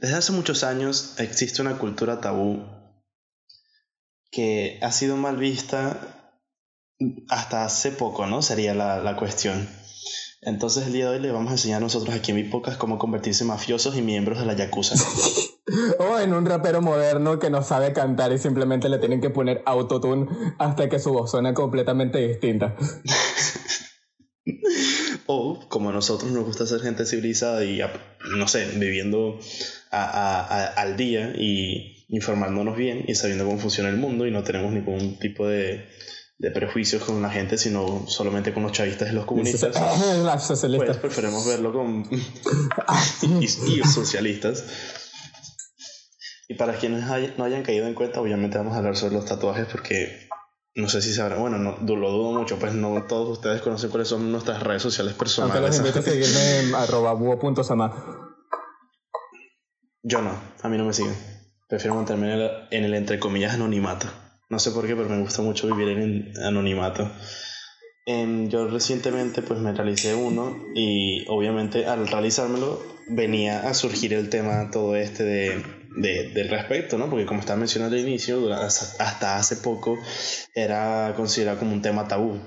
Desde 0.00 0.14
hace 0.14 0.32
muchos 0.32 0.62
años 0.62 1.14
existe 1.18 1.60
una 1.60 1.76
cultura 1.76 2.20
tabú 2.20 2.64
que 4.30 4.78
ha 4.80 4.92
sido 4.92 5.16
mal 5.16 5.36
vista 5.36 6.32
hasta 7.28 7.64
hace 7.64 7.90
poco, 7.90 8.26
¿no? 8.26 8.40
Sería 8.40 8.74
la, 8.74 9.02
la 9.02 9.16
cuestión. 9.16 9.68
Entonces 10.40 10.86
el 10.86 10.92
día 10.92 11.10
de 11.10 11.16
hoy 11.16 11.20
le 11.20 11.32
vamos 11.32 11.50
a 11.50 11.54
enseñar 11.54 11.82
nosotros 11.82 12.14
aquí 12.14 12.30
en 12.30 12.36
mi 12.36 12.44
podcast 12.44 12.78
cómo 12.78 12.96
convertirse 12.96 13.42
en 13.42 13.48
mafiosos 13.48 13.96
y 13.96 14.02
miembros 14.02 14.38
de 14.38 14.46
la 14.46 14.54
Yakuza. 14.54 14.94
o 15.98 16.20
en 16.20 16.32
un 16.32 16.46
rapero 16.46 16.80
moderno 16.80 17.40
que 17.40 17.50
no 17.50 17.64
sabe 17.64 17.92
cantar 17.92 18.32
y 18.32 18.38
simplemente 18.38 18.88
le 18.88 18.98
tienen 18.98 19.20
que 19.20 19.30
poner 19.30 19.64
autotune 19.66 20.28
hasta 20.60 20.88
que 20.88 21.00
su 21.00 21.12
voz 21.12 21.32
suene 21.32 21.54
completamente 21.54 22.18
distinta. 22.18 22.76
o 25.26 25.58
como 25.68 25.90
a 25.90 25.92
nosotros 25.92 26.30
nos 26.30 26.44
gusta 26.44 26.68
ser 26.68 26.82
gente 26.82 27.04
civilizada 27.04 27.64
y, 27.64 27.80
no 28.36 28.46
sé, 28.46 28.64
viviendo 28.76 29.40
al 29.90 30.96
día 30.96 31.32
y 31.36 32.06
informándonos 32.08 32.76
bien 32.76 33.04
y 33.06 33.14
sabiendo 33.14 33.44
cómo 33.44 33.58
funciona 33.58 33.90
el 33.90 33.96
mundo 33.96 34.26
y 34.26 34.30
no 34.30 34.42
tenemos 34.42 34.72
ningún 34.72 35.18
tipo 35.18 35.46
de, 35.46 35.86
de 36.38 36.50
prejuicios 36.52 37.02
con 37.02 37.20
la 37.20 37.30
gente, 37.30 37.58
sino 37.58 38.04
solamente 38.06 38.54
con 38.54 38.62
los 38.62 38.72
chavistas 38.72 39.10
y 39.10 39.14
los 39.14 39.26
comunistas. 39.26 39.76
pues 40.78 40.98
preferimos 40.98 41.46
verlo 41.46 41.72
con 41.72 42.08
y, 43.40 43.48
socialistas. 43.48 44.64
Y 46.48 46.54
para 46.54 46.78
quienes 46.78 47.04
no 47.36 47.44
hayan 47.44 47.62
caído 47.62 47.86
en 47.86 47.94
cuenta, 47.94 48.20
obviamente 48.20 48.56
vamos 48.56 48.74
a 48.74 48.78
hablar 48.78 48.96
sobre 48.96 49.14
los 49.14 49.26
tatuajes 49.26 49.66
porque 49.70 50.28
no 50.74 50.88
sé 50.88 51.02
si 51.02 51.12
sabrán, 51.12 51.40
bueno, 51.40 51.58
no, 51.58 51.76
lo 51.80 52.10
dudo 52.10 52.32
mucho, 52.32 52.58
pues 52.58 52.72
no 52.72 53.02
todos 53.06 53.38
ustedes 53.38 53.60
conocen 53.60 53.90
cuáles 53.90 54.08
son 54.08 54.30
nuestras 54.30 54.62
redes 54.62 54.80
sociales 54.80 55.14
personales. 55.14 55.56
Aunque 55.56 55.68
los 55.68 55.78
invito 55.78 55.98
a 55.98 56.02
seguirme 56.02 56.60
en 56.60 56.74
arroba 56.74 57.14
Yo 60.02 60.22
no, 60.22 60.32
a 60.62 60.68
mí 60.68 60.78
no 60.78 60.84
me 60.84 60.92
siguen. 60.92 61.14
Prefiero 61.68 61.94
mantenerme 61.94 62.32
en 62.32 62.40
el, 62.40 62.50
en 62.70 62.84
el 62.84 62.94
entre 62.94 63.18
comillas 63.18 63.54
anonimato. 63.54 64.08
No 64.48 64.58
sé 64.58 64.70
por 64.70 64.86
qué, 64.86 64.96
pero 64.96 65.08
me 65.08 65.20
gusta 65.20 65.42
mucho 65.42 65.66
vivir 65.66 65.88
en 65.88 66.32
anonimato. 66.42 67.10
Em, 68.06 68.48
yo 68.48 68.66
recientemente 68.68 69.42
pues 69.42 69.60
me 69.60 69.70
realicé 69.72 70.14
uno 70.14 70.64
y 70.74 71.26
obviamente 71.28 71.84
al 71.84 72.08
realizármelo 72.08 72.80
venía 73.10 73.68
a 73.68 73.74
surgir 73.74 74.14
el 74.14 74.30
tema 74.30 74.70
todo 74.70 74.96
este 74.96 75.24
de, 75.24 75.62
de, 75.96 76.30
del 76.30 76.48
respecto, 76.48 76.96
¿no? 76.96 77.10
Porque 77.10 77.26
como 77.26 77.40
estaba 77.40 77.58
mencionando 77.58 77.96
al 77.96 78.02
inicio, 78.02 78.50
hasta 78.54 79.36
hace 79.36 79.56
poco 79.56 79.98
era 80.54 81.12
considerado 81.16 81.58
como 81.58 81.74
un 81.74 81.82
tema 81.82 82.08
tabú. 82.08 82.40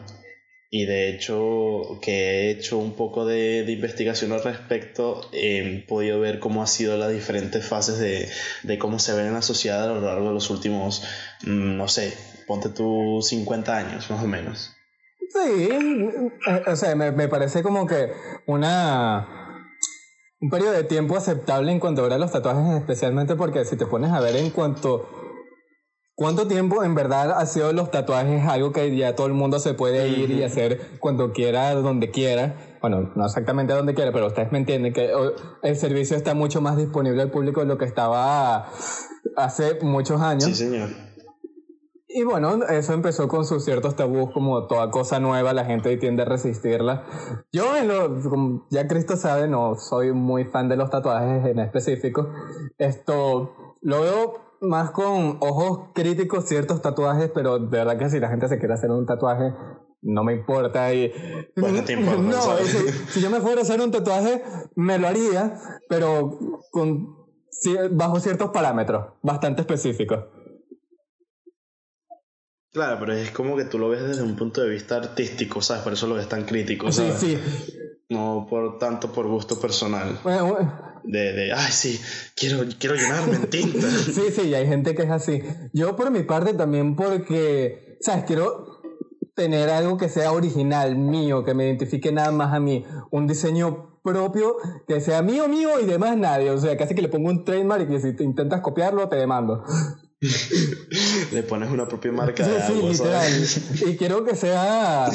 Y 0.73 0.86
de 0.86 1.09
hecho, 1.09 2.00
que 2.02 2.11
he 2.11 2.52
hecho 2.52 2.77
un 2.77 2.94
poco 2.94 3.25
de, 3.25 3.66
de 3.66 3.73
investigación 3.73 4.31
al 4.31 4.41
respecto, 4.41 5.30
he 5.33 5.83
podido 5.86 6.22
ver 6.22 6.39
cómo 6.39 6.63
ha 6.63 6.67
sido 6.67 6.95
las 6.95 7.11
diferentes 7.11 7.67
fases 7.67 8.00
de, 8.00 8.30
de 8.63 8.80
cómo 8.80 8.97
se 8.97 9.13
ven 9.13 9.25
en 9.28 9.33
la 9.33 9.41
sociedad 9.41 9.83
a 9.83 9.94
lo 9.94 10.00
largo 10.00 10.30
de 10.30 10.33
los 10.33 10.50
últimos, 10.50 11.03
mm, 11.44 11.75
no 11.75 11.89
sé, 11.89 12.13
ponte 12.47 12.69
tú 12.69 13.19
50 13.22 13.75
años 13.75 14.09
más 14.09 14.23
o 14.23 14.28
menos. 14.28 14.73
Sí, 15.30 15.69
o 16.66 16.75
sea, 16.78 16.95
me, 16.95 17.11
me 17.11 17.28
parece 17.28 17.63
como 17.63 17.85
que 17.85 18.09
una 18.45 19.28
un 20.39 20.50
periodo 20.50 20.72
de 20.72 20.85
tiempo 20.85 21.17
aceptable 21.17 21.72
en 21.72 21.80
cuanto 21.80 22.06
a 22.06 22.17
los 22.17 22.31
tatuajes, 22.31 22.80
especialmente 22.80 23.35
porque 23.35 23.66
si 23.66 23.75
te 23.75 23.85
pones 23.85 24.11
a 24.11 24.22
ver 24.22 24.38
en 24.38 24.50
cuanto 24.50 25.20
cuánto 26.22 26.47
tiempo 26.47 26.83
en 26.83 26.94
verdad 26.94 27.31
ha 27.31 27.47
sido 27.47 27.73
los 27.73 27.89
tatuajes 27.89 28.47
algo 28.47 28.72
que 28.72 28.95
ya 28.95 29.16
todo 29.16 29.25
el 29.25 29.33
mundo 29.33 29.58
se 29.58 29.73
puede 29.73 30.08
ir 30.08 30.30
y 30.30 30.44
hacer 30.44 31.00
cuando 31.00 31.33
quiera, 31.33 31.73
donde 31.73 32.11
quiera. 32.11 32.78
Bueno, 32.80 33.11
no 33.16 33.25
exactamente 33.25 33.73
donde 33.73 33.95
quiera, 33.95 34.11
pero 34.11 34.28
ustedes 34.28 34.52
me 34.52 34.59
entienden 34.59 34.94
que 34.94 35.11
el 35.63 35.75
servicio 35.75 36.16
está 36.16 36.36
mucho 36.36 36.61
más 36.61 36.78
disponible 36.78 37.23
al 37.23 37.31
público 37.31 37.61
de 37.61 37.66
lo 37.66 37.80
que 37.80 37.86
estaba 37.86 38.69
hace 39.36 39.80
muchos 39.81 40.22
años. 40.22 40.44
Sí, 40.44 40.53
señor. 40.53 40.89
Y 42.08 42.23
bueno, 42.23 42.66
eso 42.66 42.94
empezó 42.94 43.28
con 43.28 43.44
sus 43.44 43.66
ciertos 43.66 43.95
tabús, 43.95 44.30
como 44.31 44.67
toda 44.67 44.91
cosa 44.91 45.19
nueva, 45.19 45.53
la 45.53 45.66
gente 45.66 45.97
tiende 45.97 46.22
a 46.22 46.25
resistirla. 46.25 47.03
Yo, 47.51 47.75
en 47.75 47.88
lo, 47.88 48.22
como 48.29 48.68
ya 48.69 48.88
Cristo 48.88 49.16
sabe, 49.16 49.47
no 49.47 49.74
soy 49.75 50.12
muy 50.12 50.45
fan 50.45 50.69
de 50.69 50.75
los 50.75 50.91
tatuajes 50.91 51.47
en 51.47 51.57
específico. 51.57 52.29
Esto 52.78 53.75
lo 53.81 54.01
veo 54.01 54.50
más 54.61 54.91
con 54.91 55.38
ojos 55.39 55.89
críticos 55.94 56.45
ciertos 56.45 56.81
tatuajes, 56.81 57.31
pero 57.33 57.59
de 57.59 57.77
verdad 57.77 57.97
que 57.97 58.09
si 58.09 58.19
la 58.19 58.29
gente 58.29 58.47
se 58.47 58.59
quiere 58.59 58.75
hacer 58.75 58.91
un 58.91 59.05
tatuaje, 59.05 59.53
no 60.01 60.23
me 60.23 60.33
importa. 60.33 60.94
Y, 60.94 61.11
no, 61.55 61.67
si, 63.09 63.21
yo 63.21 63.29
me 63.29 63.41
fuera 63.41 63.61
a 63.61 63.63
hacer 63.63 63.81
un 63.81 63.91
tatuaje, 63.91 64.44
me 64.75 65.00
lo 65.00 65.07
haría, 65.07 65.59
pero 65.89 66.39
con, 66.71 67.17
bajo 67.91 68.19
ciertos 68.19 68.51
parámetros 68.51 69.13
bastante 69.21 69.61
específicos. 69.61 70.25
Claro, 72.71 72.97
pero 73.00 73.13
es 73.13 73.31
como 73.31 73.57
que 73.57 73.66
tú 73.66 73.77
lo 73.77 73.89
ves 73.89 74.01
desde 74.03 74.23
un 74.23 74.38
punto 74.38 74.61
de 74.61 74.69
vista 74.69 74.95
artístico, 74.95 75.61
¿sabes? 75.61 75.83
Por 75.83 75.94
eso 75.94 76.07
lo 76.07 76.16
ves 76.16 76.29
tan 76.29 76.45
crítico, 76.45 76.89
¿sabes? 76.91 77.16
Sí, 77.16 77.35
sí. 77.35 77.77
No 78.09 78.47
por 78.50 78.77
tanto 78.77 79.11
por 79.11 79.27
gusto 79.27 79.59
personal. 79.59 80.19
Bueno, 80.23 80.91
De, 81.03 81.34
de, 81.34 81.53
ay, 81.53 81.72
sí, 81.72 82.00
quiero, 82.35 82.63
quiero 82.79 82.95
llenarme 82.95 83.35
en 83.35 83.50
tinta. 83.50 83.89
sí, 83.89 84.23
sí, 84.34 84.53
hay 84.53 84.67
gente 84.67 84.95
que 84.95 85.03
es 85.03 85.09
así. 85.09 85.41
Yo 85.73 85.95
por 85.95 86.12
mi 86.12 86.23
parte 86.23 86.53
también 86.53 86.95
porque, 86.95 87.97
¿sabes? 88.01 88.25
Quiero 88.25 88.81
tener 89.35 89.69
algo 89.69 89.97
que 89.97 90.09
sea 90.09 90.31
original, 90.31 90.95
mío, 90.95 91.44
que 91.44 91.53
me 91.53 91.66
identifique 91.66 92.12
nada 92.12 92.31
más 92.31 92.53
a 92.53 92.59
mí. 92.59 92.85
Un 93.09 93.28
diseño 93.28 94.00
propio 94.03 94.57
que 94.88 95.00
sea 95.01 95.22
mío, 95.22 95.47
mío 95.47 95.79
y 95.79 95.85
demás 95.85 96.17
nadie. 96.17 96.51
O 96.51 96.57
sea, 96.57 96.78
casi 96.78 96.95
que 96.95 97.01
le 97.01 97.09
pongo 97.09 97.29
un 97.29 97.45
trademark 97.45 97.89
y 97.89 98.00
si 98.01 98.16
te 98.16 98.23
intentas 98.23 98.62
copiarlo, 98.62 99.07
te 99.09 99.16
demando. 99.16 99.63
Le 101.31 101.44
pones 101.44 101.72
una 101.72 101.88
propia 101.88 102.12
marca 102.12 102.47
de 102.47 102.62
algo, 102.62 102.91
Y 103.88 103.97
quiero 103.97 104.23
que 104.23 104.35
sea 104.35 105.09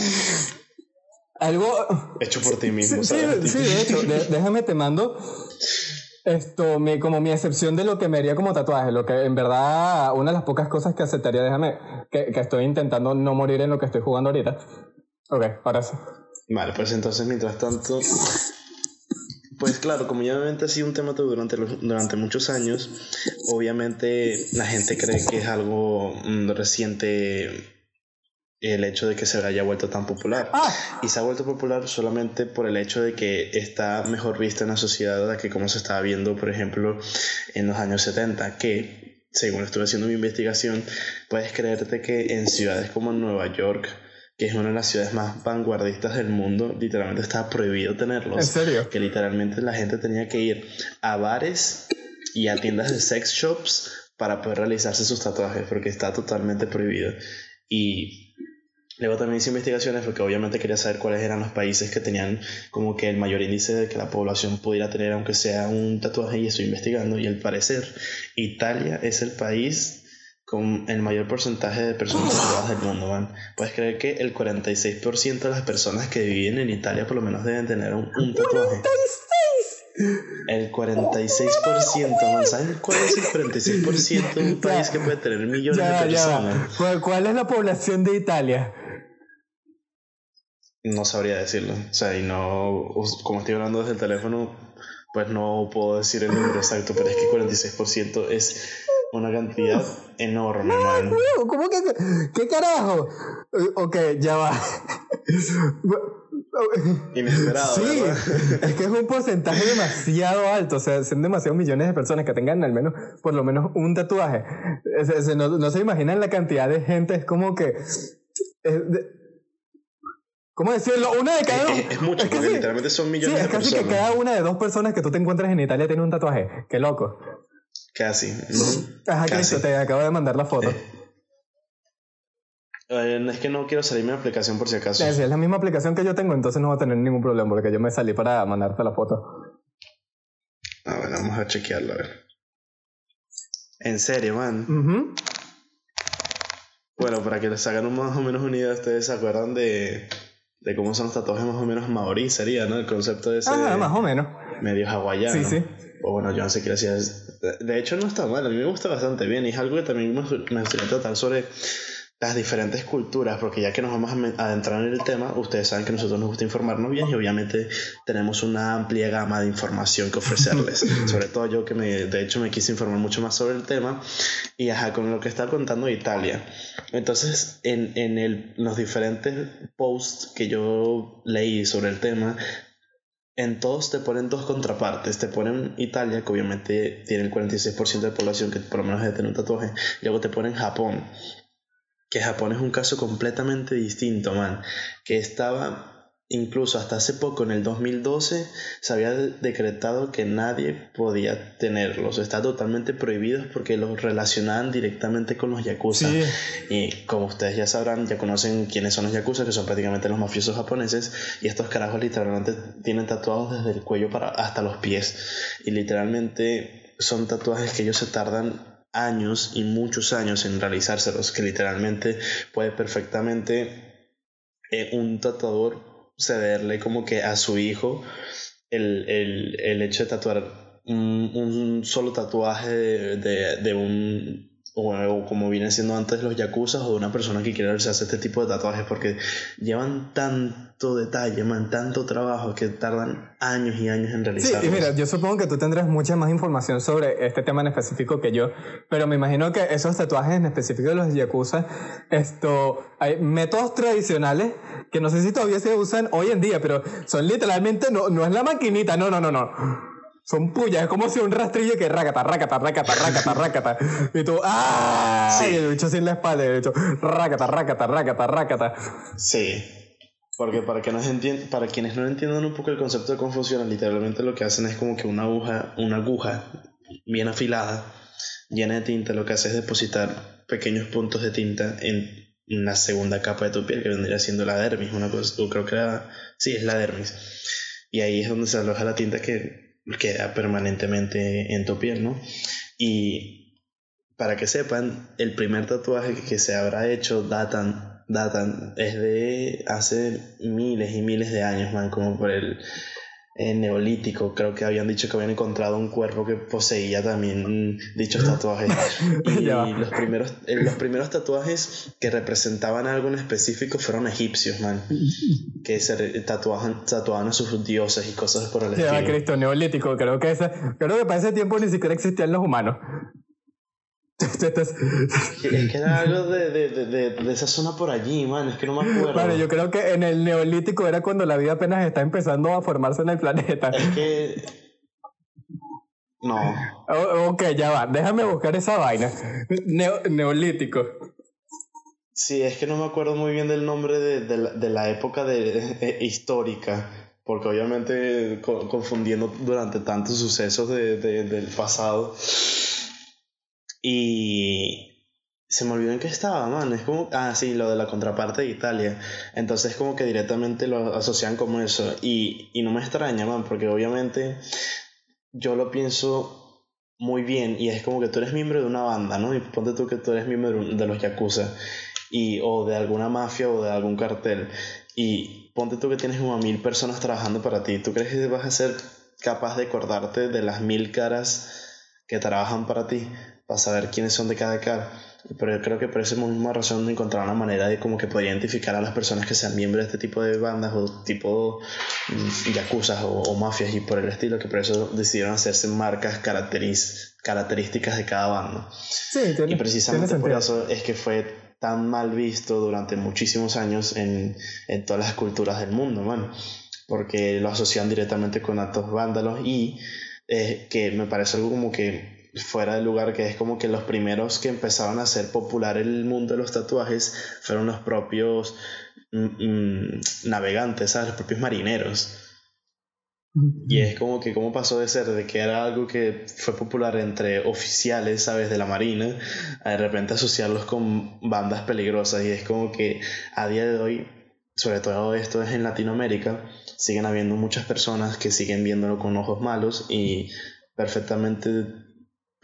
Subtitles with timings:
[1.38, 3.04] algo hecho por ti mismo.
[3.04, 5.16] Sí, sí, de hecho, déjame te mando
[6.26, 9.34] esto, mi, como mi excepción de lo que me haría como tatuaje, lo que en
[9.34, 11.78] verdad una de las pocas cosas que aceptaría, déjame,
[12.10, 14.59] que, que estoy intentando no morir en lo que estoy jugando ahorita.
[15.31, 15.97] Ok, ahora sí.
[16.48, 18.00] Vale, pues entonces mientras tanto
[19.59, 22.91] pues claro, como ya obviamente ha sido un tema durante, durante muchos años,
[23.48, 27.75] obviamente la gente cree que es algo mm, reciente
[28.60, 30.50] el hecho de que se haya vuelto tan popular.
[30.52, 31.00] Ah.
[31.02, 34.70] Y se ha vuelto popular solamente por el hecho de que está mejor vista en
[34.70, 36.98] la sociedad que como se estaba viendo, por ejemplo,
[37.54, 40.82] en los años 70, que, según estuve haciendo mi investigación,
[41.28, 43.88] puedes creerte que en ciudades como Nueva York,
[44.38, 48.38] que es una de las ciudades más vanguardistas del mundo, literalmente estaba prohibido tenerlos.
[48.38, 48.90] ¿En serio?
[48.90, 50.66] Que literalmente la gente tenía que ir
[51.02, 51.88] a bares
[52.34, 57.12] y a tiendas de sex shops para poder realizarse sus tatuajes, porque está totalmente prohibido.
[57.68, 58.25] Y
[58.98, 62.40] luego también hice investigaciones porque obviamente quería saber cuáles eran los países que tenían
[62.70, 66.38] como que el mayor índice de que la población pudiera tener aunque sea un tatuaje
[66.38, 67.84] y estoy investigando y al parecer
[68.36, 70.03] Italia es el país
[70.47, 73.34] con el mayor porcentaje de personas tatuadas del mundo, man.
[73.56, 77.44] Puedes creer que el 46% de las personas que viven en Italia por lo menos
[77.44, 78.80] deben tener un, tatuaje.
[80.47, 82.47] El 46%, man.
[82.47, 86.76] ¿Sabes cuál es el 46% de un país que puede tener millones de personas?
[87.00, 88.72] ¿Cuál es la población de Italia?
[90.86, 91.74] No sabría decirlo.
[91.74, 92.94] O sea, y no.
[93.24, 94.54] Como estoy hablando desde el teléfono,
[95.12, 99.84] pues no puedo decir el número exacto, pero es que 46% es una cantidad
[100.18, 101.12] enorme, man.
[101.48, 101.83] ¿Cómo que?
[102.33, 103.09] ¿Qué carajo?
[103.74, 104.53] Ok, ya va.
[107.15, 107.74] Inesperado.
[107.74, 108.04] Sí,
[108.62, 110.77] es que es un porcentaje demasiado alto.
[110.77, 113.94] O sea, son demasiados millones de personas que tengan al menos, por lo menos, un
[113.94, 114.44] tatuaje.
[115.36, 117.16] no, se imaginan la cantidad de gente.
[117.16, 117.74] Es como que.
[120.56, 121.12] ¿Cómo decirlo?
[121.20, 121.70] Una de cada.
[121.70, 123.66] Es, es mucho, porque literalmente son millones de personas.
[123.66, 126.03] Es casi que cada una de dos personas que tú te encuentras en Italia tiene
[126.03, 126.48] un tatuaje.
[126.70, 127.18] Qué loco.
[127.92, 128.32] Casi.
[129.06, 130.70] Ajá, Cristo, te acabo de mandar la foto.
[132.88, 135.04] Eh, es que no quiero salirme de aplicación por si acaso.
[135.04, 137.70] es la misma aplicación que yo tengo, entonces no va a tener ningún problema porque
[137.70, 139.60] yo me salí para mandarte la foto.
[140.86, 142.26] A ver, vamos a chequearlo, a ver.
[143.80, 145.14] En serio, man.
[146.97, 150.09] Bueno, para que les hagan más o menos una idea, ustedes se acuerdan de,
[150.66, 152.77] de cómo son los tatuajes más o menos maorí, sería, ¿no?
[152.77, 153.51] El concepto de ese.
[153.53, 154.27] Ah, más o menos.
[154.60, 155.33] Medio hawaiano.
[155.33, 155.65] Sí, sí.
[156.03, 156.97] O bueno, yo no sé qué decía.
[157.60, 159.83] De hecho, no está mal, a mí me gusta bastante bien y es algo que
[159.83, 161.45] también me gustaría tratar sobre
[162.18, 165.84] las diferentes culturas, porque ya que nos vamos a adentrar en el tema, ustedes saben
[165.84, 167.68] que nosotros nos gusta informarnos bien y obviamente
[168.07, 170.86] tenemos una amplia gama de información que ofrecerles.
[171.07, 174.01] sobre todo yo que me, de hecho me quise informar mucho más sobre el tema
[174.57, 176.42] y ajá, con lo que está contando Italia.
[176.92, 182.39] Entonces, en, en el, los diferentes posts que yo leí sobre el tema,
[183.36, 185.19] en todos te ponen dos contrapartes.
[185.19, 189.15] Te ponen Italia, que obviamente tiene el 46% de población que por lo menos debe
[189.15, 189.72] tener un tatuaje.
[190.01, 191.04] Y luego te ponen Japón,
[192.16, 194.63] que Japón es un caso completamente distinto, man.
[195.04, 198.48] Que estaba, incluso hasta hace poco, en el 2012,
[198.80, 202.16] se había decretado que nadie podía tenerlos.
[202.16, 206.09] Está totalmente prohibidos porque los relacionaban directamente con los yakuza.
[206.71, 210.19] Y como ustedes ya sabrán, ya conocen quiénes son los yakuza, que son prácticamente los
[210.19, 211.12] mafiosos japoneses.
[211.42, 215.59] Y estos carajos literalmente tienen tatuados desde el cuello para hasta los pies.
[215.66, 221.43] Y literalmente son tatuajes que ellos se tardan años y muchos años en realizárselos, que
[221.43, 222.19] literalmente
[222.53, 224.13] puede perfectamente
[224.71, 228.03] eh, un tatuador cederle como que a su hijo
[228.71, 235.71] el, el, el hecho de tatuar un, solo tatuaje de, de un o, como viene
[235.71, 238.84] siendo antes los yakuza o de una persona que quiere hacerse este tipo de tatuajes
[238.87, 239.16] porque
[239.59, 240.13] llevan
[240.78, 244.60] tanto detalle, man, tanto trabajo que tardan años y años en realizarlos.
[244.60, 247.68] Sí, y mira, yo supongo que tú tendrás mucha más información sobre este tema en
[247.68, 248.50] específico que yo,
[248.90, 251.66] pero me imagino que esos tatuajes en específico de los yakuza,
[252.10, 254.52] esto, hay métodos tradicionales
[254.92, 258.26] que no sé si todavía se usan hoy en día, pero son literalmente, no, no
[258.26, 261.88] es la maquinita, no, no, no, no son puyas, es como si un rastrillo que
[261.88, 263.78] racata, racata, racata, racata, racata.
[264.12, 265.38] Y tú, ¡ah!
[265.40, 265.52] Sí.
[265.52, 268.75] Y el bicho sin la espalda, y el bicho, racata, racata, racata, racata.
[269.16, 269.86] Sí.
[270.37, 271.00] Porque para, que no
[271.50, 274.76] para quienes no entiendan un poco el concepto de funciona, literalmente lo que hacen es
[274.76, 276.44] como que una aguja, una aguja
[277.06, 277.92] bien afilada,
[278.50, 283.23] llena de tinta, lo que hace es depositar pequeños puntos de tinta en la segunda
[283.23, 285.76] capa de tu piel, que vendría siendo la dermis, una cosa, creo que
[286.38, 287.14] sí, es la dermis.
[287.90, 292.21] Y ahí es donde se aloja la tinta que queda permanentemente en tu piel, ¿no?
[292.78, 293.62] Y
[294.16, 300.20] para que sepan, el primer tatuaje que se habrá hecho datan, datan, es de hace
[300.40, 302.58] miles y miles de años, man, como por el
[303.38, 308.73] neolítico, creo que habían dicho que habían encontrado un cuerpo que poseía también dichos tatuajes.
[309.26, 314.82] y los primeros, eh, los primeros tatuajes que representaban algo en específico fueron egipcios, man.
[315.64, 319.04] Que se tatuaban, tatuaban a sus dioses y cosas por el estilo.
[319.04, 322.76] Cristo, neolítico, creo que, ese, creo que para ese tiempo ni siquiera existían los humanos.
[324.18, 328.49] Es que era algo de, de, de, de, esa zona por allí, man.
[328.49, 329.12] Es que no me acuerdo.
[329.12, 332.62] Vale, yo creo que en el neolítico era cuando la vida apenas está empezando a
[332.62, 333.68] formarse en el planeta.
[333.70, 334.42] Es que.
[336.23, 336.38] No.
[337.28, 337.87] ok, ya va.
[337.87, 339.12] Déjame buscar esa vaina.
[340.08, 340.82] neolítico.
[342.12, 345.25] Sí, es que no me acuerdo muy bien del nombre de, la, de la, época
[345.25, 346.90] de, eh, histórica.
[347.23, 352.14] Porque obviamente confundiendo durante tantos sucesos del pasado.
[353.88, 355.07] Y
[355.47, 356.73] se me olvidó en qué estaba, man.
[356.73, 359.00] Es como, ah, sí, lo de la contraparte de Italia.
[359.33, 361.95] Entonces como que directamente lo asocian como eso.
[362.02, 364.38] Y, y no me extraña, man, porque obviamente
[365.31, 366.64] yo lo pienso
[366.99, 369.35] muy bien y es como que tú eres miembro de una banda, ¿no?
[369.35, 371.55] Y ponte tú que tú eres miembro de los Yakuza
[372.11, 374.49] y, o de alguna mafia o de algún cartel
[374.97, 377.78] y ponte tú que tienes como a mil personas trabajando para ti.
[377.78, 378.75] ¿Tú crees que vas a ser
[379.21, 383.07] capaz de acordarte de las mil caras que trabajan para ti?
[383.47, 384.91] Para saber quiénes son de cada cara.
[385.38, 388.29] Pero yo creo que por esa misma razón encontrar una manera de como que poder
[388.29, 391.61] identificar a las personas que sean miembros de este tipo de bandas o tipo
[392.09, 396.19] mm, yacuzas o, o, mafias y por el estilo, que por eso decidieron hacerse marcas
[396.19, 398.69] características de cada banda.
[398.73, 404.37] Sí, y precisamente por eso es que fue tan mal visto durante muchísimos años en,
[404.69, 406.31] en todas las culturas del mundo, bueno,
[406.87, 409.81] porque lo asocian directamente con actos vándalos y
[410.29, 413.85] eh, que me parece algo como que fuera de lugar, que es como que los
[413.85, 418.57] primeros que empezaron a hacer popular el mundo de los tatuajes fueron los propios
[419.12, 421.09] mm, mm, navegantes, ¿sabes?
[421.09, 422.23] Los propios marineros.
[423.69, 426.97] Y es como que cómo pasó de ser de que era algo que fue popular
[426.97, 428.49] entre oficiales, ¿sabes?
[428.49, 429.19] De la Marina,
[429.62, 432.25] a de repente asociarlos con bandas peligrosas.
[432.25, 433.02] Y es como que
[433.35, 434.09] a día de hoy,
[434.57, 439.43] sobre todo esto es en Latinoamérica, siguen habiendo muchas personas que siguen viéndolo con ojos
[439.43, 440.31] malos y
[440.75, 441.86] perfectamente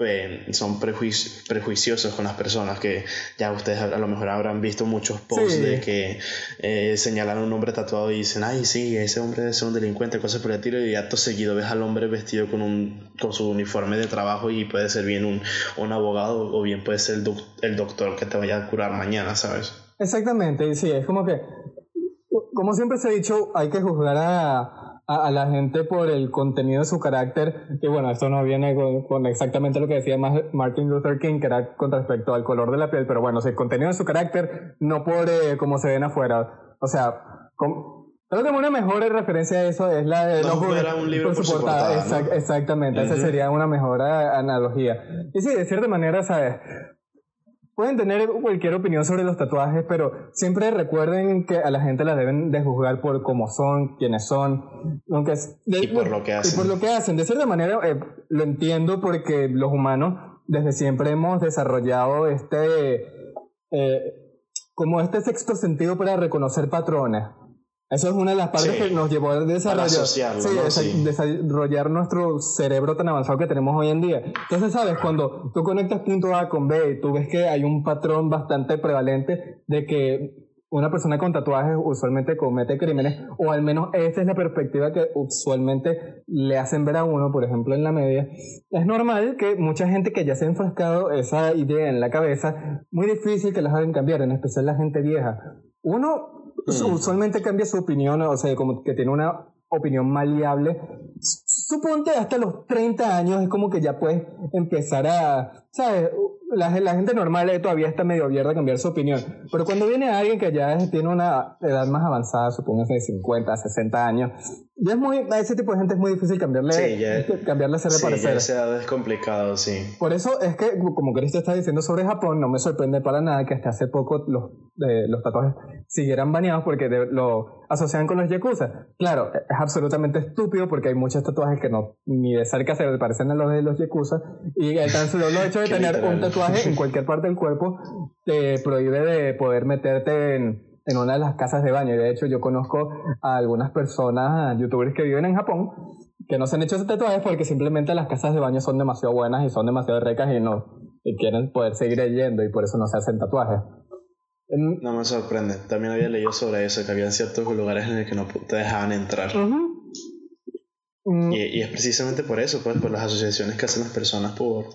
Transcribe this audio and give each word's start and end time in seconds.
pues, 0.02 0.56
son 0.56 0.80
prejuiciosos 0.80 2.12
con 2.14 2.24
las 2.24 2.34
personas 2.34 2.80
que 2.80 3.04
ya 3.38 3.52
ustedes 3.52 3.78
a, 3.78 3.98
lo 3.98 4.08
mejor 4.08 4.30
habrán 4.30 4.60
visto 4.60 4.84
muchos 4.84 5.20
posts 5.20 5.62
de 5.62 5.80
que 5.80 6.18
eh, 6.58 6.96
señalan 6.96 7.38
a 7.38 7.42
un 7.42 7.52
hombre 7.52 7.72
tatuado 7.72 8.10
y 8.10 8.16
dicen, 8.16 8.42
ay, 8.42 8.64
sí, 8.64 8.96
ese 8.96 9.20
hombre 9.20 9.50
es 9.50 9.62
un 9.62 9.72
delincuente, 9.72 10.18
cosas 10.18 10.42
por 10.42 10.50
el 10.50 10.60
tiro, 10.60 10.84
y 10.84 10.96
acto 10.96 11.16
seguido 11.16 11.54
ves 11.54 11.66
al 11.66 11.82
hombre 11.82 12.08
vestido 12.08 12.50
con, 12.50 12.62
un, 12.62 13.12
con 13.20 13.32
su 13.32 13.48
uniforme 13.48 13.96
de 13.96 14.08
trabajo 14.08 14.50
y 14.50 14.64
puede 14.64 14.88
ser 14.88 15.04
bien 15.04 15.24
un, 15.24 15.40
un 15.76 15.92
abogado 15.92 16.52
o 16.52 16.62
bien 16.62 16.82
puede 16.82 16.98
ser 16.98 17.20
el, 17.20 17.34
el 17.62 17.76
doctor 17.76 18.16
que 18.16 18.26
te 18.26 18.36
vaya 18.36 18.56
a 18.56 18.68
curar 18.68 18.90
mañana, 18.90 19.36
¿sabes? 19.36 19.72
Exactamente, 20.00 20.74
sí, 20.74 20.90
es 20.90 21.06
como 21.06 21.24
que, 21.24 21.40
como 22.54 22.72
siempre 22.74 22.98
se 22.98 23.08
ha 23.08 23.12
dicho, 23.12 23.52
hay 23.54 23.70
que 23.70 23.80
juzgar 23.80 24.16
a 24.18 24.91
a, 25.06 25.30
la 25.30 25.50
gente 25.50 25.84
por 25.84 26.10
el 26.10 26.30
contenido 26.30 26.80
de 26.80 26.86
su 26.86 26.98
carácter. 26.98 27.78
Y 27.80 27.88
bueno, 27.88 28.10
esto 28.10 28.28
no 28.28 28.42
viene 28.44 28.74
con, 28.74 29.26
exactamente 29.26 29.80
lo 29.80 29.88
que 29.88 29.94
decía 29.94 30.16
Martin 30.18 30.88
Luther 30.88 31.18
King, 31.18 31.40
que 31.40 31.46
era 31.46 31.74
con 31.76 31.90
respecto 31.90 32.34
al 32.34 32.44
color 32.44 32.70
de 32.70 32.78
la 32.78 32.90
piel, 32.90 33.06
pero 33.06 33.20
bueno, 33.20 33.40
el 33.44 33.54
contenido 33.54 33.88
de 33.88 33.94
su 33.94 34.04
carácter, 34.04 34.76
no 34.80 35.04
por 35.04 35.28
eh, 35.28 35.56
cómo 35.58 35.78
se 35.78 35.88
ven 35.88 36.04
afuera. 36.04 36.76
O 36.80 36.86
sea, 36.86 37.22
creo 38.28 38.44
que 38.44 38.50
una 38.50 38.70
mejor 38.70 39.00
referencia 39.00 39.58
a 39.58 39.64
eso 39.64 39.90
es 39.90 40.06
la 40.06 40.26
de 40.26 40.42
no, 40.42 40.60
un 40.60 41.10
libro 41.10 41.32
por, 41.32 41.44
su 41.44 41.52
portada. 41.52 42.04
Exactamente, 42.34 43.02
esa 43.02 43.16
sería 43.16 43.50
una 43.50 43.66
mejor 43.66 44.02
analogía. 44.02 45.02
Y 45.34 45.40
sí, 45.40 45.54
de 45.54 45.64
cierta 45.64 45.88
manera, 45.88 46.22
¿sabes? 46.22 46.56
Pueden 47.74 47.96
tener 47.96 48.28
cualquier 48.28 48.74
opinión 48.74 49.04
sobre 49.04 49.24
los 49.24 49.38
tatuajes, 49.38 49.84
pero 49.88 50.12
siempre 50.32 50.70
recuerden 50.70 51.46
que 51.46 51.56
a 51.56 51.70
la 51.70 51.80
gente 51.80 52.04
la 52.04 52.14
deben 52.14 52.50
de 52.50 52.62
juzgar 52.62 53.00
por 53.00 53.22
cómo 53.22 53.48
son, 53.48 53.96
quiénes 53.96 54.26
son, 54.26 55.02
aunque 55.10 55.34
y 55.64 55.86
por 55.86 56.10
lo 56.10 56.22
que 56.22 56.34
hacen. 56.34 56.52
Y 56.52 56.56
por 56.56 56.66
lo 56.66 56.78
que 56.78 56.88
hacen. 56.88 57.16
De 57.16 57.24
cierta 57.24 57.46
manera 57.46 57.80
eh, 57.82 57.98
lo 58.28 58.42
entiendo 58.42 59.00
porque 59.00 59.48
los 59.48 59.72
humanos 59.72 60.38
desde 60.46 60.72
siempre 60.72 61.10
hemos 61.10 61.40
desarrollado 61.40 62.26
este 62.26 63.06
eh, 63.70 64.22
como 64.74 65.00
este 65.00 65.20
sexto 65.22 65.54
sentido 65.54 65.96
para 65.96 66.16
reconocer 66.16 66.68
patrones. 66.68 67.24
Eso 67.92 68.08
es 68.08 68.14
una 68.14 68.30
de 68.30 68.38
las 68.38 68.48
partes 68.48 68.70
que 68.70 68.90
nos 68.90 69.10
llevó 69.10 69.32
a 69.32 69.44
desarrollar, 69.44 69.90
sí, 69.90 71.04
desarrollar 71.04 71.90
nuestro 71.90 72.38
cerebro 72.38 72.96
tan 72.96 73.06
avanzado 73.10 73.36
que 73.36 73.46
tenemos 73.46 73.76
hoy 73.76 73.88
en 73.88 74.00
día. 74.00 74.22
Entonces, 74.24 74.72
sabes, 74.72 74.96
cuando 74.98 75.50
tú 75.52 75.62
conectas 75.62 76.00
punto 76.00 76.34
A 76.34 76.48
con 76.48 76.68
B 76.68 76.92
y 76.92 77.00
tú 77.02 77.12
ves 77.12 77.28
que 77.28 77.46
hay 77.46 77.64
un 77.64 77.84
patrón 77.84 78.30
bastante 78.30 78.78
prevalente 78.78 79.62
de 79.66 79.84
que 79.84 80.34
una 80.70 80.90
persona 80.90 81.18
con 81.18 81.34
tatuajes 81.34 81.76
usualmente 81.84 82.34
comete 82.38 82.78
crímenes, 82.78 83.26
o 83.36 83.52
al 83.52 83.60
menos 83.60 83.90
esa 83.92 84.22
es 84.22 84.26
la 84.26 84.34
perspectiva 84.34 84.90
que 84.94 85.08
usualmente 85.14 86.22
le 86.26 86.56
hacen 86.56 86.86
ver 86.86 86.96
a 86.96 87.04
uno, 87.04 87.30
por 87.30 87.44
ejemplo, 87.44 87.74
en 87.74 87.84
la 87.84 87.92
media. 87.92 88.26
Es 88.70 88.86
normal 88.86 89.36
que 89.38 89.56
mucha 89.56 89.86
gente 89.86 90.14
que 90.14 90.24
ya 90.24 90.34
se 90.34 90.46
ha 90.46 90.48
enfrascado 90.48 91.10
esa 91.10 91.52
idea 91.54 91.90
en 91.90 92.00
la 92.00 92.08
cabeza, 92.08 92.86
muy 92.90 93.06
difícil 93.06 93.52
que 93.52 93.60
las 93.60 93.74
hagan 93.74 93.92
cambiar, 93.92 94.22
en 94.22 94.32
especial 94.32 94.64
la 94.64 94.76
gente 94.76 95.02
vieja. 95.02 95.36
Uno. 95.82 96.40
Usualmente 96.66 97.42
cambia 97.42 97.66
su 97.66 97.78
opinión, 97.78 98.22
o 98.22 98.36
sea, 98.36 98.54
como 98.56 98.82
que 98.82 98.94
tiene 98.94 99.10
una 99.10 99.48
opinión 99.68 100.10
maleable. 100.10 100.80
Suponte 101.20 102.10
hasta 102.10 102.38
los 102.38 102.66
30 102.66 103.16
años 103.16 103.42
es 103.42 103.48
como 103.48 103.70
que 103.70 103.80
ya 103.80 103.98
puedes 103.98 104.22
empezar 104.52 105.06
a, 105.06 105.66
¿sabes? 105.70 106.10
La, 106.54 106.68
la, 106.80 106.94
gente 106.94 107.14
normal 107.14 107.50
todavía 107.62 107.88
está 107.88 108.04
medio 108.04 108.24
abierta 108.24 108.50
a 108.50 108.54
cambiar 108.54 108.78
su 108.78 108.88
opinión. 108.88 109.20
Pero 109.50 109.64
cuando 109.64 109.86
viene 109.86 110.10
alguien 110.10 110.38
que 110.38 110.52
ya 110.52 110.76
tiene 110.90 111.08
una 111.08 111.56
edad 111.62 111.86
más 111.86 112.04
avanzada, 112.04 112.50
supongo 112.50 112.84
de 112.84 113.00
50, 113.00 113.56
60 113.56 114.06
años, 114.06 114.30
ya 114.76 114.94
es 114.94 114.98
muy, 114.98 115.18
a 115.30 115.38
ese 115.38 115.54
tipo 115.54 115.72
de 115.72 115.78
gente 115.78 115.94
es 115.94 116.00
muy 116.00 116.14
difícil 116.14 116.38
cambiarle, 116.38 116.72
sí, 116.72 116.98
ya, 116.98 117.24
cambiarle 117.44 117.76
ese 117.76 117.90
sí, 117.90 118.02
parecer. 118.02 118.38
Ya 118.38 118.76
es 118.78 118.86
complicado, 118.86 119.56
sí. 119.56 119.94
Por 119.98 120.12
eso 120.12 120.40
es 120.40 120.56
que, 120.56 120.78
como 120.78 121.12
Cristo 121.12 121.38
está 121.38 121.54
diciendo 121.54 121.82
sobre 121.82 122.04
Japón, 122.04 122.40
no 122.40 122.48
me 122.48 122.58
sorprende 122.58 123.00
para 123.00 123.20
nada 123.20 123.46
que 123.46 123.54
hasta 123.54 123.70
hace 123.70 123.86
poco 123.86 124.24
los, 124.26 124.50
eh, 124.88 125.06
los 125.08 125.22
tatuajes 125.22 125.54
siguieran 125.86 126.32
baneados 126.32 126.64
porque 126.64 126.88
lo 126.88 127.62
asocian 127.68 128.06
con 128.06 128.18
los 128.18 128.28
yakuza. 128.28 128.88
Claro, 128.98 129.32
es 129.32 129.56
absolutamente 129.58 130.18
estúpido 130.18 130.68
porque 130.68 130.88
hay 130.88 130.94
muchos 130.94 131.22
tatuajes 131.22 131.60
que 131.60 131.70
no 131.70 131.96
ni 132.04 132.34
de 132.34 132.44
cerca 132.44 132.74
se 132.74 132.84
parecen 132.98 133.30
a 133.30 133.34
los 133.34 133.50
de 133.50 133.62
los 133.62 133.78
yakuza 133.78 134.16
y 134.56 134.76
el 134.76 134.92
tan 134.92 135.06
solo 135.06 135.26
hecho 135.46 135.60
de 135.60 135.68
tener 135.68 136.02
un 136.02 136.20
tatuaje 136.20 136.41
en 136.48 136.74
cualquier 136.74 137.04
parte 137.04 137.26
del 137.26 137.36
cuerpo 137.36 137.78
te 138.24 138.58
prohíbe 138.62 139.00
de 139.00 139.34
poder 139.34 139.64
meterte 139.64 140.36
en 140.36 140.72
en 140.86 140.96
una 140.96 141.14
de 141.14 141.18
las 141.18 141.36
casas 141.36 141.62
de 141.62 141.70
baño. 141.70 141.94
Y 141.94 141.98
de 141.98 142.10
hecho, 142.10 142.26
yo 142.26 142.40
conozco 142.40 142.90
a 143.20 143.36
algunas 143.36 143.70
personas, 143.70 144.58
youtubers 144.58 144.94
que 144.94 145.02
viven 145.02 145.24
en 145.24 145.34
Japón, 145.34 145.70
que 146.28 146.38
no 146.38 146.46
se 146.46 146.56
han 146.56 146.62
hecho 146.62 146.76
ese 146.76 146.84
tatuaje 146.84 147.20
porque 147.20 147.44
simplemente 147.44 147.94
las 147.94 148.08
casas 148.08 148.34
de 148.34 148.40
baño 148.40 148.60
son 148.60 148.78
demasiado 148.78 149.14
buenas 149.14 149.44
y 149.44 149.50
son 149.50 149.66
demasiado 149.66 150.00
ricas 150.00 150.32
y 150.34 150.40
no 150.40 150.80
y 151.04 151.16
quieren 151.16 151.50
poder 151.50 151.74
seguir 151.74 152.00
yendo 152.12 152.44
y 152.44 152.48
por 152.50 152.62
eso 152.62 152.78
no 152.78 152.86
se 152.86 152.96
hacen 152.96 153.18
tatuajes. 153.18 153.60
No 154.48 154.92
me 154.92 155.04
sorprende. 155.04 155.54
También 155.68 155.94
había 155.94 156.08
leído 156.08 156.30
sobre 156.32 156.64
eso, 156.64 156.84
que 156.84 156.92
había 156.92 157.10
ciertos 157.10 157.44
lugares 157.56 157.86
en 157.86 157.98
los 157.98 158.08
que 158.08 158.14
no 158.14 158.26
te 158.46 158.56
dejaban 158.56 158.92
entrar. 158.92 159.34
Mm. 161.04 161.32
y, 161.32 161.58
y, 161.58 161.62
es 161.62 161.68
precisamente 161.68 162.22
por 162.22 162.38
eso, 162.38 162.60
pues, 162.62 162.78
por 162.78 162.90
las 162.92 163.02
asociaciones 163.02 163.56
que 163.56 163.64
hacen 163.64 163.82
las 163.82 163.92
personas 163.92 164.38
por, 164.38 164.66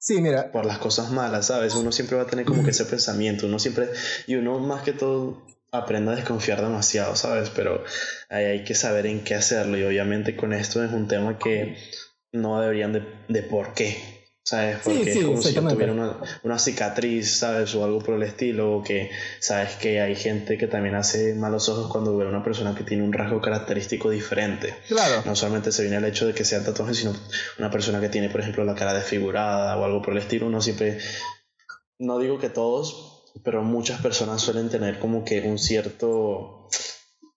Sí, 0.00 0.22
mira. 0.22 0.50
Por 0.50 0.64
las 0.64 0.78
cosas 0.78 1.10
malas, 1.10 1.48
¿sabes? 1.48 1.74
Uno 1.74 1.92
siempre 1.92 2.16
va 2.16 2.22
a 2.22 2.26
tener 2.26 2.46
como 2.46 2.64
que 2.64 2.70
ese 2.70 2.86
pensamiento, 2.86 3.46
uno 3.46 3.58
siempre, 3.58 3.90
y 4.26 4.34
uno 4.34 4.58
más 4.58 4.82
que 4.82 4.94
todo 4.94 5.42
aprende 5.72 6.12
a 6.12 6.16
desconfiar 6.16 6.62
demasiado, 6.62 7.14
¿sabes? 7.16 7.50
Pero 7.50 7.84
ahí 8.30 8.46
hay 8.46 8.64
que 8.64 8.74
saber 8.74 9.04
en 9.04 9.22
qué 9.22 9.34
hacerlo 9.34 9.78
y 9.78 9.84
obviamente 9.84 10.36
con 10.36 10.54
esto 10.54 10.82
es 10.82 10.90
un 10.90 11.06
tema 11.06 11.38
que 11.38 11.76
no 12.32 12.58
deberían 12.62 12.94
de, 12.94 13.04
de 13.28 13.42
por 13.42 13.74
qué, 13.74 14.19
¿sabes? 14.42 14.78
Porque 14.82 15.12
es 15.12 15.24
como 15.24 15.42
si 15.42 15.54
tuviera 15.54 15.92
una, 15.92 16.16
una, 16.42 16.58
cicatriz, 16.58 17.38
¿sabes? 17.38 17.74
O 17.74 17.84
algo 17.84 18.00
por 18.00 18.14
el 18.14 18.22
estilo, 18.22 18.76
o 18.76 18.82
que, 18.82 19.10
¿sabes? 19.38 19.76
Que 19.76 20.00
hay 20.00 20.16
gente 20.16 20.58
que 20.58 20.66
también 20.66 20.94
hace 20.94 21.34
malos 21.34 21.68
ojos 21.68 21.90
cuando 21.90 22.16
ve 22.16 22.26
a 22.26 22.28
una 22.28 22.42
persona 22.42 22.74
que 22.74 22.84
tiene 22.84 23.02
un 23.02 23.12
rasgo 23.12 23.40
característico 23.40 24.10
diferente. 24.10 24.74
Claro. 24.88 25.22
No 25.24 25.36
solamente 25.36 25.72
se 25.72 25.82
viene 25.82 25.98
el 25.98 26.04
hecho 26.04 26.26
de 26.26 26.34
que 26.34 26.44
sean 26.44 26.64
tatuajes, 26.64 26.96
sino 26.96 27.14
una 27.58 27.70
persona 27.70 28.00
que 28.00 28.08
tiene, 28.08 28.30
por 28.30 28.40
ejemplo, 28.40 28.64
la 28.64 28.74
cara 28.74 28.94
desfigurada 28.94 29.76
o 29.76 29.84
algo 29.84 30.02
por 30.02 30.14
el 30.14 30.18
estilo, 30.20 30.46
uno 30.46 30.60
siempre, 30.60 30.98
no 31.98 32.18
digo 32.18 32.38
que 32.38 32.48
todos, 32.48 33.30
pero 33.44 33.62
muchas 33.62 34.00
personas 34.00 34.40
suelen 34.40 34.70
tener 34.70 34.98
como 34.98 35.24
que 35.24 35.40
un 35.42 35.58
cierto... 35.58 36.68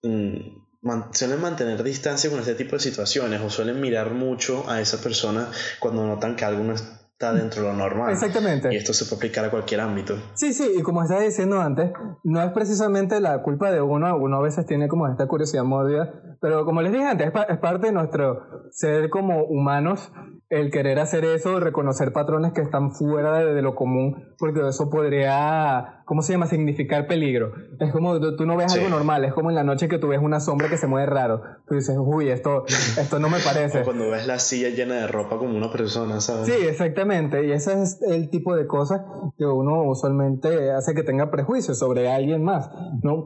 Mm, 0.01 0.62
suelen 1.12 1.42
mantener 1.42 1.84
distancia 1.84 2.30
con 2.30 2.40
este 2.40 2.56
tipo 2.56 2.75
de 2.75 2.82
situaciones 2.82 3.42
o 3.42 3.50
suelen 3.50 3.80
mirar 3.80 4.12
mucho 4.12 4.70
a 4.70 4.82
esa 4.82 5.02
persona 5.02 5.50
cuando 5.80 6.06
notan 6.06 6.36
que 6.36 6.46
algo 6.46 6.63
no 6.63 6.75
está 7.13 7.34
dentro 7.34 7.62
de 7.62 7.70
lo 7.70 7.74
normal. 7.75 8.12
Exactamente. 8.12 8.74
Y 8.74 8.77
esto 8.77 8.93
se 8.93 9.05
puede 9.05 9.17
aplicar 9.17 9.46
a 9.46 9.51
cualquier 9.51 9.82
ámbito. 9.82 10.15
Sí, 10.34 10.53
sí, 10.53 10.70
y 10.77 10.82
como 10.82 11.03
estaba 11.03 11.22
diciendo 11.22 11.62
antes, 11.62 11.91
no 12.24 12.41
es 12.41 12.51
precisamente 12.51 13.20
la 13.20 13.41
culpa 13.41 13.72
de 13.72 13.82
uno, 13.82 14.15
uno 14.17 14.38
a 14.38 14.41
veces 14.41 14.65
tiene 14.65 14.88
como 14.88 15.08
esta 15.08 15.27
curiosidad 15.27 15.63
mórbida, 15.63 16.12
pero 16.41 16.65
como 16.65 16.82
les 16.82 16.91
dije 16.91 17.05
antes, 17.05 17.32
es 17.50 17.58
parte 17.60 17.88
de 17.88 17.93
nuestro 17.93 18.67
ser 18.72 19.10
como 19.10 19.43
humanos 19.46 20.12
el 20.50 20.70
querer 20.70 21.00
hacer 21.00 21.25
eso, 21.25 21.60
reconocer 21.60 22.12
patrones 22.13 22.53
que 22.53 22.62
están 22.62 22.91
fuera 22.91 23.39
de, 23.39 23.62
lo 23.63 23.74
común, 23.74 24.36
porque 24.38 24.67
eso 24.67 24.89
podría, 24.89 26.03
¿cómo 26.05 26.22
se 26.22 26.34
llama?, 26.34 26.46
significar 26.46 27.08
peligro. 27.08 27.53
Es 27.79 27.91
como 27.91 28.20
tú, 28.20 28.46
no 28.46 28.55
ves 28.55 28.72
algo 28.75 28.89
normal, 28.89 29.25
es 29.25 29.34
como 29.34 29.50
en 29.50 29.55
la 29.55 29.63
noche 29.63 29.88
que 29.88 29.98
tú 29.98 30.10
ves 30.10 30.20
una 30.22 30.39
sombra 30.39 30.70
que 30.70 30.77
se 30.77 30.86
mueve 30.86 31.08
raro. 31.08 31.41
Tú 31.67 31.75
dices, 31.75 31.96
uy, 31.98 32.29
esto, 32.29 32.65
esto 32.67 33.20
no 33.20 33.29
me 33.29 33.39
parece. 33.43 33.82
o 33.82 33.84
cuando 33.84 34.12
ves 34.12 34.27
la 34.27 34.38
silla 34.38 34.70
llena 34.70 34.96
de 34.96 35.08
ropa 35.08 35.38
como 35.38 35.58
una 35.58 35.72
persona, 35.72 36.22
¿sabes? 36.22 36.46
Sí, 36.46 36.67
exactamente. 36.67 37.02
Y 37.43 37.51
ese 37.51 37.81
es 37.81 38.01
el 38.01 38.29
tipo 38.29 38.55
de 38.55 38.67
cosas 38.67 39.01
que 39.38 39.45
uno 39.45 39.83
usualmente 39.83 40.72
hace 40.72 40.93
que 40.93 41.03
tenga 41.03 41.31
prejuicios 41.31 41.79
sobre 41.79 42.12
alguien 42.12 42.43
más. 42.43 42.69
No, 43.01 43.25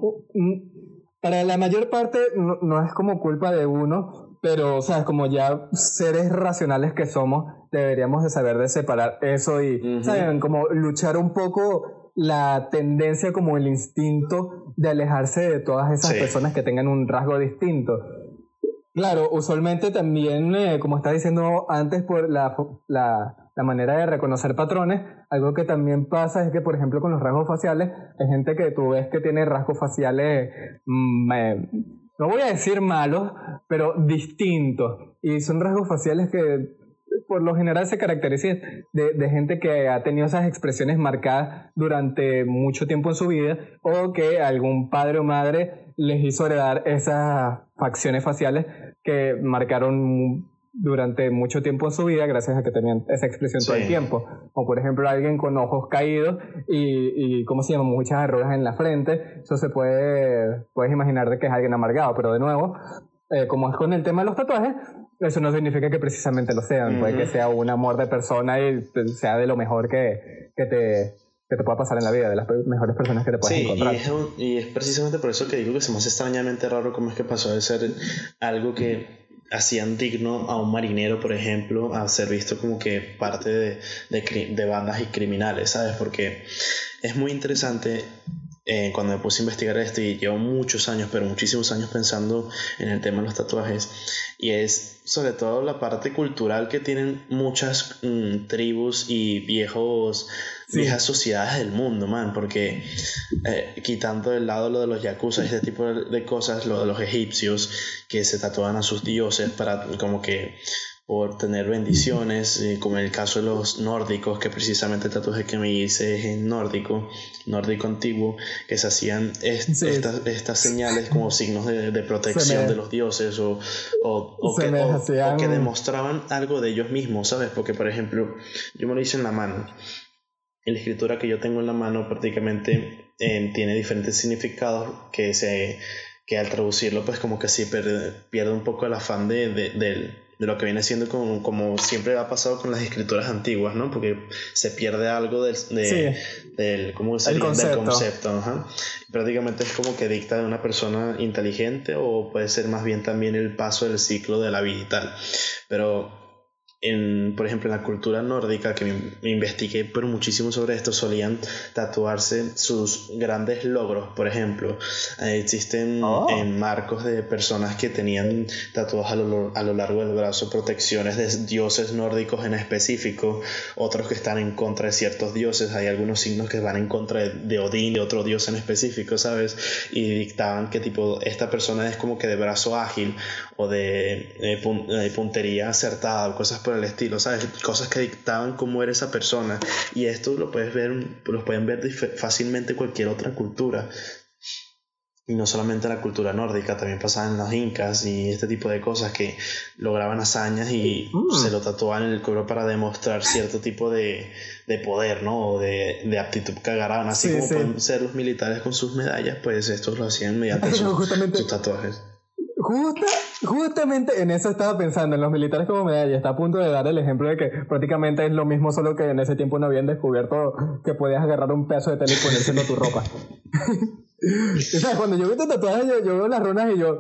para 1.22 1.44
la 1.44 1.58
mayor 1.58 1.90
parte 1.90 2.20
no, 2.36 2.58
no 2.62 2.86
es 2.86 2.94
como 2.94 3.20
culpa 3.20 3.52
de 3.52 3.66
uno, 3.66 4.38
pero, 4.42 4.78
o 4.78 4.82
sea, 4.82 5.04
como 5.04 5.26
ya 5.26 5.68
seres 5.74 6.32
racionales 6.32 6.94
que 6.94 7.06
somos, 7.06 7.54
deberíamos 7.72 8.24
de 8.24 8.30
saber 8.30 8.58
de 8.58 8.70
separar 8.70 9.18
eso 9.22 9.62
y, 9.62 10.04
¿saben? 10.04 10.40
Como 10.40 10.68
luchar 10.70 11.18
un 11.18 11.34
poco 11.34 12.12
la 12.16 12.70
tendencia, 12.72 13.34
como 13.34 13.58
el 13.58 13.68
instinto 13.68 14.74
de 14.76 14.90
alejarse 14.90 15.50
de 15.50 15.60
todas 15.60 15.92
esas 15.92 16.14
personas 16.14 16.54
que 16.54 16.64
tengan 16.64 16.88
un 16.88 17.08
rasgo 17.08 17.38
distinto. 17.40 17.94
Claro, 18.94 19.30
usualmente 19.32 19.92
también, 19.92 20.56
eh, 20.56 20.80
como 20.80 20.98
estaba 20.98 21.14
diciendo 21.14 21.68
antes, 21.70 22.04
por 22.04 22.30
la, 22.30 22.56
la, 22.88 23.47
la, 23.58 23.64
manera 23.64 23.98
de 23.98 24.06
reconocer 24.06 24.56
patrones, 24.56 25.02
algo 25.30 25.54
que 25.54 25.64
también 25.64 26.06
pasa 26.06 26.46
es 26.46 26.52
que, 26.52 26.62
por 26.62 26.76
ejemplo, 26.76 27.02
con 27.02 27.12
los 27.12 27.22
rasgos 27.22 27.48
faciales, 27.48 27.92
hay 28.20 28.28
gente 28.28 28.56
que 28.56 28.72
tú 28.72 28.90
ves 28.90 29.08
que 29.12 29.20
tiene 29.20 29.46
rasgos 29.46 29.80
faciales, 29.80 30.52
mm, 30.86 31.32
eh, 31.32 31.70
no 32.20 32.30
voy 32.30 32.42
a 32.42 32.48
decir 32.48 32.82
malos, 32.82 33.32
pero 33.68 33.94
distintos. 34.06 35.16
Y 35.22 35.42
son 35.42 35.60
rasgos 35.60 35.88
faciales 35.88 36.30
que 36.32 36.76
por 37.28 37.42
lo 37.42 37.56
general 37.56 37.86
se 37.88 37.98
caracterizan 37.98 38.60
de, 38.94 39.14
de, 39.14 39.30
gente 39.30 39.60
que 39.60 39.90
ha 39.90 40.04
tenido 40.04 40.28
esas 40.28 40.48
expresiones 40.48 40.98
marcadas 40.98 41.72
durante 41.76 42.46
mucho 42.46 42.88
tiempo 42.88 43.10
en 43.10 43.16
su 43.16 43.28
vida 43.28 43.58
o 43.82 44.14
que 44.14 44.42
algún 44.42 44.90
padre 44.90 45.20
o 45.20 45.24
madre 45.24 45.88
les 45.98 46.24
hizo 46.24 46.46
heredar 46.46 46.84
esas 46.86 47.60
facciones 47.76 48.24
faciales 48.24 48.66
que 49.04 49.36
marcaron 49.42 50.48
durante 50.80 51.32
mucho 51.32 51.62
tiempo 51.62 51.88
en 51.88 51.92
su 51.92 52.06
vida 52.06 52.26
gracias 52.28 52.58
a 52.58 52.64
que 52.64 52.72
tenían 52.72 53.04
esa 53.10 53.26
expresión 53.26 53.64
todo 53.66 53.76
el 53.76 53.88
tiempo. 53.88 54.26
O 54.54 54.66
por 54.66 54.80
ejemplo 54.80 55.10
alguien 55.10 55.38
con 55.38 55.58
ojos 55.58 55.88
caídos 55.90 56.38
y, 56.68 57.40
y 57.40 57.46
¿cómo 57.46 57.64
se 57.64 57.74
llama? 57.74 57.86
Muchas 57.86 58.20
arrugas 58.20 58.54
en 58.54 58.64
la 58.64 58.74
frente. 58.74 59.42
Eso 59.42 59.58
se 59.58 59.70
puede, 59.70 60.66
puedes 60.74 60.92
imaginar 60.92 61.30
de 61.30 61.40
que 61.40 61.48
es 61.48 61.52
alguien 61.52 61.74
amargado, 61.74 62.14
pero 62.16 62.32
de 62.34 62.40
nuevo, 62.40 62.76
eh, 63.30 63.48
como 63.48 63.70
es 63.70 63.76
con 63.76 63.94
el 63.94 64.04
tema 64.04 64.22
de 64.22 64.28
los 64.28 64.36
tatuajes, 64.36 64.76
eso 65.20 65.40
no 65.40 65.52
significa 65.52 65.90
que 65.90 66.00
precisamente 66.00 66.54
lo 66.54 66.62
sean. 66.62 67.00
Puede 67.00 67.18
que 67.18 67.26
sea 67.26 67.50
un 67.50 67.70
amor 67.70 67.98
de 67.98 68.08
persona 68.08 68.60
y 68.60 68.84
sea 69.16 69.38
de 69.38 69.48
lo 69.48 69.58
mejor 69.58 69.90
que, 69.90 70.52
que 70.56 70.66
te 70.66 71.16
que 71.50 71.56
te 71.56 71.64
pueda 71.64 71.78
pasar 71.78 71.98
en 71.98 72.04
la 72.04 72.12
vida, 72.12 72.30
de 72.30 72.36
las 72.36 72.46
mejores 72.66 72.96
personas 72.96 73.24
que 73.24 73.32
te 73.32 73.38
puedas 73.38 73.58
encontrar. 73.58 73.94
Y 73.94 73.98
es, 73.98 74.12
y 74.38 74.58
es 74.58 74.66
precisamente 74.66 75.18
por 75.18 75.30
eso 75.30 75.48
que 75.48 75.56
digo 75.56 75.74
que 75.74 75.82
se 75.82 75.94
me 75.94 75.98
hace 75.98 76.10
extrañamente 76.10 76.68
raro 76.68 76.92
cómo 76.92 77.10
es 77.10 77.16
que 77.16 77.24
pasó 77.24 77.54
de 77.54 77.62
ser 77.62 77.90
algo 78.42 78.76
que 78.76 79.27
hacían 79.52 79.98
digno 79.98 80.50
a 80.50 80.62
un 80.62 80.72
marinero, 80.72 81.20
por 81.20 81.34
ejemplo, 81.34 81.94
a 81.94 82.08
ser 82.08 82.30
visto 82.30 82.58
como 82.58 82.80
que 82.80 83.00
parte 83.02 83.50
de, 83.50 83.80
de, 84.10 84.66
bandas 84.66 85.02
y 85.02 85.06
criminales, 85.06 85.72
¿sabes? 85.72 85.96
Porque 85.98 86.44
es 87.02 87.16
muy 87.16 87.32
interesante 87.32 88.04
eh, 88.66 88.92
cuando 88.94 89.14
me 89.14 89.24
puse 89.24 89.42
a 89.42 89.44
investigar 89.44 89.78
esto 89.78 90.02
y 90.02 90.18
llevo 90.18 90.38
muchos 90.38 90.90
años, 90.90 91.10
pero 91.12 91.26
muchísimos 91.26 91.72
años 91.72 91.90
pensando 91.90 92.50
en 92.80 92.90
el 92.90 93.00
tema 93.00 93.22
de 93.22 93.28
los 93.28 93.36
tatuajes, 93.36 93.90
y 94.38 94.50
es 94.50 95.00
sobre 95.06 95.32
todo 95.32 95.62
la 95.62 95.80
parte 95.80 96.12
cultural 96.12 96.68
que 96.68 96.82
tienen 96.82 97.24
muchas 97.30 98.00
mm, 98.02 98.48
tribus 98.48 99.06
y 99.08 99.40
viejos, 99.40 100.28
viejas 100.74 101.04
sociedades 101.04 101.60
del 101.60 101.72
mundo, 101.72 102.08
man, 102.08 102.34
porque 102.34 102.84
eh, 103.46 103.82
quitando 103.84 104.32
del 104.32 104.48
lado 104.48 104.70
lo 104.70 104.82
de 104.82 104.88
los 104.88 105.02
yakuza 105.02 105.44
y 105.44 105.46
este 105.46 105.62
tipo 105.62 105.86
de 105.86 106.26
cosas, 106.26 106.66
lo 106.66 106.80
de 106.80 106.86
los 106.86 107.00
egipcios 107.00 107.70
que 108.10 108.24
se 108.24 108.40
tatuaban 108.40 108.76
a 108.76 108.84
sus 108.84 109.04
dioses 109.04 109.50
para 109.52 109.88
como 109.98 110.22
que 110.22 110.56
por 111.08 111.38
tener 111.38 111.70
bendiciones, 111.70 112.60
eh, 112.60 112.80
como 112.82 112.98
en 112.98 113.06
el 113.06 113.12
caso 113.12 113.40
de 113.40 113.46
los 113.46 113.80
nórdicos, 113.80 114.40
que 114.40 114.50
precisamente 114.50 115.08
el 115.08 115.14
tatuaje 115.14 115.46
que 115.46 115.58
me 115.58 115.72
hice 115.72 116.20
es 116.20 116.26
en 116.26 116.50
nórdico, 116.50 117.10
nórdico 117.46 117.88
antiguo, 117.88 118.36
que 118.68 118.78
se 118.78 118.88
hacían 118.88 119.32
estas, 119.42 119.84
estas 120.26 120.60
señales 120.60 121.08
como 121.08 121.32
signos 121.32 121.66
de, 121.66 121.92
de 121.92 122.04
protección 122.04 122.68
de 122.68 122.76
los 122.76 122.90
dioses 122.90 123.40
o, 123.40 123.58
o, 124.04 124.38
o, 124.38 124.56
que, 124.58 124.68
o, 124.68 125.38
que, 125.38 125.48
demostraban 125.48 126.24
algo 126.28 126.60
de 126.60 126.72
ellos 126.72 126.90
mismos, 126.90 127.30
¿sabes? 127.30 127.52
Porque, 127.56 127.74
por 127.74 127.88
ejemplo, 127.88 128.36
yo 128.74 128.88
me 128.90 128.94
lo 128.94 129.00
hice 129.00 129.16
en 129.16 129.24
la 129.24 129.32
mano. 129.32 129.66
La 130.72 130.78
escritura 130.78 131.18
que 131.18 131.28
yo 131.28 131.40
tengo 131.40 131.60
en 131.60 131.68
la 131.68 131.74
mano 131.74 132.08
prácticamente 132.08 133.12
eh, 133.20 133.52
tiene 133.54 133.76
diferentes 133.76 134.18
significados 134.18 134.94
que 135.12 135.34
se 135.34 135.80
que 136.26 136.38
al 136.38 136.50
traducirlo 136.50 137.06
pues 137.06 137.20
como 137.20 137.40
que 137.40 137.48
sí 137.48 137.66
pierde, 137.66 138.12
pierde 138.30 138.52
un 138.52 138.66
poco 138.66 138.86
el 138.86 138.94
afán 138.94 139.30
de, 139.30 139.48
de, 139.48 139.70
del 139.70 140.14
de 140.40 140.46
lo 140.46 140.58
que 140.58 140.66
viene 140.66 140.84
siendo 140.84 141.10
como, 141.10 141.42
como, 141.42 141.78
siempre 141.78 142.16
ha 142.18 142.30
pasado 142.30 142.60
con 142.60 142.70
las 142.70 142.82
escrituras 142.82 143.28
antiguas, 143.28 143.76
¿no? 143.76 143.90
Porque 143.90 144.20
se 144.54 144.70
pierde 144.70 145.10
algo 145.10 145.44
del, 145.44 145.56
del, 146.56 146.94
¿cómo 146.94 147.18
del 147.18 147.40
concepto. 147.40 148.66
Prácticamente 149.12 149.64
es 149.64 149.72
como 149.74 149.96
que 149.98 150.08
dicta 150.08 150.38
de 150.38 150.46
una 150.46 150.62
persona 150.62 151.16
inteligente 151.18 151.96
o 151.96 152.30
puede 152.32 152.50
ser 152.50 152.68
más 152.68 152.84
bien 152.84 153.02
también 153.02 153.34
el 153.34 153.56
paso 153.56 153.88
del 153.90 153.98
ciclo 153.98 154.40
de 154.40 154.52
la 154.52 154.62
vida 154.62 154.82
y 154.82 154.86
tal. 154.86 155.16
Pero 155.68 156.27
en, 156.80 157.34
por 157.36 157.48
ejemplo, 157.48 157.72
en 157.72 157.78
la 157.78 157.84
cultura 157.84 158.22
nórdica, 158.22 158.76
que 158.76 158.86
me, 158.86 159.32
investigué 159.32 159.84
por 159.84 160.06
muchísimo 160.06 160.52
sobre 160.52 160.76
esto, 160.76 160.92
solían 160.92 161.40
tatuarse 161.74 162.56
sus 162.56 163.10
grandes 163.16 163.66
logros. 163.66 164.10
Por 164.16 164.28
ejemplo, 164.28 164.78
eh, 165.20 165.40
existen 165.40 166.04
oh. 166.04 166.28
en 166.30 166.60
marcos 166.60 167.04
de 167.04 167.24
personas 167.24 167.78
que 167.78 167.90
tenían 167.90 168.46
tatuados 168.74 169.12
a 169.12 169.16
lo, 169.16 169.52
a 169.56 169.64
lo, 169.64 169.74
largo 169.74 170.06
del 170.06 170.16
brazo 170.16 170.52
protecciones 170.52 171.18
de 171.18 171.46
dioses 171.46 171.94
nórdicos 171.94 172.46
en 172.46 172.54
específico, 172.54 173.42
otros 173.76 174.08
que 174.08 174.14
están 174.14 174.38
en 174.38 174.52
contra 174.52 174.88
de 174.88 174.92
ciertos 174.92 175.34
dioses. 175.34 175.74
Hay 175.74 175.88
algunos 175.88 176.20
signos 176.20 176.48
que 176.48 176.60
van 176.60 176.78
en 176.78 176.88
contra 176.88 177.22
de, 177.22 177.30
de 177.30 177.58
Odín, 177.58 177.96
de 177.96 178.02
otro 178.02 178.24
dios 178.24 178.48
en 178.50 178.56
específico, 178.56 179.18
¿sabes? 179.18 179.58
Y 179.92 180.08
dictaban 180.10 180.70
que 180.70 180.80
tipo, 180.80 181.20
esta 181.24 181.50
persona 181.50 181.90
es 181.90 181.98
como 181.98 182.20
que 182.20 182.28
de 182.28 182.36
brazo 182.36 182.76
ágil 182.76 183.16
o 183.56 183.68
de, 183.68 184.36
de 184.40 185.12
puntería 185.16 185.70
acertada 185.70 186.30
o 186.30 186.36
cosas 186.36 186.60
por 186.68 186.76
el 186.76 186.84
estilo, 186.84 187.18
¿sabes? 187.18 187.48
Cosas 187.64 187.88
que 187.88 188.02
dictaban 188.02 188.58
cómo 188.58 188.84
era 188.84 188.92
esa 188.92 189.10
persona. 189.10 189.58
Y 189.96 190.08
esto 190.08 190.34
lo 190.34 190.52
puedes 190.52 190.74
ver, 190.74 190.92
lo 191.26 191.46
pueden 191.46 191.66
ver 191.66 191.90
fácilmente 192.18 192.76
cualquier 192.76 193.08
otra 193.08 193.34
cultura. 193.34 193.90
Y 195.26 195.36
no 195.36 195.48
solamente 195.48 195.88
la 195.88 196.02
cultura 196.02 196.34
nórdica, 196.34 196.76
también 196.76 197.00
pasaba 197.00 197.30
en 197.30 197.38
los 197.38 197.54
incas 197.54 198.06
y 198.06 198.32
este 198.32 198.48
tipo 198.48 198.68
de 198.68 198.82
cosas 198.82 199.14
que 199.14 199.38
lograban 199.78 200.20
hazañas 200.20 200.70
y 200.70 201.10
mm. 201.14 201.42
se 201.42 201.52
lo 201.52 201.62
tatuaban 201.62 202.04
en 202.04 202.12
el 202.12 202.22
cuerpo 202.22 202.46
para 202.46 202.66
demostrar 202.66 203.24
cierto 203.24 203.60
tipo 203.60 203.90
de, 203.90 204.30
de 204.68 204.80
poder, 204.80 205.24
¿no? 205.24 205.52
O 205.52 205.60
de, 205.60 206.02
de 206.04 206.20
aptitud 206.20 206.56
que 206.56 206.72
agarraban. 206.72 207.08
Así 207.08 207.32
como 207.32 207.48
pueden 207.48 207.80
ser 207.80 208.02
los 208.02 208.14
militares 208.14 208.62
con 208.62 208.74
sus 208.74 208.94
medallas, 208.96 209.38
pues 209.42 209.70
estos 209.70 209.98
lo 209.98 210.08
hacían 210.08 210.38
mediante 210.38 210.70
sus 210.74 211.48
tatuajes. 211.48 212.02
Justa, 212.68 213.06
justamente 213.46 214.22
en 214.22 214.30
eso 214.30 214.50
estaba 214.50 214.78
pensando, 214.78 215.16
en 215.16 215.22
los 215.22 215.32
militares 215.32 215.68
como 215.68 215.86
medalla. 215.86 216.18
Está 216.18 216.30
a 216.30 216.36
punto 216.36 216.58
de 216.58 216.70
dar 216.70 216.86
el 216.86 216.98
ejemplo 216.98 217.30
de 217.30 217.38
que 217.38 217.50
prácticamente 217.70 218.26
es 218.26 218.34
lo 218.34 218.44
mismo, 218.44 218.74
solo 218.74 218.94
que 218.98 219.10
en 219.10 219.22
ese 219.22 219.38
tiempo 219.38 219.58
no 219.58 219.68
habían 219.68 219.86
descubierto 219.86 220.54
que 220.84 220.94
podías 220.94 221.24
agarrar 221.24 221.50
un 221.54 221.70
pedazo 221.70 221.92
de 221.92 221.98
tela 221.98 222.12
y 222.12 222.22
ponérselo 222.22 222.60
a 222.60 222.66
tu 222.66 222.76
ropa. 222.76 223.04
Cuando 224.98 225.16
yo 225.16 225.28
veo 225.28 225.38
tu 225.38 225.48
tatuaje, 225.48 225.88
yo, 226.04 226.18
veo 226.18 226.28
las 226.28 226.44
runas 226.44 226.70
y 226.76 226.78
yo. 226.78 227.00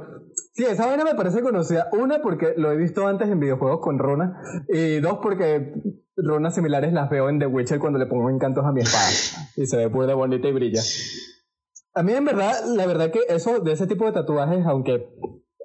Sí, 0.53 0.63
esa 0.63 0.85
vaina 0.85 1.03
me 1.03 1.15
parece 1.15 1.41
conocida. 1.41 1.89
Una, 1.91 2.21
porque 2.21 2.53
lo 2.55 2.71
he 2.71 2.77
visto 2.77 3.05
antes 3.05 3.27
en 3.27 3.41
videojuegos 3.41 3.81
con 3.81 3.99
runas. 3.99 4.37
Y 4.69 5.01
dos, 5.01 5.19
porque 5.21 5.73
runas 6.15 6.55
similares 6.55 6.93
las 6.93 7.09
veo 7.09 7.27
en 7.27 7.39
The 7.39 7.47
Witcher 7.47 7.79
cuando 7.79 7.99
le 7.99 8.05
pongo 8.05 8.29
encantos 8.29 8.63
a 8.63 8.71
mi 8.71 8.79
espada. 8.79 9.09
Y 9.57 9.65
se 9.65 9.75
ve 9.75 9.89
pura 9.89 10.15
bonita 10.15 10.47
y 10.47 10.53
brilla. 10.53 10.81
A 11.93 12.03
mí, 12.03 12.13
en 12.13 12.23
verdad, 12.23 12.53
la 12.67 12.85
verdad 12.85 13.11
que 13.11 13.19
eso, 13.27 13.59
de 13.59 13.73
ese 13.73 13.85
tipo 13.85 14.05
de 14.05 14.13
tatuajes, 14.13 14.65
aunque 14.65 15.09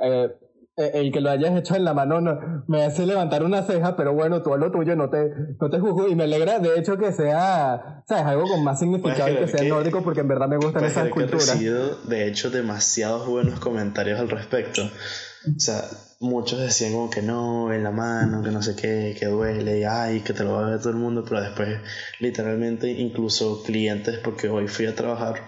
eh, 0.02 0.36
eh, 0.74 0.90
el 0.94 1.12
que 1.12 1.20
lo 1.20 1.30
hayas 1.30 1.54
hecho 1.54 1.76
en 1.76 1.84
la 1.84 1.92
mano 1.92 2.22
no, 2.22 2.64
me 2.66 2.82
hace 2.82 3.04
levantar 3.04 3.44
una 3.44 3.62
ceja, 3.62 3.94
pero 3.94 4.14
bueno, 4.14 4.42
tú 4.42 4.54
a 4.54 4.56
lo 4.56 4.72
tuyo 4.72 4.96
no 4.96 5.10
te, 5.10 5.30
no 5.60 5.68
te 5.68 5.78
juzgo 5.78 6.08
y 6.08 6.14
me 6.14 6.24
alegra 6.24 6.60
de 6.60 6.78
hecho 6.78 6.96
que 6.96 7.12
sea, 7.12 8.02
¿sabes? 8.08 8.24
Algo 8.24 8.48
con 8.48 8.64
más 8.64 8.78
significado 8.78 9.30
y 9.30 9.36
que 9.36 9.48
sea 9.48 9.68
nórdico 9.68 10.02
porque 10.02 10.20
en 10.20 10.28
verdad 10.28 10.48
me 10.48 10.56
gustan 10.56 10.84
esas 10.84 11.10
culturas. 11.10 11.46
He 11.48 11.52
recibido, 11.52 11.96
de 12.04 12.26
hecho, 12.26 12.50
demasiados 12.50 13.26
buenos 13.26 13.60
comentarios 13.60 14.18
al 14.18 14.30
respecto. 14.30 14.82
O 14.84 15.60
sea, 15.60 15.82
muchos 16.20 16.60
decían 16.60 16.92
como 16.92 17.10
que 17.10 17.20
no, 17.20 17.70
en 17.70 17.84
la 17.84 17.90
mano, 17.90 18.42
que 18.42 18.50
no 18.50 18.62
sé 18.62 18.74
qué, 18.74 19.14
que 19.18 19.26
duele, 19.26 19.80
y 19.80 19.84
ay, 19.84 20.20
que 20.20 20.32
te 20.32 20.42
lo 20.42 20.52
va 20.52 20.66
a 20.66 20.70
ver 20.70 20.78
todo 20.78 20.90
el 20.90 20.96
mundo, 20.96 21.22
pero 21.28 21.42
después, 21.42 21.80
literalmente, 22.18 22.88
incluso 22.90 23.62
clientes, 23.62 24.20
porque 24.24 24.48
hoy 24.48 24.68
fui 24.68 24.86
a 24.86 24.94
trabajar, 24.94 25.42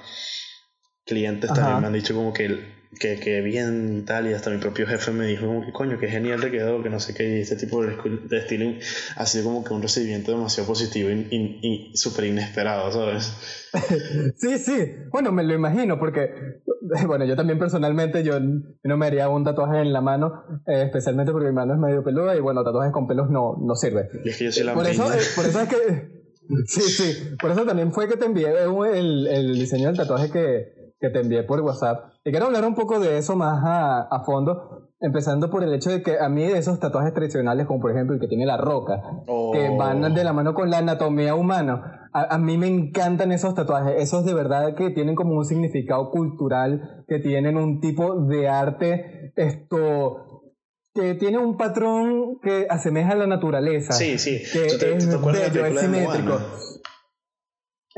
clientes 1.06 1.50
también 1.50 1.80
me 1.80 1.86
han 1.86 1.92
dicho 1.94 2.14
como 2.14 2.34
que 2.34 2.73
que, 2.98 3.18
que 3.18 3.40
bien 3.40 3.98
y 3.98 4.02
tal, 4.02 4.28
y 4.28 4.33
hasta 4.33 4.50
mi 4.50 4.59
propio 4.59 4.87
jefe 4.87 5.11
me 5.11 5.26
dijo 5.26 5.46
como 5.46 5.64
que 5.64 5.72
coño, 5.72 5.98
que 5.98 6.09
genial 6.09 6.40
te 6.40 6.50
quedó, 6.50 6.83
que 6.83 6.90
no 6.90 7.00
sé 7.00 7.14
qué, 7.14 7.38
y 7.38 7.40
este 7.40 7.57
tipo 7.57 7.85
de, 7.85 7.96
de 8.28 8.38
estilo 8.38 8.70
ha 9.16 9.26
sido 9.26 9.44
como 9.44 9.64
que 9.64 9.74
un 9.74 9.83
recibimiento 9.83 10.33
demasiado 10.33 10.68
positivo 10.68 11.11
y, 11.11 11.28
y, 11.62 11.96
súper 11.96 12.26
inesperado, 12.26 12.90
¿sabes? 12.92 13.33
sí, 14.37 14.59
sí, 14.59 14.94
bueno, 15.11 15.33
me 15.33 15.42
lo 15.42 15.54
imagino, 15.54 15.98
porque, 15.98 16.62
bueno, 17.07 17.24
yo 17.24 17.37
también 17.37 17.59
personalmente, 17.59 18.22
yo 18.22 18.38
no 18.40 18.96
me 18.96 19.07
haría 19.07 19.28
un 19.28 19.44
tatuaje 19.44 19.80
en 19.80 19.92
la 19.92 20.00
mano, 20.00 20.44
eh, 20.66 20.83
especialmente 20.85 21.33
porque 21.33 21.48
mi 21.48 21.54
mano 21.54 21.74
es 21.74 21.80
medio 21.80 22.04
peluda, 22.04 22.37
y 22.37 22.40
bueno, 22.40 22.64
tatuajes 22.64 22.92
con 22.92 23.07
pelos 23.07 23.30
no, 23.30 23.57
no 23.61 23.74
sirve. 23.74 24.09
Y 24.24 24.28
es 24.28 24.37
que 24.37 24.44
yo 24.44 24.52
soy 24.52 24.64
la 24.64 24.74
por 24.74 24.87
eso, 24.87 25.12
eh, 25.12 25.18
por 25.37 25.46
eso 25.46 25.61
es 25.61 25.68
que... 25.68 26.14
Sí, 26.66 26.83
sí, 26.83 27.37
por 27.40 27.52
eso 27.52 27.64
también 27.64 27.90
fue 27.90 28.07
que 28.07 28.18
te 28.18 28.26
envié 28.26 28.48
el, 28.50 29.26
el 29.28 29.54
diseño 29.54 29.87
del 29.87 29.96
tatuaje 29.96 30.30
que, 30.30 30.73
que 31.00 31.11
te 31.11 31.20
envié 31.20 31.42
por 31.42 31.61
WhatsApp. 31.61 32.12
Y 32.24 32.30
quiero 32.30 32.46
hablar 32.46 32.64
un 32.64 32.74
poco 32.74 32.98
de 32.98 33.18
eso 33.18 33.37
más 33.37 33.62
a, 33.64 34.02
a, 34.02 34.24
fondo, 34.24 34.88
empezando 35.00 35.50
por 35.50 35.62
el 35.62 35.74
hecho 35.74 35.90
de 35.90 36.02
que 36.02 36.18
a 36.18 36.28
mí 36.28 36.44
esos 36.44 36.80
tatuajes 36.80 37.12
tradicionales, 37.12 37.66
como 37.66 37.80
por 37.80 37.90
ejemplo 37.90 38.14
el 38.14 38.20
que 38.20 38.28
tiene 38.28 38.46
la 38.46 38.57
roca, 38.57 39.02
que 39.26 39.68
oh. 39.68 39.76
van 39.76 40.14
de 40.14 40.24
la 40.24 40.33
mano 40.33 40.54
con 40.54 40.70
la 40.70 40.78
anatomía 40.78 41.35
humana, 41.35 42.09
a, 42.12 42.38
mí 42.38 42.57
me 42.57 42.68
encantan 42.68 43.33
esos 43.33 43.54
tatuajes, 43.54 44.00
esos 44.00 44.24
de 44.24 44.35
verdad 44.35 44.76
que 44.76 44.90
tienen 44.90 45.16
como 45.16 45.35
un 45.35 45.44
significado 45.44 46.11
cultural, 46.11 47.04
que 47.09 47.18
tienen 47.18 47.57
un 47.57 47.80
tipo 47.80 48.26
de 48.26 48.48
arte, 48.48 49.33
esto, 49.35 50.52
que 50.94 51.14
tiene 51.14 51.38
un 51.38 51.57
patrón 51.57 52.38
que 52.40 52.66
asemeja 52.70 53.12
a 53.12 53.16
la 53.16 53.26
naturaleza. 53.26 53.92
Sí, 53.94 54.16
sí. 54.18 54.40
Que 54.52 54.66
es 54.66 54.78
bello, 54.78 55.66
es 55.66 55.80
simétrico. 55.80 56.40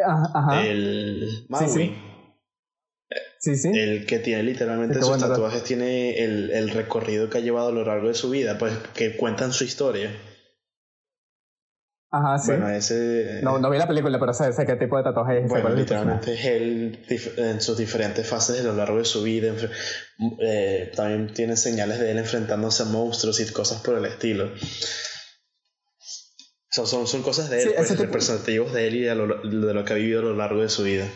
Ajá, 0.05 0.67
El 0.67 1.47
Maui. 1.51 1.69
Sí, 1.69 1.75
sí. 1.75 1.95
El 3.45 4.07
que 4.07 4.19
tiene 4.19 4.43
literalmente 4.43 5.01
sus 5.01 5.19
tatuajes, 5.19 5.63
tiene 5.63 6.19
el, 6.25 6.51
el, 6.51 6.71
recorrido 6.71 7.29
que 7.29 7.39
ha 7.39 7.41
llevado 7.41 7.69
a 7.69 7.73
lo 7.73 7.85
largo 7.85 8.09
de 8.09 8.15
su 8.15 8.31
vida, 8.31 8.59
pues 8.59 8.73
que 8.95 9.17
cuentan 9.17 9.53
su 9.53 9.65
historia. 9.65 10.11
Ajá, 12.11 12.39
sí. 12.39 12.53
Bueno, 12.53 12.71
ese. 12.71 13.41
No, 13.43 13.59
no 13.59 13.69
vi 13.69 13.79
la 13.79 13.87
película, 13.87 14.19
pero 14.19 14.33
sé, 14.33 14.53
sé 14.53 14.65
qué 14.65 14.77
tipo 14.77 14.97
de 14.97 15.03
tatuaje 15.03 15.41
es. 15.41 15.49
Bueno, 15.49 15.71
literalmente 15.71 16.35
es 16.35 16.45
él 16.45 17.05
en 17.37 17.61
sus 17.61 17.77
diferentes 17.77 18.27
fases 18.27 18.61
a 18.61 18.65
lo 18.65 18.75
largo 18.75 18.99
de 18.99 19.05
su 19.05 19.23
vida. 19.23 19.53
Eh, 20.41 20.93
también 20.95 21.33
tiene 21.35 21.57
señales 21.57 21.99
de 21.99 22.13
él 22.13 22.19
enfrentándose 22.19 22.85
a 22.85 22.87
monstruos 22.87 23.41
y 23.41 23.53
cosas 23.53 23.83
por 23.83 23.99
el 23.99 24.05
estilo. 24.07 24.51
Son, 26.71 26.87
son, 26.87 27.07
son 27.07 27.23
cosas 27.23 27.51
de 27.51 27.63
él, 27.63 27.73
pues, 27.77 27.99
representativos 27.99 28.73
de 28.73 28.87
él 28.87 28.95
y 28.97 29.01
de 29.03 29.15
lo 29.15 29.85
que 29.85 29.93
ha 29.93 29.97
vivido 29.97 30.21
a 30.21 30.25
lo 30.25 30.35
largo 30.35 30.63
de 30.63 30.69
su 30.69 30.85
vida. 30.85 31.07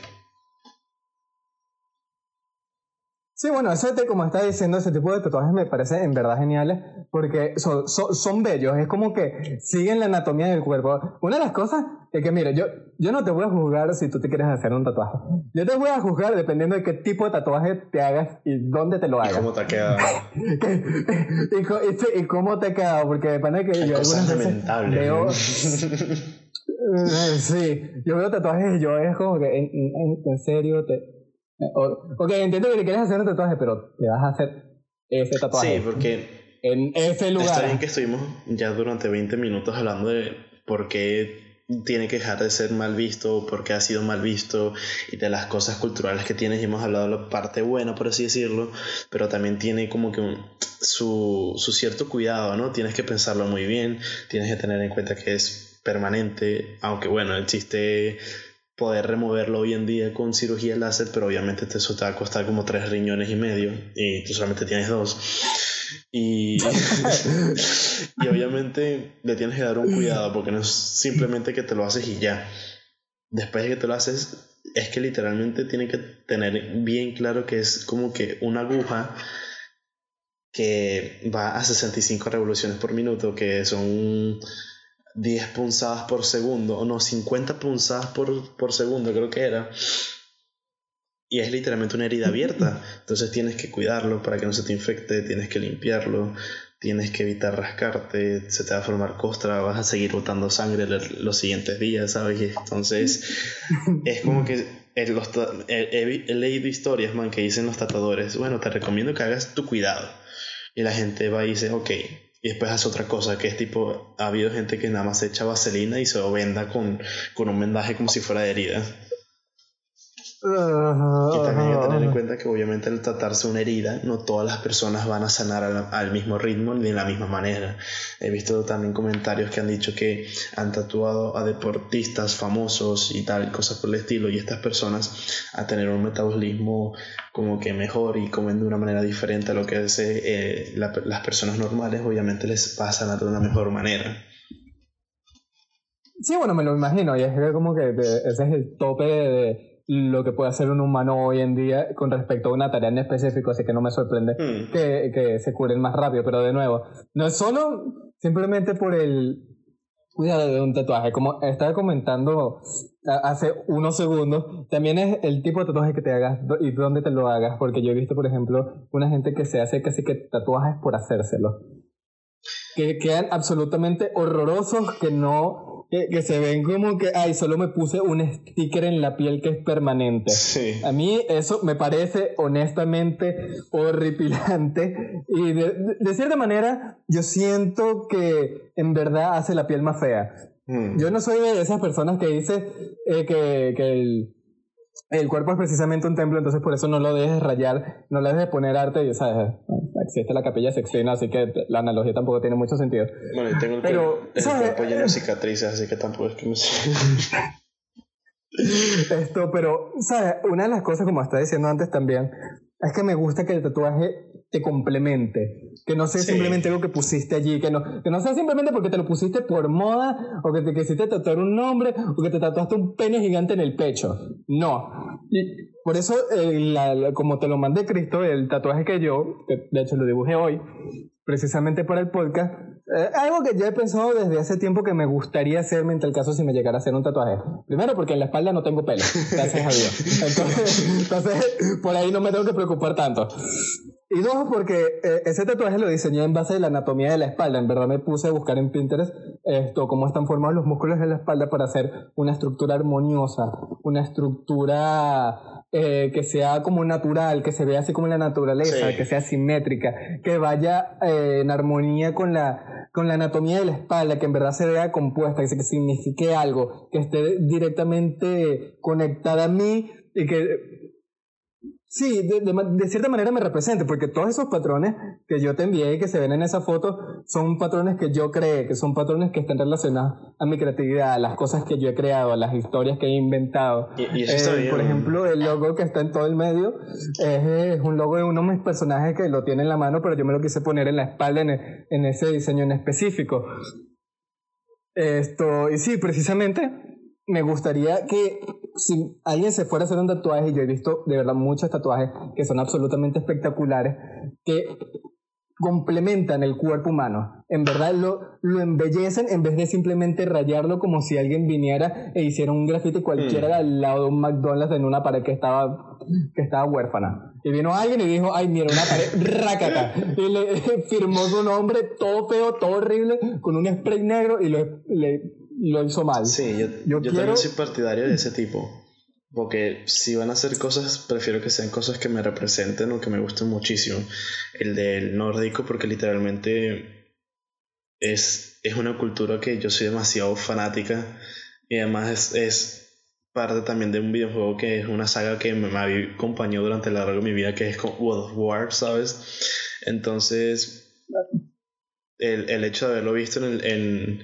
Sí, 3.40 3.48
bueno, 3.48 3.72
eso 3.72 3.94
te, 3.94 4.04
como 4.04 4.26
está 4.26 4.44
diciendo, 4.44 4.76
ese 4.76 4.92
tipo 4.92 5.14
de 5.14 5.20
tatuajes 5.20 5.54
me 5.54 5.64
parece 5.64 6.04
en 6.04 6.12
verdad 6.12 6.36
geniales 6.36 6.84
porque 7.10 7.54
son, 7.56 7.88
son, 7.88 8.42
bellos, 8.42 8.76
es 8.76 8.86
como 8.86 9.14
que 9.14 9.58
siguen 9.62 9.98
la 9.98 10.04
anatomía 10.04 10.48
del 10.48 10.62
cuerpo. 10.62 11.16
Una 11.22 11.38
de 11.38 11.44
las 11.44 11.52
cosas 11.52 11.86
es 12.12 12.22
que, 12.22 12.32
mire, 12.32 12.54
yo, 12.54 12.66
yo 12.98 13.12
no 13.12 13.24
te 13.24 13.30
voy 13.30 13.44
a 13.44 13.48
juzgar 13.48 13.94
si 13.94 14.10
tú 14.10 14.20
te 14.20 14.28
quieres 14.28 14.46
hacer 14.46 14.74
un 14.74 14.84
tatuaje. 14.84 15.16
Yo 15.54 15.64
te 15.64 15.74
voy 15.74 15.88
a 15.88 16.00
juzgar 16.00 16.36
dependiendo 16.36 16.76
de 16.76 16.82
qué 16.82 16.92
tipo 16.92 17.24
de 17.24 17.30
tatuaje 17.30 17.76
te 17.90 18.02
hagas 18.02 18.40
y 18.44 18.58
dónde 18.58 18.98
te 18.98 19.08
lo 19.08 19.22
hagas. 19.22 19.32
Y 19.32 19.36
cómo 19.36 19.54
te 19.54 19.60
ha 19.60 19.66
quedado. 19.66 19.96
y, 22.16 22.26
cómo 22.26 22.58
te 22.58 22.66
ha 22.66 22.74
quedado, 22.74 23.06
porque 23.06 23.28
depende 23.28 23.64
de 23.64 23.72
que 23.72 23.88
yo 23.88 23.96
algunas 23.96 24.36
veces 24.36 24.64
veo... 24.90 25.28
Eh, 26.80 27.38
sí, 27.38 27.82
yo 28.06 28.16
veo 28.16 28.30
tatuajes 28.30 28.76
y 28.76 28.80
yo 28.80 28.96
es 28.96 29.14
como 29.16 29.38
que, 29.38 29.46
en, 29.54 30.22
en 30.24 30.38
serio, 30.38 30.86
te 30.86 31.19
ok, 31.60 32.30
entiendo 32.32 32.70
que 32.70 32.76
le 32.76 32.84
quieres 32.84 33.02
hacer 33.02 33.20
un 33.20 33.26
tatuaje, 33.26 33.56
pero 33.58 33.94
le 33.98 34.08
vas 34.08 34.24
a 34.24 34.28
hacer 34.28 34.64
ese 35.08 35.38
tatuaje. 35.38 35.76
Sí, 35.76 35.82
porque. 35.84 36.40
En 36.62 36.92
ese 36.94 37.30
lugar. 37.30 37.48
Está 37.48 37.66
bien 37.66 37.78
que 37.78 37.86
estuvimos 37.86 38.20
ya 38.46 38.70
durante 38.70 39.08
20 39.08 39.36
minutos 39.38 39.74
hablando 39.76 40.10
de 40.10 40.36
por 40.66 40.88
qué 40.88 41.50
tiene 41.84 42.08
que 42.08 42.18
dejar 42.18 42.38
de 42.38 42.50
ser 42.50 42.72
mal 42.72 42.94
visto, 42.94 43.46
por 43.46 43.64
qué 43.64 43.72
ha 43.72 43.80
sido 43.80 44.02
mal 44.02 44.20
visto 44.20 44.74
y 45.10 45.16
de 45.16 45.30
las 45.30 45.46
cosas 45.46 45.76
culturales 45.76 46.24
que 46.24 46.34
tienes. 46.34 46.60
Y 46.60 46.64
hemos 46.64 46.82
hablado 46.82 47.08
de 47.08 47.16
la 47.16 47.28
parte 47.28 47.62
buena, 47.62 47.94
por 47.94 48.08
así 48.08 48.24
decirlo, 48.24 48.70
pero 49.08 49.28
también 49.28 49.58
tiene 49.58 49.88
como 49.88 50.12
que 50.12 50.36
su, 50.80 51.54
su 51.56 51.72
cierto 51.72 52.08
cuidado, 52.08 52.56
¿no? 52.56 52.72
Tienes 52.72 52.94
que 52.94 53.04
pensarlo 53.04 53.46
muy 53.46 53.66
bien, 53.66 54.00
tienes 54.28 54.50
que 54.50 54.60
tener 54.60 54.80
en 54.80 54.90
cuenta 54.90 55.14
que 55.14 55.34
es 55.34 55.80
permanente, 55.82 56.76
aunque 56.82 57.08
bueno, 57.08 57.36
el 57.36 57.46
chiste 57.46 58.18
poder 58.80 59.06
removerlo 59.06 59.58
hoy 59.58 59.74
en 59.74 59.84
día 59.84 60.14
con 60.14 60.32
cirugía 60.32 60.74
láser, 60.74 61.08
pero 61.12 61.26
obviamente 61.26 61.66
eso 61.70 61.94
te 61.94 62.00
va 62.00 62.12
a 62.12 62.16
costar 62.16 62.46
como 62.46 62.64
tres 62.64 62.88
riñones 62.88 63.28
y 63.28 63.36
medio 63.36 63.74
y 63.94 64.24
tú 64.24 64.32
solamente 64.32 64.64
tienes 64.64 64.88
dos. 64.88 65.18
Y, 66.10 66.56
y 68.16 68.26
obviamente 68.26 69.12
le 69.22 69.36
tienes 69.36 69.56
que 69.56 69.64
dar 69.64 69.76
un 69.76 69.92
cuidado 69.94 70.32
porque 70.32 70.50
no 70.50 70.60
es 70.60 70.68
simplemente 70.68 71.52
que 71.52 71.62
te 71.62 71.74
lo 71.74 71.84
haces 71.84 72.08
y 72.08 72.18
ya. 72.18 72.50
Después 73.28 73.64
de 73.64 73.70
que 73.70 73.76
te 73.76 73.86
lo 73.86 73.92
haces, 73.92 74.48
es 74.74 74.88
que 74.88 75.00
literalmente 75.00 75.66
tiene 75.66 75.86
que 75.86 75.98
tener 75.98 76.72
bien 76.76 77.12
claro 77.12 77.44
que 77.44 77.58
es 77.58 77.84
como 77.84 78.14
que 78.14 78.38
una 78.40 78.60
aguja 78.60 79.14
que 80.54 81.30
va 81.34 81.54
a 81.54 81.62
65 81.62 82.30
revoluciones 82.30 82.78
por 82.78 82.94
minuto, 82.94 83.34
que 83.34 83.66
son 83.66 84.40
10 85.14 85.48
punzadas 85.48 86.04
por 86.04 86.24
segundo, 86.24 86.78
o 86.78 86.84
no, 86.84 87.00
50 87.00 87.58
punzadas 87.58 88.06
por, 88.06 88.56
por 88.56 88.72
segundo 88.72 89.12
creo 89.12 89.30
que 89.30 89.40
era. 89.40 89.70
Y 91.28 91.40
es 91.40 91.52
literalmente 91.52 91.96
una 91.96 92.06
herida 92.06 92.28
abierta. 92.28 92.82
Entonces 93.00 93.30
tienes 93.30 93.54
que 93.54 93.70
cuidarlo 93.70 94.22
para 94.22 94.38
que 94.38 94.46
no 94.46 94.52
se 94.52 94.64
te 94.64 94.72
infecte, 94.72 95.22
tienes 95.22 95.48
que 95.48 95.60
limpiarlo, 95.60 96.34
tienes 96.80 97.10
que 97.10 97.22
evitar 97.22 97.56
rascarte, 97.56 98.50
se 98.50 98.64
te 98.64 98.74
va 98.74 98.80
a 98.80 98.82
formar 98.82 99.16
costra, 99.16 99.60
vas 99.60 99.78
a 99.78 99.84
seguir 99.84 100.12
botando 100.12 100.50
sangre 100.50 100.86
los 100.86 101.38
siguientes 101.38 101.78
días, 101.78 102.12
¿sabes? 102.12 102.40
Entonces 102.56 103.22
es 104.04 104.22
como 104.22 104.44
que 104.44 104.66
he, 104.96 106.34
leído 106.34 106.68
historias, 106.68 107.14
man, 107.14 107.30
que 107.30 107.42
dicen 107.42 107.66
los 107.66 107.76
tatuadores, 107.76 108.36
bueno, 108.36 108.60
te 108.60 108.70
recomiendo 108.70 109.14
que 109.14 109.22
hagas 109.22 109.54
tu 109.54 109.66
cuidado. 109.66 110.08
Y 110.74 110.82
la 110.82 110.92
gente 110.92 111.28
va 111.28 111.44
y 111.44 111.50
dice, 111.50 111.70
ok, 111.70 111.90
y 112.42 112.48
después 112.48 112.70
hace 112.70 112.88
otra 112.88 113.06
cosa, 113.06 113.36
que 113.36 113.48
es 113.48 113.56
tipo, 113.56 114.14
ha 114.18 114.26
habido 114.26 114.50
gente 114.50 114.78
que 114.78 114.88
nada 114.88 115.04
más 115.04 115.22
echa 115.22 115.44
vaselina 115.44 116.00
y 116.00 116.06
se 116.06 116.18
lo 116.18 116.32
venda 116.32 116.68
con, 116.68 117.02
con 117.34 117.48
un 117.48 117.60
vendaje 117.60 117.96
como 117.96 118.08
si 118.08 118.20
fuera 118.20 118.42
de 118.42 118.50
herida. 118.50 118.82
Y 120.42 121.42
también 121.44 121.68
hay 121.68 121.74
que 121.74 121.86
tener 121.86 122.02
en 122.02 122.12
cuenta 122.12 122.38
que 122.38 122.48
obviamente 122.48 122.88
al 122.88 123.02
tratarse 123.02 123.46
una 123.46 123.60
herida, 123.60 124.00
no 124.04 124.20
todas 124.20 124.46
las 124.46 124.58
personas 124.58 125.06
van 125.06 125.22
a 125.22 125.28
sanar 125.28 125.62
al, 125.92 126.12
mismo 126.12 126.38
ritmo 126.38 126.72
ni 126.74 126.84
de 126.84 126.94
la 126.94 127.04
misma 127.04 127.26
manera. 127.26 127.76
He 128.20 128.30
visto 128.30 128.64
también 128.64 128.94
comentarios 128.94 129.50
que 129.50 129.60
han 129.60 129.68
dicho 129.68 129.92
que 129.94 130.26
han 130.56 130.72
tatuado 130.72 131.36
a 131.36 131.44
deportistas 131.44 132.36
famosos 132.36 133.14
y 133.14 133.22
tal, 133.22 133.52
cosas 133.52 133.78
por 133.78 133.90
el 133.90 133.96
estilo, 133.96 134.30
y 134.30 134.38
estas 134.38 134.60
personas 134.60 135.50
a 135.52 135.66
tener 135.66 135.90
un 135.90 136.02
metabolismo 136.02 136.94
como 137.32 137.60
que 137.60 137.74
mejor 137.74 138.16
y 138.16 138.30
comen 138.30 138.60
de 138.60 138.66
una 138.66 138.78
manera 138.78 139.02
diferente 139.02 139.50
a 139.50 139.54
lo 139.54 139.66
que 139.66 139.76
hace 139.76 140.22
eh, 140.24 140.72
las 140.74 141.20
personas 141.22 141.58
normales, 141.58 142.00
obviamente 142.02 142.46
les 142.46 142.78
va 142.80 142.88
a 142.88 142.92
sanar 142.92 143.18
de 143.18 143.26
una 143.26 143.40
mejor 143.40 143.70
manera. 143.70 144.24
Sí, 146.22 146.34
bueno, 146.36 146.54
me 146.54 146.64
lo 146.64 146.74
imagino, 146.74 147.14
y 147.16 147.22
es 147.22 147.32
como 147.52 147.74
que 147.74 147.90
ese 147.90 148.26
es 148.26 148.52
el 148.52 148.76
tope 148.78 149.04
de 149.04 149.69
lo 149.92 150.22
que 150.22 150.30
puede 150.30 150.50
hacer 150.50 150.70
un 150.70 150.80
humano 150.80 151.26
hoy 151.26 151.40
en 151.40 151.56
día 151.56 151.96
con 151.96 152.12
respecto 152.12 152.48
a 152.48 152.52
una 152.52 152.70
tarea 152.70 152.90
en 152.90 152.98
específico, 152.98 153.50
así 153.50 153.64
que 153.64 153.72
no 153.72 153.80
me 153.80 153.90
sorprende 153.90 154.34
hmm. 154.34 154.70
que, 154.72 155.10
que, 155.12 155.40
se 155.40 155.52
curen 155.52 155.80
más 155.80 155.96
rápido, 155.96 156.22
pero 156.22 156.42
de 156.42 156.52
nuevo, 156.52 156.82
no 157.12 157.26
es 157.26 157.36
solo 157.36 158.12
simplemente 158.18 158.76
por 158.76 158.94
el 158.94 159.42
cuidado 160.12 160.46
de 160.46 160.60
un 160.60 160.74
tatuaje, 160.74 161.10
como 161.10 161.42
estaba 161.42 161.74
comentando 161.74 162.62
hace 163.04 163.52
unos 163.66 163.96
segundos, 163.96 164.68
también 164.68 164.96
es 164.96 165.18
el 165.24 165.42
tipo 165.42 165.58
de 165.58 165.66
tatuaje 165.66 165.92
que 165.92 166.02
te 166.02 166.12
hagas 166.12 166.38
y 166.60 166.70
dónde 166.70 167.02
te 167.02 167.10
lo 167.10 167.26
hagas, 167.26 167.56
porque 167.58 167.82
yo 167.82 167.90
he 167.90 167.94
visto, 167.94 168.14
por 168.14 168.26
ejemplo, 168.26 168.86
una 168.92 169.08
gente 169.08 169.34
que 169.34 169.44
se 169.44 169.60
hace 169.60 169.82
casi 169.82 170.04
que 170.04 170.14
tatuajes 170.14 170.76
por 170.80 170.94
hacérselo, 170.94 171.62
que 172.76 172.98
quedan 172.98 173.26
absolutamente 173.32 174.12
horrorosos, 174.14 174.92
que 175.00 175.10
no 175.10 175.69
que, 175.90 176.22
se 176.22 176.38
ven 176.38 176.62
como 176.62 176.98
que, 176.98 177.10
ay, 177.14 177.34
solo 177.34 177.58
me 177.58 177.68
puse 177.68 178.00
un 178.00 178.20
sticker 178.20 178.84
en 178.84 179.00
la 179.00 179.16
piel 179.16 179.40
que 179.42 179.48
es 179.48 179.64
permanente. 179.64 180.32
A 180.84 180.92
mí 180.92 181.20
eso 181.28 181.60
me 181.64 181.74
parece 181.74 182.34
honestamente 182.36 183.36
horripilante 183.70 185.24
y 185.28 185.52
de, 185.52 186.14
cierta 186.14 186.36
manera 186.36 186.98
yo 187.08 187.22
siento 187.22 188.06
que 188.08 188.70
en 188.76 188.94
verdad 188.94 189.36
hace 189.36 189.54
la 189.54 189.66
piel 189.66 189.82
más 189.82 189.98
fea. 189.98 190.50
Mm. 190.66 191.00
Yo 191.00 191.10
no 191.10 191.20
soy 191.20 191.40
de 191.40 191.60
esas 191.60 191.80
personas 191.80 192.18
que 192.18 192.28
dice 192.28 192.68
eh, 193.06 193.26
que, 193.26 193.74
que 193.76 193.92
el 193.92 194.34
el 195.08 195.28
cuerpo 195.28 195.52
es 195.52 195.58
precisamente 195.58 196.06
un 196.06 196.14
templo, 196.14 196.38
entonces 196.38 196.60
por 196.62 196.74
eso 196.74 196.86
no 196.88 197.00
lo 197.00 197.14
dejes 197.14 197.40
rayar, 197.40 198.06
no 198.10 198.20
le 198.20 198.32
dejes 198.32 198.48
poner 198.48 198.76
arte, 198.76 199.04
y 199.04 199.14
sabes, 199.14 199.54
existe 200.04 200.34
la 200.34 200.42
capilla 200.42 200.70
sextina, 200.72 201.12
así 201.12 201.30
que 201.30 201.52
la 201.68 201.78
analogía 201.80 202.12
tampoco 202.12 202.40
tiene 202.40 202.56
mucho 202.56 202.76
sentido. 202.76 203.06
Bueno, 203.34 203.50
y 203.50 203.58
tengo 203.58 203.76
el, 203.76 203.82
Pero, 203.82 204.28
el 204.34 204.44
cuerpo 204.44 204.84
lleno 204.84 205.02
de 205.02 205.08
cicatrices, 205.08 205.74
así 205.74 205.88
que 205.88 205.96
tampoco 205.96 206.26
es 206.26 206.34
que 206.34 206.46
me... 206.46 206.54
Esto, 209.22 209.50
pero, 209.52 209.92
¿sabes? 210.00 210.34
Una 210.44 210.64
de 210.64 210.68
las 210.68 210.82
cosas, 210.82 211.06
como 211.06 211.22
estaba 211.22 211.40
diciendo 211.40 211.68
antes 211.68 211.90
también, 211.90 212.30
es 212.80 212.92
que 212.92 213.02
me 213.02 213.14
gusta 213.14 213.46
que 213.46 213.52
el 213.52 213.62
tatuaje 213.62 214.29
te 214.50 214.60
complemente. 214.60 215.72
Que 215.86 215.94
no 215.94 216.06
sea 216.06 216.22
simplemente 216.22 216.68
algo 216.68 216.80
que 216.80 216.88
pusiste 216.88 217.36
allí, 217.36 217.60
que 217.60 217.70
no, 217.70 218.02
que 218.02 218.10
no 218.10 218.20
sea 218.20 218.34
simplemente 218.34 218.72
porque 218.72 218.90
te 218.90 218.96
lo 218.96 219.06
pusiste 219.06 219.42
por 219.42 219.68
moda, 219.68 220.40
o 220.42 220.52
que 220.52 220.62
te 220.62 220.74
quisiste 220.74 221.06
tatuar 221.06 221.38
un 221.38 221.54
nombre, 221.54 221.94
o 222.16 222.22
que 222.22 222.30
te 222.30 222.40
tatuaste 222.40 222.74
un 222.74 222.96
pene 222.96 223.20
gigante 223.20 223.54
en 223.54 223.60
el 223.60 223.76
pecho. 223.76 224.16
No. 224.48 224.90
Y 225.30 225.70
por 225.84 225.96
eso, 225.96 226.14
eh, 226.36 227.12
como 227.14 227.38
te 227.38 227.48
lo 227.48 227.58
mandé 227.58 227.86
Cristo, 227.86 228.24
el 228.24 228.48
tatuaje 228.48 228.84
que 228.84 229.00
yo, 229.00 229.46
de 229.48 229.80
hecho 229.80 229.96
lo 229.96 230.04
dibujé 230.04 230.34
hoy, 230.34 230.60
precisamente 231.24 231.84
para 231.84 232.00
el 232.00 232.10
podcast, 232.10 232.52
eh, 232.96 233.08
algo 233.14 233.44
que 233.44 233.56
ya 233.56 233.68
he 233.68 233.72
pensado 233.72 234.12
desde 234.12 234.36
hace 234.40 234.56
tiempo 234.56 234.82
que 234.82 234.94
me 234.94 235.06
gustaría 235.06 235.60
hacerme 235.60 235.92
en 235.92 236.00
tal 236.00 236.12
caso 236.12 236.32
si 236.32 236.42
me 236.42 236.52
llegara 236.52 236.78
a 236.78 236.80
hacer 236.80 236.92
un 236.92 237.04
tatuaje. 237.04 237.40
Primero 237.68 237.94
porque 237.94 238.14
en 238.14 238.18
la 238.18 238.24
espalda 238.24 238.52
no 238.52 238.64
tengo 238.64 238.84
pelo, 238.84 239.04
gracias 239.30 239.54
a 239.54 239.68
Dios. 239.68 240.22
Entonces, 240.28 241.02
entonces 241.02 241.78
por 241.82 241.94
ahí 241.94 242.10
no 242.10 242.20
me 242.20 242.32
tengo 242.32 242.44
que 242.44 242.52
preocupar 242.52 242.96
tanto. 242.96 243.28
Y 244.12 244.22
dos, 244.22 244.48
porque 244.52 244.74
eh, 245.04 245.22
ese 245.24 245.46
tatuaje 245.46 245.78
lo 245.78 245.88
diseñé 245.88 246.24
en 246.24 246.32
base 246.32 246.54
de 246.54 246.60
la 246.60 246.66
anatomía 246.66 247.12
de 247.12 247.18
la 247.18 247.26
espalda. 247.26 247.60
En 247.60 247.68
verdad 247.68 247.86
me 247.86 248.00
puse 248.00 248.26
a 248.26 248.32
buscar 248.32 248.58
en 248.58 248.72
Pinterest 248.72 249.14
esto, 249.44 249.86
cómo 249.86 250.08
están 250.08 250.26
formados 250.26 250.56
los 250.56 250.66
músculos 250.66 250.98
de 250.98 251.06
la 251.06 251.16
espalda 251.16 251.48
para 251.48 251.66
hacer 251.66 251.92
una 252.16 252.32
estructura 252.32 252.74
armoniosa, 252.74 253.52
una 253.84 254.02
estructura 254.02 255.64
eh, 255.70 256.10
que 256.12 256.24
sea 256.24 256.64
como 256.64 256.84
natural, 256.84 257.44
que 257.44 257.52
se 257.52 257.64
vea 257.64 257.78
así 257.78 257.92
como 257.92 258.08
la 258.08 258.18
naturaleza, 258.18 258.96
que 258.96 259.04
sea 259.04 259.20
simétrica, 259.20 259.94
que 260.24 260.38
vaya 260.38 260.98
eh, 261.02 261.42
en 261.42 261.52
armonía 261.52 262.12
con 262.12 262.32
la, 262.32 262.88
con 262.92 263.06
la 263.06 263.14
anatomía 263.14 263.60
de 263.60 263.66
la 263.66 263.72
espalda, 263.76 264.18
que 264.18 264.26
en 264.26 264.32
verdad 264.32 264.50
se 264.50 264.66
vea 264.66 264.90
compuesta, 264.90 265.42
que 265.42 265.62
signifique 265.62 266.34
algo, 266.34 266.88
que 266.90 266.98
esté 266.98 267.38
directamente 267.38 268.76
conectada 268.80 269.44
a 269.44 269.48
mí 269.48 269.92
y 270.16 270.26
que 270.26 270.89
Sí, 271.92 272.22
de, 272.22 272.40
de, 272.40 272.88
cierta 272.88 273.08
manera 273.08 273.32
me 273.32 273.40
representa, 273.40 273.84
porque 273.84 274.06
todos 274.06 274.28
esos 274.28 274.44
patrones 274.44 274.94
que 275.26 275.40
yo 275.40 275.56
te 275.56 275.64
envié 275.64 275.94
y 275.94 275.98
que 275.98 276.06
se 276.06 276.20
ven 276.20 276.30
en 276.30 276.42
esa 276.42 276.60
foto 276.60 277.24
son 277.26 277.58
patrones 277.58 277.98
que 277.98 278.12
yo 278.12 278.30
creé, 278.30 278.68
que 278.68 278.76
son 278.76 278.94
patrones 278.94 279.32
que 279.32 279.40
están 279.40 279.58
relacionados 279.58 280.36
a 280.38 280.46
mi 280.46 280.56
creatividad, 280.56 281.14
a 281.14 281.18
las 281.18 281.34
cosas 281.34 281.64
que 281.64 281.80
yo 281.80 281.88
he 281.88 281.94
creado, 281.96 282.30
a 282.30 282.36
las 282.36 282.54
historias 282.54 282.96
que 283.00 283.06
he 283.06 283.16
inventado. 283.16 283.88
Y, 283.96 284.22
eso 284.22 284.36
está 284.36 284.62
eh. 284.62 284.70
Por 284.70 284.80
ejemplo, 284.80 285.26
el 285.26 285.40
logo 285.40 285.74
que 285.74 285.82
está 285.82 286.00
en 286.00 286.12
todo 286.12 286.26
el 286.26 286.36
medio 286.36 286.74
es, 287.18 287.80
un 287.80 287.96
logo 287.96 288.18
de 288.18 288.22
uno 288.22 288.40
de 288.42 288.46
mis 288.46 288.62
personajes 288.62 289.16
que 289.16 289.28
lo 289.28 289.42
tiene 289.42 289.64
en 289.64 289.68
la 289.68 289.76
mano, 289.76 290.00
pero 290.00 290.16
yo 290.16 290.24
me 290.24 290.32
lo 290.32 290.40
quise 290.40 290.60
poner 290.60 290.86
en 290.86 290.94
la 290.94 291.02
espalda 291.02 291.40
en, 291.40 291.50
en 291.90 292.06
ese 292.06 292.30
diseño 292.30 292.62
en 292.62 292.70
específico. 292.70 293.46
Esto, 294.94 295.68
y 295.68 295.78
sí, 295.78 295.96
precisamente 295.96 296.89
me 297.30 297.42
gustaría 297.42 298.06
que 298.06 298.40
si 298.76 299.16
alguien 299.24 299.52
se 299.52 299.64
fuera 299.64 299.84
a 299.84 299.86
hacer 299.86 299.98
un 299.98 300.06
tatuaje, 300.06 300.50
y 300.50 300.52
yo 300.52 300.62
he 300.62 300.66
visto 300.66 301.04
de 301.06 301.16
verdad 301.16 301.34
muchos 301.34 301.70
tatuajes 301.70 302.10
que 302.34 302.44
son 302.44 302.58
absolutamente 302.58 303.18
espectaculares, 303.18 303.96
que 304.44 304.64
complementan 305.60 306.42
el 306.42 306.56
cuerpo 306.56 306.88
humano. 306.90 307.44
En 307.48 307.64
verdad 307.64 307.92
lo, 307.92 308.20
lo 308.40 308.60
embellecen 308.60 309.26
en 309.28 309.42
vez 309.42 309.56
de 309.56 309.66
simplemente 309.66 310.24
rayarlo 310.24 310.78
como 310.78 311.02
si 311.02 311.18
alguien 311.18 311.46
viniera 311.46 312.12
e 312.14 312.22
hiciera 312.24 312.50
un 312.50 312.66
grafite 312.66 313.02
cualquiera 313.02 313.48
mm. 313.48 313.52
al 313.52 313.80
lado 313.80 314.04
de 314.04 314.08
un 314.08 314.20
McDonald's 314.20 314.74
en 314.74 314.84
una 314.86 315.02
pared 315.02 315.22
que 315.22 315.32
estaba, 315.32 315.98
que 316.34 316.42
estaba 316.42 316.64
huérfana. 316.64 317.34
Y 317.44 317.52
vino 317.52 317.74
alguien 317.74 318.00
y 318.00 318.04
dijo, 318.04 318.34
ay, 318.34 318.48
mira, 318.48 318.66
una 318.72 318.82
pared 318.82 319.42
rácata. 319.42 319.92
Y 320.16 320.28
le 320.32 320.56
firmó 320.88 321.20
su 321.20 321.42
nombre 321.42 321.80
todo 321.98 322.26
feo, 322.26 322.54
todo 322.54 322.78
horrible, 322.78 323.18
con 323.42 323.56
un 323.56 323.66
spray 323.66 324.02
negro 324.02 324.40
y 324.40 324.48
lo, 324.48 324.80
le 324.88 325.39
lo 325.60 325.84
hizo 325.84 326.04
mal. 326.04 326.26
Sí, 326.26 326.56
yo, 326.86 327.00
yo, 327.02 327.12
también 327.12 327.36
soy 327.36 327.50
partidario 327.52 328.06
de 328.06 328.14
ese 328.14 328.30
tipo. 328.30 328.80
Porque 329.32 329.84
si 329.86 330.16
van 330.16 330.30
a 330.30 330.32
hacer 330.32 330.58
cosas, 330.58 330.98
prefiero 330.98 331.40
que 331.40 331.50
sean 331.50 331.70
cosas 331.70 331.98
que 331.98 332.08
me 332.08 332.22
representen 332.22 332.90
o 332.90 333.00
que 333.00 333.10
me 333.10 333.20
gusten 333.20 333.48
muchísimo. 333.48 333.98
El 334.58 334.74
del 334.74 335.16
nórdico, 335.16 335.64
porque 335.64 335.86
literalmente 335.86 337.14
es, 338.00 338.58
es 338.64 338.74
una 338.74 338.98
cultura 338.98 339.38
que 339.38 339.58
yo 339.60 339.70
soy 339.70 339.88
demasiado 339.88 340.34
fanática. 340.34 341.20
Y 341.68 341.78
además 341.78 342.10
es, 342.10 342.34
es 342.34 342.80
parte 343.32 343.60
también 343.60 343.92
de 343.92 344.00
un 344.00 344.10
videojuego 344.10 344.56
que 344.56 344.80
es 344.80 344.88
una 344.88 345.06
saga 345.06 345.38
que 345.38 345.52
me, 345.52 345.68
me 345.68 346.14
acompañado 346.14 346.64
durante 346.64 346.90
la 346.90 347.00
larga 347.00 347.20
de 347.20 347.22
mi 347.22 347.32
vida, 347.32 347.54
que 347.54 347.68
es 347.68 347.78
World 347.84 348.24
of 348.24 348.32
War, 348.34 348.72
¿sabes? 348.72 349.38
Entonces, 349.82 351.04
el, 352.18 352.50
el 352.50 352.64
hecho 352.64 352.86
de 352.86 352.94
haberlo 352.94 353.12
visto 353.12 353.38
en, 353.38 353.52
el, 353.52 353.64
en 353.64 354.22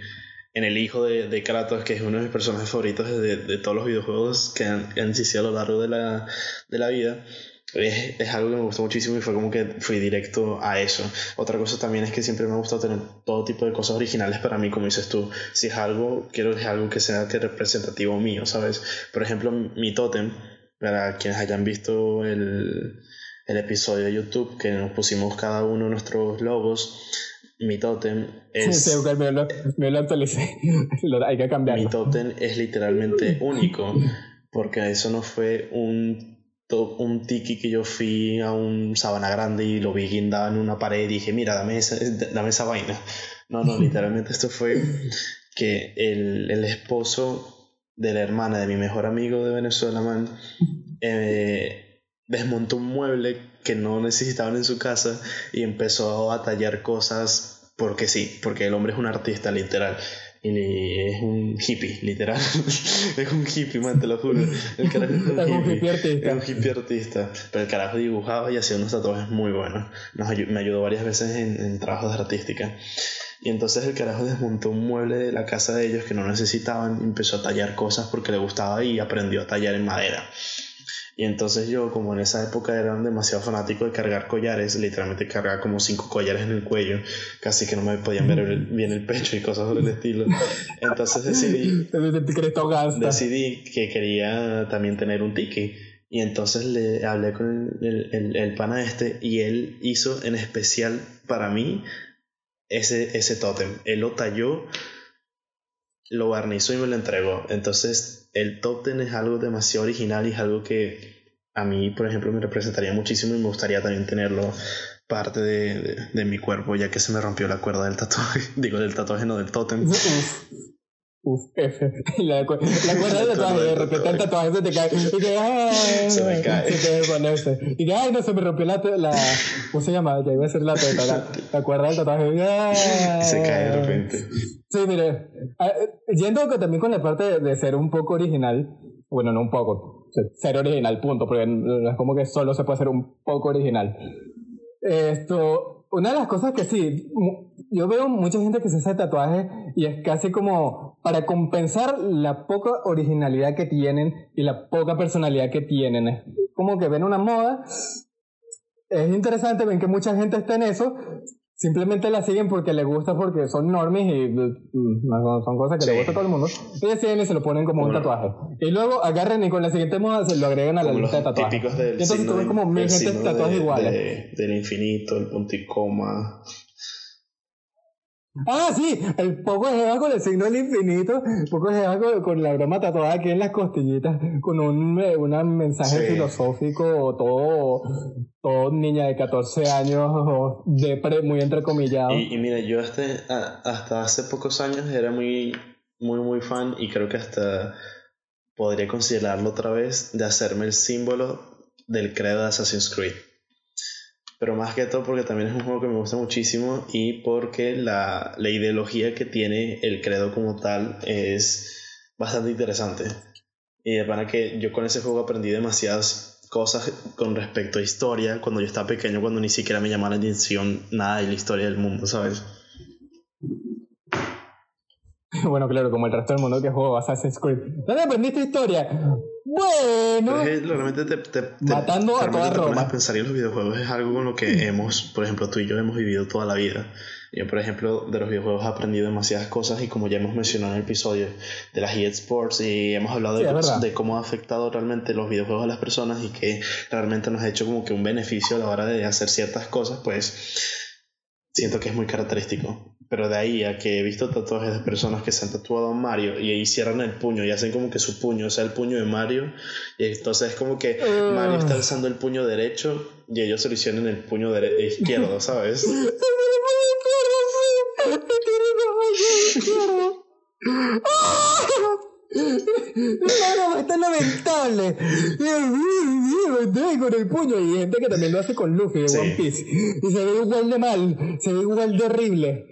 en 0.57 0.65
el 0.65 0.79
hijo 0.79 1.05
de, 1.05 1.29
de, 1.29 1.43
Kratos, 1.43 1.85
que 1.85 1.93
es 1.93 2.01
uno 2.01 2.17
de 2.17 2.23
mis 2.23 2.33
personajes 2.33 2.71
favoritos 2.71 3.07
de, 3.07 3.37
de 3.37 3.59
todos 3.59 3.77
los 3.77 3.85
videojuegos 3.85 4.55
que 4.57 4.65
han, 4.65 4.89
han 4.99 5.11
existido 5.11 5.47
a 5.47 5.51
lo 5.51 5.53
largo 5.53 5.83
de 5.83 5.89
la, 5.89 6.27
de 6.71 6.79
la 6.79 6.89
vida. 6.89 7.27
Es, 7.75 8.19
es, 8.19 8.31
algo 8.31 8.49
que 8.49 8.57
me 8.57 8.63
gustó 8.63 8.81
muchísimo 8.81 9.19
y 9.19 9.21
fue 9.21 9.35
como 9.35 9.51
que 9.51 9.77
fui 9.81 9.99
directo 9.99 10.59
a 10.63 10.81
eso. 10.81 11.03
Otra 11.37 11.59
cosa 11.59 11.79
también 11.79 12.05
es 12.05 12.11
que 12.11 12.23
siempre 12.23 12.47
me 12.47 12.55
ha 12.55 12.57
gustado 12.57 12.81
tener 12.81 13.01
todo 13.27 13.45
tipo 13.45 13.67
de 13.67 13.75
cosas 13.75 13.97
originales 13.97 14.39
para 14.39 14.57
mí, 14.57 14.71
como 14.71 14.87
dices 14.87 15.11
tú. 15.11 15.31
Si 15.53 15.67
es 15.67 15.75
algo, 15.75 16.27
quiero 16.33 16.55
que 16.55 16.63
es 16.63 16.67
algo 16.67 16.89
que 16.89 17.01
sea 17.01 17.29
que 17.29 17.39
representativo 17.39 18.19
mío, 18.19 18.47
¿sabes? 18.47 18.81
Por 19.13 19.23
ejemplo, 19.23 19.51
mi 19.51 19.93
tótem, 19.93 20.33
para 20.81 21.19
quienes 21.19 21.39
hayan 21.39 21.65
visto 21.65 22.25
el, 22.25 23.03
el 23.47 23.57
episodio 23.59 24.07
de 24.07 24.15
YouTube, 24.15 24.59
que 24.59 24.73
nos 24.73 24.93
pusimos 24.93 25.37
cada 25.37 25.65
uno 25.65 25.91
nuestros 25.91 26.41
logos, 26.41 27.36
mi 27.59 27.79
tótem 27.79 28.27
es. 28.53 28.85
Sí, 28.85 28.91
me 29.19 29.33
lo, 29.33 29.47
me 29.77 29.91
lo 29.91 29.99
actualicé. 29.99 30.59
Hay 31.27 31.37
que 31.37 31.49
cambiarlo. 31.49 31.85
Mi 31.85 31.91
tótem 31.91 32.33
es 32.39 32.57
literalmente 32.57 33.39
único. 33.41 33.95
Porque 34.51 34.91
eso 34.91 35.11
no 35.11 35.23
fue 35.23 35.69
un, 35.73 36.39
un 36.71 37.27
tiki 37.27 37.59
que 37.59 37.69
yo 37.69 37.85
fui 37.85 38.41
a 38.41 38.53
un 38.53 38.97
sabana 38.97 39.29
grande 39.29 39.65
y 39.65 39.81
lo 39.81 39.93
vi 39.93 40.09
guindado 40.09 40.49
en 40.49 40.59
una 40.59 40.79
pared 40.79 41.05
y 41.05 41.09
dije, 41.09 41.33
mira, 41.33 41.55
dame 41.55 41.77
esa, 41.77 41.97
dame 42.33 42.49
esa 42.51 42.65
vaina. 42.65 42.99
No, 43.49 43.65
no, 43.65 43.79
literalmente 43.81 44.33
esto 44.33 44.49
fue 44.49 44.83
que 45.55 45.93
el, 45.97 46.51
el 46.51 46.65
esposo 46.65 47.53
de 47.97 48.13
la 48.13 48.21
hermana 48.21 48.59
de 48.59 48.67
mi 48.67 48.77
mejor 48.77 49.07
amigo 49.07 49.45
de 49.45 49.55
Venezuela, 49.55 50.01
man, 50.01 50.29
eh, 51.01 51.86
desmontó 52.27 52.77
un 52.77 52.87
mueble 52.87 53.39
que 53.65 53.75
no 53.75 54.01
necesitaban 54.01 54.57
en 54.57 54.65
su 54.65 54.79
casa 54.79 55.21
y 55.53 55.63
empezó 55.63 56.33
a 56.33 56.43
tallar 56.43 56.83
cosas 56.83 57.71
porque 57.77 58.09
sí, 58.09 58.39
porque 58.43 58.67
el 58.67 58.75
hombre 58.75 58.93
es 58.93 58.99
un 58.99 59.07
artista 59.07 59.51
literal. 59.51 59.97
Y 60.43 61.09
es 61.09 61.23
un 61.23 61.57
hippie, 61.59 61.99
literal. 62.03 62.41
es 63.17 63.33
un 63.33 63.45
hippie, 63.47 63.81
man, 63.81 63.99
te 63.99 64.07
lo 64.07 64.19
juro. 64.19 64.47
El 64.79 64.91
carajo 64.91 65.13
es 65.15 65.21
un, 65.21 65.71
hippie, 65.73 65.91
artista. 65.91 66.29
Es 66.29 66.35
un 66.35 66.57
hippie 66.57 66.71
artista. 66.71 67.33
Pero 67.51 67.65
el 67.65 67.71
carajo 67.71 67.97
dibujaba 67.97 68.53
y 68.53 68.57
hacía 68.57 68.77
unos 68.77 68.93
tatuajes 68.93 69.29
muy 69.29 69.51
buenos. 69.51 69.91
me 70.15 70.61
ayudó 70.61 70.83
varias 70.83 71.05
veces 71.05 71.35
en, 71.37 71.61
en 71.61 71.79
trabajos 71.81 72.15
de 72.15 72.23
artística. 72.23 72.77
Y 73.41 73.51
entonces 73.51 73.85
el 73.87 73.95
carajo 73.95 74.25
desmontó 74.25 74.71
un 74.71 74.87
mueble 74.87 75.17
de 75.17 75.33
la 75.33 75.45
casa 75.47 75.75
de 75.75 75.87
ellos 75.87 76.05
que 76.05 76.15
no 76.15 76.27
necesitaban, 76.27 77.01
empezó 77.03 77.37
a 77.37 77.43
tallar 77.43 77.75
cosas 77.75 78.07
porque 78.07 78.33
le 78.33 78.39
gustaba 78.39 78.83
y 78.83 78.99
aprendió 78.99 79.43
a 79.43 79.47
tallar 79.47 79.75
en 79.75 79.85
madera. 79.85 80.29
Y 81.19 81.25
entonces 81.25 81.71
yo, 81.71 81.91
como 81.93 82.13
en 82.13 82.21
esa 82.21 82.45
época 82.45 82.79
era 82.79 82.95
demasiado 82.95 83.43
fanático 83.43 83.87
de 83.87 83.91
cargar 83.91 84.29
collares, 84.29 84.77
literalmente 84.77 85.27
cargaba 85.27 85.63
como 85.63 85.81
cinco 85.81 86.11
collares 86.11 86.43
en 86.43 86.51
el 86.51 86.63
cuello, 86.63 86.99
casi 87.41 87.67
que 87.67 87.75
no 87.75 87.81
me 87.81 87.97
podían 87.97 88.29
ver 88.29 88.57
bien 88.57 88.93
el 88.93 89.07
pecho 89.07 89.35
y 89.35 89.41
cosas 89.41 89.67
por 89.67 89.79
el 89.79 89.89
estilo. 89.89 90.27
Entonces 90.83 91.25
decidí, 91.25 91.89
decidí 93.01 93.65
que 93.65 93.89
quería 93.89 94.69
también 94.69 94.99
tener 94.99 95.23
un 95.23 95.33
tiki. 95.33 95.75
Y 96.11 96.21
entonces 96.21 96.67
le 96.67 97.05
hablé 97.07 97.33
con 97.33 97.79
el, 97.81 98.11
el, 98.13 98.37
el, 98.37 98.55
pana 98.55 98.83
este 98.83 99.19
y 99.23 99.41
él 99.41 99.79
hizo 99.81 100.23
en 100.23 100.35
especial 100.35 101.01
para 101.27 101.49
mí 101.49 101.83
ese, 102.69 103.17
ese 103.17 103.37
tótem. 103.37 103.79
Él 103.87 104.01
lo 104.01 104.13
talló, 104.13 104.67
lo 106.11 106.29
barnizó 106.29 106.75
y 106.75 106.79
me 106.79 106.87
lo 106.87 106.95
entregó. 106.95 107.47
Entonces 107.49 108.29
el 108.33 108.61
top 108.61 108.89
es 108.89 109.13
algo 109.13 109.39
demasiado 109.39 109.85
original 109.85 110.27
y 110.27 110.33
es 110.33 110.39
algo 110.39 110.63
que 110.63 111.17
a 111.55 111.65
mí, 111.65 111.91
por 111.91 112.07
ejemplo, 112.07 112.33
me 112.33 112.41
representaría 112.41 112.93
muchísimo 112.93 113.35
y 113.35 113.39
me 113.39 113.47
gustaría 113.47 113.81
también 113.81 114.07
tenerlo 114.07 114.53
parte 115.07 115.41
de, 115.41 116.09
de, 116.13 116.25
mi 116.25 116.39
cuerpo, 116.39 116.77
ya 116.77 116.91
que 116.91 117.01
se 117.01 117.13
me 117.13 117.21
rompió 117.21 117.49
la 117.49 117.59
cuerda 117.59 117.85
del 117.85 117.97
tatuaje. 117.97 118.41
Digo, 118.57 118.79
del 118.79 118.95
tatuaje, 118.95 119.25
no 119.25 119.39
del 119.39 119.51
tótem. 119.51 119.91
Uf, 121.29 121.51
F. 121.57 121.93
La, 122.19 122.43
la 122.43 122.47
cuerda 122.47 122.69
del 122.69 123.37
tatuaje, 123.37 123.61
de 123.61 123.75
repente 123.75 124.09
el 124.11 124.17
tatuaje 124.17 124.53
se 124.53 124.63
te 124.63 124.73
cae. 124.73 124.89
Y 124.95 125.21
que, 125.21 125.37
ay, 125.37 126.09
se 126.09 126.25
me 126.25 126.41
cae. 126.41 126.71
Se 126.71 126.89
te 126.89 126.97
desvanece. 126.99 127.59
Y 127.79 127.85
que, 127.85 127.93
ay, 127.93 128.13
no, 128.13 128.23
se 128.23 128.33
me 128.33 128.43
rompió 128.43 128.65
la. 128.65 128.77
la 128.97 129.11
¿Cómo 129.73 129.83
se 129.83 129.91
llama? 129.91 130.23
Ya 130.25 130.33
iba 130.33 130.47
a 130.47 130.49
ser 130.49 130.63
la 130.63 130.75
teta, 130.75 131.05
la, 131.05 131.27
la 131.53 131.65
cuerda 131.65 131.89
del 131.89 131.97
tatuaje. 131.97 132.29
Y 132.29 133.25
se 133.25 133.43
cae 133.43 133.65
de 133.65 133.77
repente. 133.81 134.19
Sí, 134.69 134.79
mire, 134.87 135.31
yendo 136.15 136.47
también 136.61 136.81
con 136.81 136.93
la 136.93 137.03
parte 137.03 137.41
de, 137.41 137.57
ser 137.57 137.75
un 137.75 137.91
poco 137.91 138.15
original, 138.15 138.79
bueno, 139.11 139.33
no 139.33 139.41
un 139.41 139.51
poco, 139.51 140.07
ser 140.37 140.57
original, 140.57 141.01
punto, 141.01 141.27
porque 141.27 141.43
es 141.43 141.97
como 141.97 142.15
que 142.15 142.25
solo 142.27 142.55
se 142.55 142.63
puede 142.63 142.79
ser 142.79 142.89
un 142.89 143.17
poco 143.25 143.49
original. 143.49 143.97
Esto, 144.81 145.87
una 145.91 146.11
de 146.11 146.19
las 146.21 146.29
cosas 146.29 146.53
que 146.53 146.63
sí, 146.63 147.11
yo 147.73 147.89
veo 147.89 148.09
mucha 148.09 148.39
gente 148.39 148.61
que 148.61 148.69
se 148.69 148.77
hace 148.77 148.95
tatuajes 148.95 149.47
y 149.75 149.87
es 149.87 150.05
casi 150.05 150.31
como 150.31 150.86
para 151.07 151.25
compensar 151.25 152.01
la 152.01 152.49
poca 152.49 152.83
originalidad 152.85 153.55
que 153.55 153.67
tienen 153.67 154.29
y 154.35 154.43
la 154.43 154.69
poca 154.69 154.97
personalidad 154.97 155.53
que 155.53 155.61
tienen. 155.61 156.09
Es 156.09 156.25
como 156.53 156.81
que 156.81 156.89
ven 156.89 157.05
una 157.05 157.17
moda, 157.17 157.63
es 158.89 159.09
interesante, 159.15 159.65
ven 159.65 159.79
que 159.79 159.87
mucha 159.87 160.17
gente 160.17 160.37
está 160.37 160.57
en 160.57 160.65
eso, 160.65 160.97
Simplemente 161.59 162.11
la 162.11 162.21
siguen 162.21 162.49
porque 162.49 162.75
les 162.75 162.85
gusta, 162.85 163.17
porque 163.17 163.49
son 163.49 163.69
normies 163.69 164.15
y 164.15 164.29
mm, 164.29 165.09
son 165.43 165.57
cosas 165.57 165.79
que 165.79 165.91
le 165.91 165.97
gusta 165.97 166.11
a 166.11 166.15
todo 166.15 166.25
el 166.25 166.31
mundo. 166.31 166.49
Y 166.83 166.87
deciden 166.87 167.19
y 167.19 167.25
se 167.25 167.33
lo 167.33 167.43
ponen 167.43 167.65
como, 167.65 167.87
un 167.87 167.95
tatuaje. 167.95 168.29
Y 168.61 168.71
luego 168.71 169.03
agarran 169.03 169.43
y 169.43 169.49
con 169.49 169.63
la 169.63 169.71
siguiente 169.71 169.99
moda 169.99 170.27
se 170.27 170.37
lo 170.37 170.49
agregan 170.49 170.77
a 170.77 170.83
la 170.83 170.93
lista 170.93 171.17
de 171.17 171.23
tatuajes. 171.23 171.51
Típicos 171.51 171.79
del 171.79 171.99
y 171.99 172.03
entonces 172.03 172.27
tú 172.27 172.37
ves 172.37 172.47
como 172.47 172.67
mil 172.67 172.91
gente 172.91 173.11
tatuajes 173.25 173.57
iguales. 173.57 174.37
del 174.37 174.55
infinito, 174.55 175.17
el 175.17 175.29
punto 175.29 175.57
y 175.57 175.65
coma. 175.65 176.43
Ah, 178.47 178.71
sí, 178.75 179.01
el 179.17 179.43
poco 179.43 179.69
de 179.71 179.99
con 179.99 180.13
el 180.13 180.21
signo 180.21 180.45
del 180.45 180.57
infinito, 180.57 181.23
el 181.25 181.49
poco 181.49 181.71
de 181.71 181.85
con, 181.99 182.23
con, 182.23 182.43
la 182.43 182.53
broma 182.55 182.81
tatuada 182.81 183.15
aquí 183.15 183.31
en 183.31 183.39
las 183.39 183.51
costillitas, 183.51 184.21
con 184.41 184.61
un 184.61 185.01
eh, 185.01 185.17
una 185.17 185.43
mensaje 185.43 186.09
filosófico, 186.09 187.17
todo, 187.17 187.83
todo 188.43 188.71
niña 188.73 189.07
de 189.07 189.17
14 189.17 189.71
años, 189.71 190.11
de 190.67 191.23
muy 191.23 191.41
entrecomillado. 191.41 192.13
Y, 192.13 192.35
y 192.35 192.39
mira, 192.39 192.59
yo 192.59 192.81
hasta, 192.81 193.03
hasta 193.65 194.03
hace 194.03 194.25
pocos 194.25 194.61
años 194.61 194.91
era 194.91 195.11
muy, 195.11 195.53
muy, 195.99 196.21
muy 196.21 196.41
fan 196.41 196.75
y 196.79 196.91
creo 196.91 197.09
que 197.09 197.17
hasta 197.17 197.75
podría 198.55 198.89
considerarlo 198.89 199.51
otra 199.51 199.71
vez 199.71 200.11
de 200.13 200.25
hacerme 200.25 200.67
el 200.67 200.73
símbolo 200.73 201.41
del 201.87 202.13
credo 202.15 202.41
de 202.41 202.49
Assassin's 202.49 202.95
Creed 202.95 203.15
pero 204.39 204.55
más 204.55 204.75
que 204.75 204.87
todo 204.87 205.03
porque 205.03 205.23
también 205.23 205.49
es 205.49 205.55
un 205.55 205.63
juego 205.63 205.81
que 205.81 205.89
me 205.89 205.97
gusta 205.97 206.17
muchísimo 206.17 206.87
y 206.93 207.23
porque 207.23 207.77
la, 207.77 208.35
la 208.37 208.51
ideología 208.51 209.15
que 209.15 209.25
tiene 209.25 209.81
el 209.83 210.03
credo 210.03 210.35
como 210.35 210.57
tal 210.57 210.99
es 211.07 212.13
bastante 212.19 212.51
interesante. 212.51 213.05
Y 213.83 213.97
de 213.97 214.05
pana 214.05 214.27
que 214.27 214.59
yo 214.59 214.73
con 214.73 214.85
ese 214.85 215.01
juego 215.01 215.21
aprendí 215.21 215.51
demasiadas 215.51 216.41
cosas 216.51 216.93
con 217.17 217.35
respecto 217.35 217.79
a 217.79 217.83
historia 217.83 218.41
cuando 218.41 218.61
yo 218.61 218.67
estaba 218.67 218.87
pequeño, 218.87 219.21
cuando 219.21 219.41
ni 219.41 219.49
siquiera 219.49 219.81
me 219.81 219.89
llamaba 219.89 220.11
la 220.11 220.17
atención 220.17 220.87
nada 220.91 221.19
de 221.19 221.29
la 221.29 221.35
historia 221.35 221.67
del 221.67 221.77
mundo, 221.77 222.07
¿sabes? 222.07 222.43
Bueno, 225.45 225.69
claro, 225.69 225.91
como 225.91 226.07
el 226.07 226.13
resto 226.13 226.35
del 226.35 226.43
mundo 226.43 226.63
que 226.63 226.71
juega 226.71 226.99
Assassin's 226.99 227.39
Creed. 227.39 227.59
¿Dónde 227.87 228.03
aprendiste 228.03 228.41
historia? 228.41 228.89
Bueno. 229.45 230.45
realmente 230.45 231.05
te, 231.05 231.17
te, 231.17 231.55
matando 231.61 232.19
a 232.19 232.31
toda 232.31 232.51
Roma. 232.51 232.83
A 232.83 232.89
pensar 232.89 233.17
en 233.17 233.25
los 233.25 233.33
videojuegos 233.33 233.79
es 233.79 233.89
algo 233.91 234.13
con 234.13 234.25
lo 234.25 234.35
que 234.35 234.67
hemos, 234.67 235.03
por 235.15 235.25
ejemplo, 235.25 235.49
tú 235.49 235.61
y 235.61 235.67
yo 235.67 235.79
hemos 235.79 235.97
vivido 235.97 236.27
toda 236.27 236.45
la 236.47 236.55
vida. 236.55 236.93
Yo, 237.33 237.47
por 237.47 237.59
ejemplo, 237.59 238.07
de 238.11 238.19
los 238.19 238.29
videojuegos 238.29 238.65
he 238.65 238.69
aprendido 238.69 239.07
demasiadas 239.07 239.49
cosas 239.49 239.83
y 239.83 239.89
como 239.89 240.09
ya 240.09 240.19
hemos 240.19 240.35
mencionado 240.35 240.73
en 240.73 240.79
el 240.79 240.85
episodio 240.85 241.27
de 241.75 241.81
las 241.81 241.95
eSports 241.97 242.61
y 242.61 242.95
hemos 242.95 243.13
hablado 243.13 243.39
de, 243.39 243.81
de, 243.81 243.93
cómo 243.93 244.17
ha 244.17 244.21
afectado 244.21 244.71
realmente 244.71 245.13
los 245.13 245.29
videojuegos 245.29 245.65
a 245.65 245.67
las 245.67 245.79
personas 245.79 246.23
y 246.23 246.29
que 246.29 246.61
realmente 246.91 247.31
nos 247.31 247.43
ha 247.43 247.49
hecho 247.49 247.67
como 247.67 247.85
que 247.85 247.93
un 247.93 248.03
beneficio 248.03 248.57
a 248.57 248.59
la 248.61 248.69
hora 248.69 248.87
de 248.87 249.05
hacer 249.05 249.29
ciertas 249.29 249.67
cosas, 249.67 250.01
pues 250.03 250.86
siento 251.57 251.81
que 251.81 251.89
es 251.89 251.95
muy 251.95 252.07
característico. 252.07 252.95
Pero 253.09 253.29
de 253.29 253.37
ahí 253.37 253.65
a 253.65 253.79
que 253.79 254.01
he 254.01 254.03
visto 254.03 254.29
tatuajes 254.29 254.75
de 254.75 254.81
personas 254.81 255.23
que 255.23 255.31
se 255.33 255.47
han 255.47 255.53
tatuado 255.53 255.93
a 255.93 255.95
Mario 255.95 256.41
y 256.41 256.51
ahí 256.51 256.67
cierran 256.67 257.01
el 257.01 257.13
puño 257.13 257.45
y 257.45 257.51
hacen 257.53 257.71
como 257.71 257.89
que 257.89 258.01
su 258.01 258.19
puño 258.19 258.51
sea 258.51 258.65
el 258.65 258.73
puño 258.73 258.99
de 258.99 259.05
Mario. 259.05 259.53
Y 259.97 260.07
entonces 260.07 260.51
es 260.51 260.55
como 260.57 260.79
que 260.79 260.99
Mario 261.35 261.59
está 261.59 261.75
alzando 261.75 262.09
el 262.09 262.15
puño 262.15 262.45
derecho 262.47 263.11
y 263.29 263.41
ellos 263.41 263.63
se 263.63 263.69
lo 263.69 263.75
hicieron 263.75 264.01
en 264.01 264.09
el 264.09 264.25
puño 264.25 264.53
izquierdo, 264.81 265.41
¿sabes? 265.41 265.87
No, 272.37 273.83
no, 273.83 273.97
lamentable. 273.97 274.97
Con 276.99 277.15
el 277.15 277.29
puño. 277.29 277.59
Y 277.61 277.73
hay 277.73 277.79
gente 277.81 277.99
que 277.99 278.09
también 278.09 278.33
lo 278.33 278.41
hace 278.41 278.55
con 278.55 278.77
Luffy 278.77 279.01
de 279.01 279.19
One 279.19 279.35
Piece. 279.37 279.65
Y 280.03 280.11
se 280.11 280.25
ve 280.25 280.31
igual 280.43 280.71
de 280.71 280.79
mal. 280.79 281.39
Se 281.41 281.53
ve 281.53 281.61
igual 281.61 281.97
de 281.97 282.05
horrible. 282.05 282.67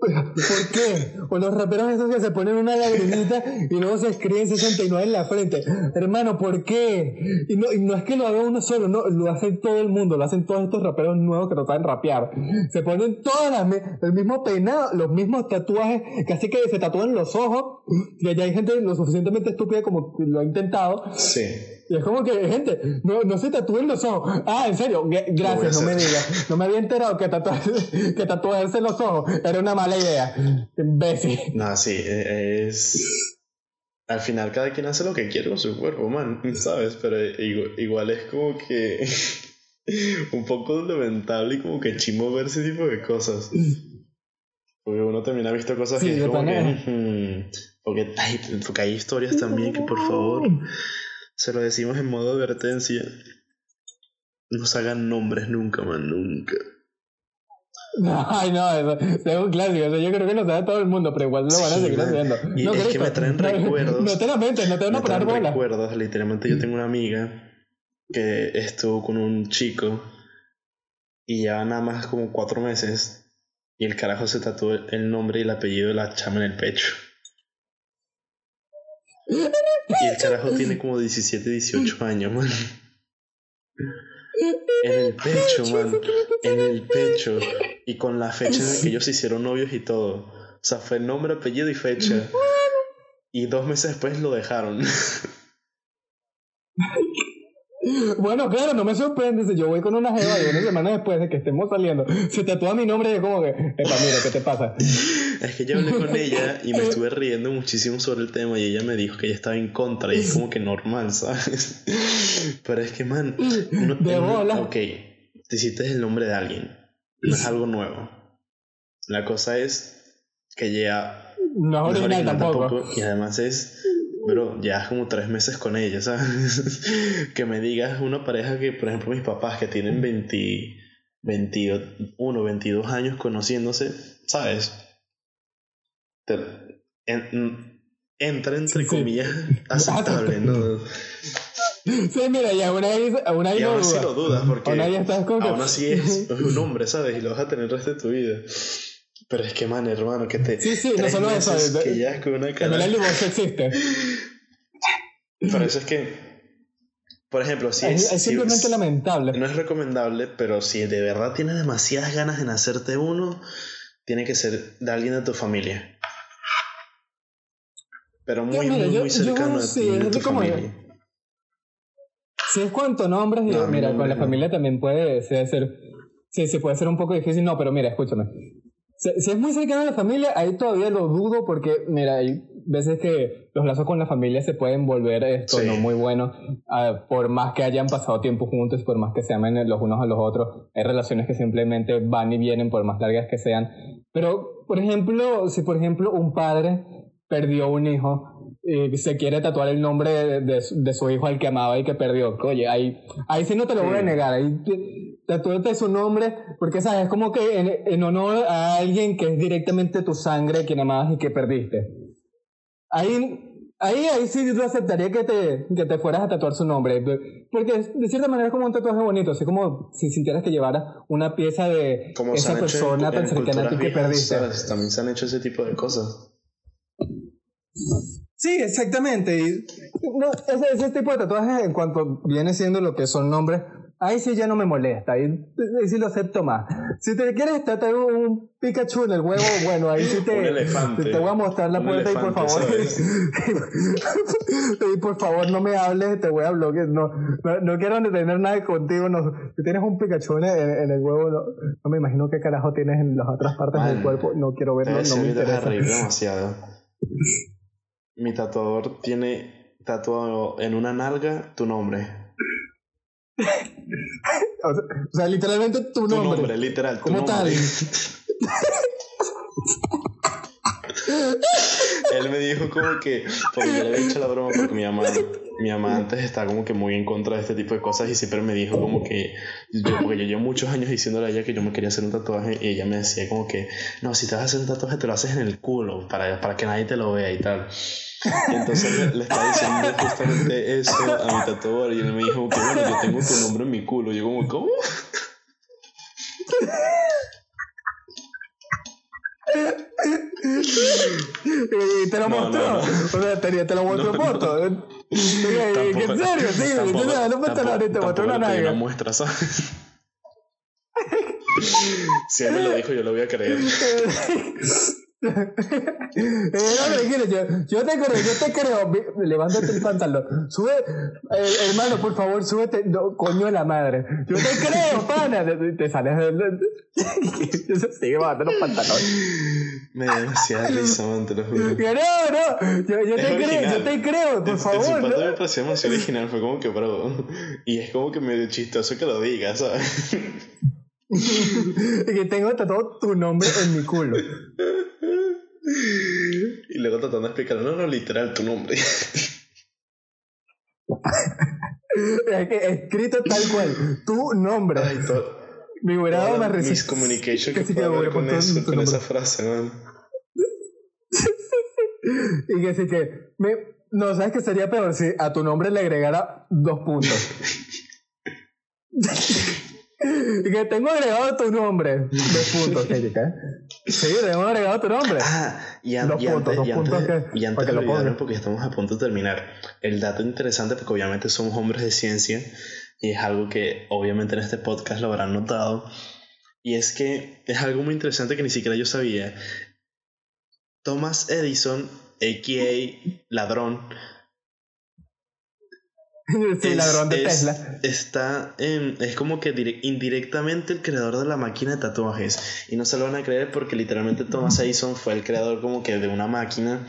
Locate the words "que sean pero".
193.28-194.64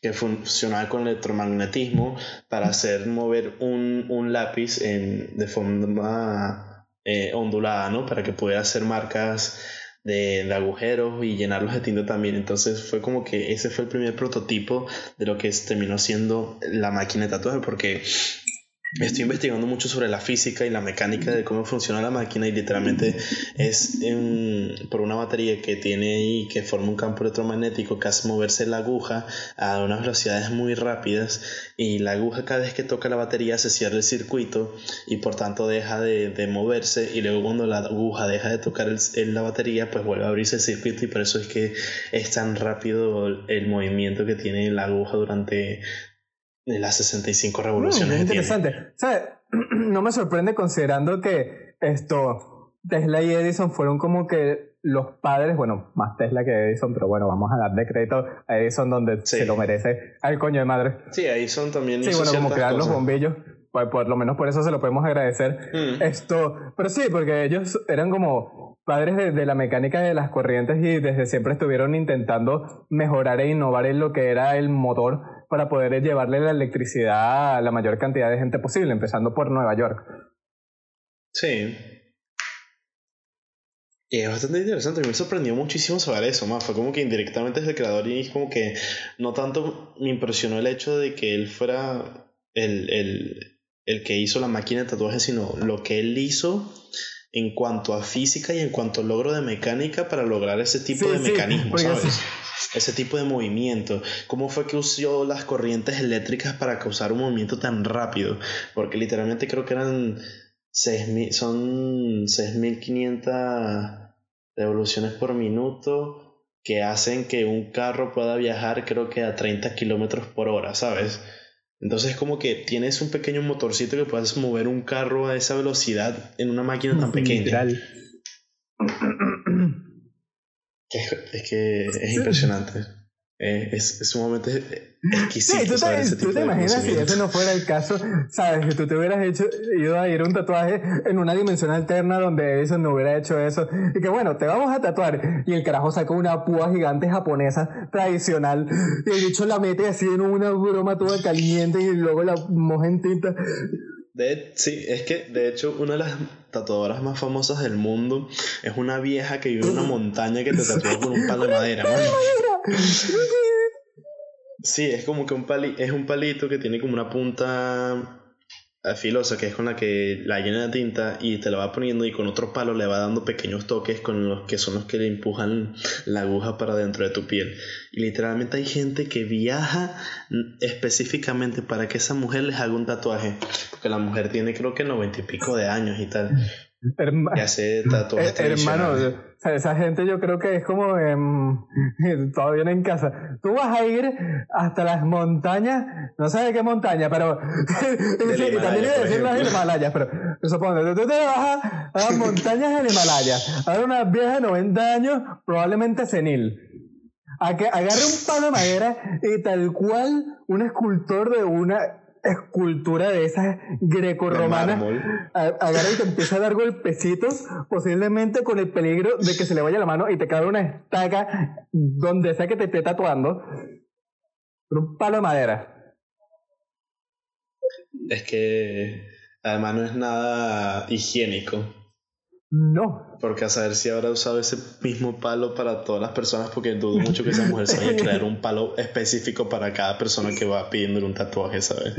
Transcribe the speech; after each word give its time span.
que 0.00 0.12
funcionaba 0.12 0.88
con 0.88 1.08
electromagnetismo 1.08 2.16
para 2.48 2.68
hacer 2.68 3.06
mover 3.06 3.54
un, 3.60 4.06
un 4.08 4.32
lápiz 4.32 4.80
en, 4.80 5.36
de 5.36 5.46
forma 5.48 6.86
eh, 7.04 7.32
ondulada, 7.34 7.90
¿no? 7.90 8.06
Para 8.06 8.22
que 8.22 8.32
pudiera 8.32 8.60
hacer 8.60 8.82
marcas 8.82 9.60
de, 10.04 10.44
de, 10.44 10.54
agujeros 10.54 11.24
y 11.24 11.36
llenarlos 11.36 11.74
de 11.74 11.80
tinta 11.80 12.06
también. 12.06 12.36
Entonces 12.36 12.88
fue 12.88 13.00
como 13.00 13.24
que 13.24 13.52
ese 13.52 13.70
fue 13.70 13.84
el 13.84 13.90
primer 13.90 14.14
prototipo 14.14 14.86
de 15.18 15.26
lo 15.26 15.36
que 15.36 15.50
terminó 15.50 15.98
siendo 15.98 16.58
la 16.62 16.90
máquina 16.90 17.24
de 17.24 17.30
tatuaje 17.30 17.60
porque 17.60 18.02
Estoy 18.94 19.24
investigando 19.24 19.66
mucho 19.66 19.86
sobre 19.86 20.08
la 20.08 20.18
física 20.18 20.64
y 20.64 20.70
la 20.70 20.80
mecánica 20.80 21.34
de 21.34 21.44
cómo 21.44 21.66
funciona 21.66 22.00
la 22.00 22.10
máquina 22.10 22.48
y 22.48 22.52
literalmente 22.52 23.16
es 23.56 23.98
por 24.90 25.02
una 25.02 25.14
batería 25.14 25.60
que 25.60 25.76
tiene 25.76 26.14
ahí 26.14 26.48
que 26.48 26.62
forma 26.62 26.88
un 26.88 26.96
campo 26.96 27.22
electromagnético 27.22 28.00
que 28.00 28.08
hace 28.08 28.28
moverse 28.28 28.64
la 28.66 28.78
aguja 28.78 29.26
a 29.58 29.84
unas 29.84 30.00
velocidades 30.00 30.50
muy 30.50 30.72
rápidas 30.72 31.42
y 31.76 31.98
la 31.98 32.12
aguja 32.12 32.46
cada 32.46 32.60
vez 32.60 32.72
que 32.72 32.82
toca 32.82 33.10
la 33.10 33.16
batería 33.16 33.58
se 33.58 33.68
cierra 33.68 33.96
el 33.96 34.02
circuito 34.02 34.74
y 35.06 35.18
por 35.18 35.34
tanto 35.34 35.68
deja 35.68 36.00
de, 36.00 36.30
de 36.30 36.46
moverse 36.46 37.10
y 37.14 37.20
luego 37.20 37.42
cuando 37.42 37.66
la 37.66 37.78
aguja 37.78 38.26
deja 38.26 38.48
de 38.48 38.56
tocar 38.56 38.88
el, 38.88 39.34
la 39.34 39.42
batería 39.42 39.90
pues 39.90 40.02
vuelve 40.02 40.24
a 40.24 40.28
abrirse 40.28 40.56
el 40.56 40.62
circuito 40.62 41.04
y 41.04 41.08
por 41.08 41.20
eso 41.20 41.38
es 41.38 41.46
que 41.46 41.74
es 42.12 42.30
tan 42.30 42.56
rápido 42.56 43.26
el 43.48 43.68
movimiento 43.68 44.24
que 44.24 44.34
tiene 44.34 44.70
la 44.70 44.84
aguja 44.84 45.18
durante 45.18 45.82
de 46.68 46.78
las 46.78 46.96
65 46.98 47.62
revoluciones. 47.62 48.14
es 48.16 48.20
interesante. 48.22 48.74
¿Sabes? 48.96 49.22
No 49.70 50.02
me 50.02 50.12
sorprende 50.12 50.54
considerando 50.54 51.20
que 51.20 51.74
esto, 51.80 52.74
Tesla 52.86 53.22
y 53.22 53.32
Edison 53.32 53.72
fueron 53.72 53.96
como 53.96 54.26
que 54.26 54.74
los 54.82 55.18
padres, 55.22 55.56
bueno, 55.56 55.90
más 55.94 56.16
Tesla 56.18 56.44
que 56.44 56.50
Edison, 56.50 56.92
pero 56.92 57.08
bueno, 57.08 57.26
vamos 57.26 57.50
a 57.52 57.56
dar 57.56 57.72
de 57.72 57.86
crédito 57.86 58.26
a 58.46 58.58
Edison 58.58 58.90
donde 58.90 59.24
se 59.24 59.46
lo 59.46 59.56
merece 59.56 60.14
al 60.20 60.38
coño 60.38 60.60
de 60.60 60.66
madre. 60.66 60.98
Sí, 61.10 61.24
Edison 61.24 61.70
también 61.70 62.04
Sí, 62.04 62.10
bueno, 62.14 62.32
como 62.34 62.50
crear 62.50 62.74
los 62.74 62.88
bombillos. 62.88 63.34
Pues 63.70 63.88
por 63.88 64.08
lo 64.08 64.16
menos 64.16 64.36
por 64.36 64.48
eso 64.48 64.62
se 64.62 64.70
lo 64.70 64.80
podemos 64.80 65.04
agradecer. 65.04 65.70
Mm. 65.72 66.02
Esto, 66.02 66.74
pero 66.76 66.88
sí, 66.88 67.02
porque 67.10 67.44
ellos 67.44 67.78
eran 67.88 68.10
como 68.10 68.77
padres 68.88 69.34
de, 69.34 69.44
la 69.44 69.54
mecánica 69.54 70.00
de 70.00 70.14
las 70.14 70.30
corrientes 70.30 70.78
y 70.78 70.98
desde 70.98 71.26
siempre 71.26 71.52
estuvieron 71.52 71.94
intentando 71.94 72.86
mejorar 72.88 73.38
e 73.38 73.50
innovar 73.50 73.84
en 73.84 74.00
lo 74.00 74.14
que 74.14 74.30
era 74.30 74.56
el 74.56 74.70
motor 74.70 75.20
para 75.50 75.68
poder 75.68 76.02
llevarle 76.02 76.40
la 76.40 76.52
electricidad 76.52 77.56
a 77.56 77.60
la 77.60 77.70
mayor 77.70 77.98
cantidad 77.98 78.30
de 78.30 78.38
gente 78.38 78.58
posible, 78.58 78.90
empezando 78.92 79.34
por 79.34 79.50
Nueva 79.50 79.76
York. 79.76 79.98
Sí. 81.34 81.76
Y 84.08 84.20
es 84.20 84.30
bastante 84.30 84.60
interesante, 84.60 85.06
me 85.06 85.12
sorprendió 85.12 85.54
muchísimo 85.54 86.00
saber 86.00 86.24
eso, 86.24 86.46
más 86.46 86.64
fue 86.64 86.74
como 86.74 86.90
que 86.90 87.02
indirectamente 87.02 87.60
es 87.60 87.68
el 87.68 87.74
creador 87.74 88.06
y 88.06 88.20
es 88.20 88.30
como 88.30 88.48
que 88.48 88.72
no 89.18 89.34
tanto 89.34 89.94
me 90.00 90.08
impresionó 90.08 90.58
el 90.58 90.66
hecho 90.66 90.96
de 90.96 91.14
que 91.14 91.34
él 91.34 91.48
fuera 91.48 92.26
el, 92.54 92.88
el, 92.88 93.60
el 93.84 94.02
que 94.02 94.16
hizo 94.16 94.40
la 94.40 94.48
máquina 94.48 94.84
de 94.84 94.88
tatuaje, 94.88 95.20
sino 95.20 95.56
lo 95.58 95.82
que 95.82 96.00
él 96.00 96.16
hizo 96.16 96.72
en 97.32 97.54
cuanto 97.54 97.94
a 97.94 98.02
física 98.02 98.54
y 98.54 98.60
en 98.60 98.70
cuanto 98.70 99.00
a 99.02 99.04
logro 99.04 99.32
de 99.32 99.42
mecánica 99.42 100.08
para 100.08 100.24
lograr 100.24 100.60
ese 100.60 100.80
tipo 100.80 101.10
de 101.10 101.18
mecanismo, 101.18 101.76
¿sabes? 101.76 102.20
Ese 102.74 102.92
tipo 102.92 103.16
de 103.16 103.24
movimiento. 103.24 104.02
¿Cómo 104.26 104.48
fue 104.48 104.66
que 104.66 104.76
usó 104.76 105.24
las 105.24 105.44
corrientes 105.44 106.00
eléctricas 106.00 106.54
para 106.54 106.78
causar 106.78 107.12
un 107.12 107.18
movimiento 107.20 107.58
tan 107.58 107.84
rápido? 107.84 108.38
Porque 108.74 108.98
literalmente 108.98 109.46
creo 109.46 109.64
que 109.64 109.74
eran 109.74 110.18
6, 110.70 111.36
son 111.36 112.26
6.500 112.26 114.14
revoluciones 114.56 115.12
por 115.12 115.34
minuto 115.34 116.24
que 116.62 116.82
hacen 116.82 117.26
que 117.26 117.44
un 117.44 117.70
carro 117.70 118.12
pueda 118.12 118.36
viajar 118.36 118.84
creo 118.84 119.08
que 119.08 119.22
a 119.22 119.36
30 119.36 119.74
kilómetros 119.74 120.26
por 120.26 120.48
hora, 120.48 120.74
¿sabes? 120.74 121.20
Entonces 121.80 122.16
como 122.16 122.38
que 122.38 122.54
tienes 122.54 123.00
un 123.00 123.10
pequeño 123.10 123.42
motorcito 123.42 123.96
que 123.96 124.04
puedes 124.04 124.36
mover 124.36 124.66
un 124.66 124.82
carro 124.82 125.28
a 125.28 125.36
esa 125.36 125.56
velocidad 125.56 126.34
en 126.38 126.50
una 126.50 126.62
máquina 126.62 126.98
tan 126.98 127.12
pequeña. 127.12 127.66
Es, 130.90 131.12
es 131.32 131.50
que 131.50 131.86
es 131.86 132.12
impresionante. 132.14 132.97
Eh, 133.40 133.68
es, 133.70 134.00
es, 134.00 134.10
sumamente 134.10 134.96
exquisito. 135.00 135.58
Sí, 135.60 135.68
tú 135.68 135.76
te, 135.78 136.16
¿tú 136.16 136.32
te 136.32 136.40
imaginas 136.42 136.82
si 136.82 136.90
ese 136.90 137.16
no 137.16 137.28
fuera 137.28 137.52
el 137.52 137.64
caso, 137.64 137.96
sabes, 138.30 138.66
que 138.66 138.74
tú 138.74 138.88
te 138.88 138.96
hubieras 138.96 139.24
hecho, 139.24 139.44
ido 139.78 139.98
a 139.98 140.08
ir 140.08 140.20
a 140.20 140.24
un 140.24 140.32
tatuaje 140.32 140.82
en 141.06 141.18
una 141.18 141.34
dimensión 141.34 141.70
alterna 141.70 142.18
donde 142.18 142.62
eso 142.62 142.78
no 142.78 142.94
hubiera 142.94 143.16
hecho 143.16 143.38
eso. 143.38 143.68
Y 143.94 144.00
que 144.00 144.08
bueno, 144.08 144.36
te 144.36 144.46
vamos 144.46 144.74
a 144.74 144.80
tatuar. 144.80 145.44
Y 145.46 145.54
el 145.54 145.62
carajo 145.62 145.92
sacó 145.92 146.14
una 146.14 146.44
púa 146.44 146.72
gigante 146.72 147.08
japonesa 147.08 147.88
tradicional. 147.92 148.66
Y 149.06 149.10
el 149.10 149.24
bicho 149.26 149.46
la 149.46 149.60
mete 149.60 149.86
así 149.86 150.06
en 150.06 150.20
una 150.20 150.50
broma 150.50 150.98
toda 150.98 151.22
caliente 151.22 151.80
y 151.80 151.94
luego 151.94 152.24
la 152.24 152.34
moja 152.48 152.88
en 152.88 153.02
tinta. 153.02 153.36
De, 154.14 154.50
sí, 154.56 154.84
es 154.88 155.02
que 155.02 155.28
de 155.32 155.48
hecho 155.48 155.76
una 155.78 155.92
de 155.92 155.98
las 155.98 156.16
tatuadoras 156.50 157.04
más 157.04 157.20
famosas 157.20 157.60
del 157.60 157.76
mundo 157.76 158.28
es 158.64 158.72
una 158.76 158.98
vieja 158.98 159.38
que 159.38 159.50
vive 159.50 159.62
en 159.64 159.70
una 159.70 159.82
montaña 159.82 160.42
que 160.42 160.52
te 160.52 160.64
tatuó 160.64 160.98
con 160.98 161.12
un 161.12 161.26
palo 161.28 161.44
de 161.44 161.52
madera. 161.52 161.84
Sí, 164.62 164.84
es 164.84 165.04
como 165.04 165.24
que 165.24 165.34
un 165.34 165.46
pali 165.46 165.74
es 165.78 165.92
un 165.92 166.06
palito 166.06 166.48
que 166.48 166.58
tiene 166.58 166.80
como 166.80 166.92
una 166.92 167.10
punta 167.10 168.18
filosa 168.96 169.36
que 169.36 169.46
es 169.46 169.54
con 169.54 169.66
la 169.66 169.76
que 169.76 170.22
la 170.24 170.40
llena 170.40 170.66
de 170.66 170.72
tinta 170.72 171.18
y 171.20 171.38
te 171.38 171.50
la 171.50 171.58
va 171.58 171.72
poniendo 171.72 172.04
y 172.04 172.12
con 172.12 172.26
otro 172.26 172.52
palo 172.52 172.74
le 172.74 172.86
va 172.86 172.98
dando 172.98 173.24
pequeños 173.24 173.66
toques 173.66 174.00
con 174.00 174.28
los 174.28 174.46
que 174.46 174.56
son 174.56 174.74
los 174.74 174.84
que 174.84 174.98
le 174.98 175.06
empujan 175.06 175.74
la 176.06 176.22
aguja 176.22 176.58
para 176.58 176.74
dentro 176.74 177.04
de 177.04 177.10
tu 177.10 177.26
piel. 177.26 177.54
Y 177.92 178.00
literalmente 178.00 178.56
hay 178.56 178.64
gente 178.64 179.08
que 179.08 179.24
viaja 179.24 179.96
específicamente 180.60 181.62
para 181.62 181.88
que 181.88 181.98
esa 181.98 182.14
mujer 182.14 182.44
les 182.44 182.56
haga 182.56 182.74
un 182.74 182.86
tatuaje. 182.86 183.36
Porque 183.70 183.88
la 183.88 183.98
mujer 183.98 184.30
tiene 184.30 184.54
creo 184.54 184.74
que 184.74 184.84
noventa 184.84 185.20
y 185.20 185.24
pico 185.24 185.56
de 185.56 185.66
años 185.66 185.98
y 186.00 186.06
tal. 186.06 186.30
Y 186.80 187.40
hace 187.40 187.82
tatuajes. 187.90 188.38
Eh, 188.38 188.52
hermano, 188.52 188.94
esa 189.44 189.74
gente 189.74 190.06
yo 190.06 190.20
creo 190.20 190.38
que 190.38 190.56
es 190.56 190.64
como 190.64 190.86
todavía 192.34 192.70
en 192.70 192.82
casa. 192.82 193.38
Tú 193.42 193.54
vas 193.54 193.80
a 193.80 193.84
ir 193.84 194.12
hasta 194.50 194.84
las 194.84 195.02
montañas, 195.02 195.86
no 196.16 196.28
sé 196.28 196.40
de 196.40 196.52
qué 196.52 196.62
montaña, 196.62 197.10
pero 197.10 197.38
también 198.18 198.52
iba 198.52 198.68
a 198.68 199.04
decir 199.04 199.20
las 199.20 199.50
Himalayas, 199.50 199.92
pero 199.92 200.08
supongo, 200.42 200.94
tú 200.94 201.06
te 201.06 201.24
vas 201.24 201.64
a, 201.64 201.90
las 201.94 202.16
montañas 202.16 202.82
del 202.82 202.92
Himalaya, 202.92 203.36
a 203.66 203.72
ver 203.72 203.84
una 203.84 204.04
vieja 204.04 204.34
de 204.34 204.40
90 204.42 204.94
años, 204.94 205.22
probablemente 205.44 206.06
senil. 206.06 206.64
A 207.40 207.56
que 207.56 207.68
agarre 207.68 208.04
un 208.04 208.26
palo 208.26 208.46
de 208.46 208.50
madera 208.50 208.96
y 209.22 209.40
tal 209.42 209.72
cual 209.72 210.38
un 210.48 210.62
escultor 210.62 211.30
de 211.30 211.44
una 211.44 211.97
escultura 212.24 213.10
de 213.10 213.24
esas 213.24 213.58
grecorromanas, 213.80 214.82
agarra 215.32 215.90
y 215.92 215.96
te 215.96 216.02
empieza 216.08 216.36
a 216.36 216.40
dar 216.40 216.54
golpecitos, 216.54 217.44
posiblemente 217.68 218.42
con 218.42 218.58
el 218.58 218.70
peligro 218.70 219.16
de 219.18 219.36
que 219.36 219.44
se 219.44 219.54
le 219.54 219.62
vaya 219.62 219.78
la 219.78 219.86
mano 219.86 220.10
y 220.10 220.16
te 220.16 220.26
cae 220.26 220.46
una 220.46 220.60
estaca 220.60 221.66
donde 221.72 222.34
sea 222.34 222.48
que 222.48 222.56
te 222.56 222.64
esté 222.64 222.82
tatuando, 222.82 223.42
con 224.68 224.78
un 224.78 224.98
palo 224.98 225.16
de 225.16 225.22
madera. 225.22 225.94
Es 228.08 228.22
que 228.22 229.08
además 229.42 229.74
no 229.74 229.84
es 229.84 229.94
nada 229.94 230.86
higiénico. 230.88 231.77
No. 232.50 233.18
Porque 233.20 233.44
a 233.44 233.50
saber 233.50 233.74
si 233.74 233.90
habrá 233.90 234.10
usado 234.10 234.40
ese 234.40 234.56
mismo 234.80 235.20
palo 235.20 235.54
para 235.54 235.84
todas 235.84 236.00
las 236.00 236.12
personas, 236.12 236.50
porque 236.50 236.74
dudo 236.74 236.98
mucho 236.98 237.22
que 237.22 237.30
esa 237.30 237.44
mujer 237.46 237.66
se 237.66 237.76
vaya 237.76 237.90
a 237.90 237.96
crear 237.96 238.24
un 238.24 238.40
palo 238.40 238.74
específico 238.78 239.50
para 239.50 239.74
cada 239.74 239.98
persona 239.98 240.30
que 240.34 240.46
va 240.46 240.70
pidiendo 240.70 241.04
un 241.04 241.12
tatuaje, 241.12 241.60
¿sabes? 241.60 241.94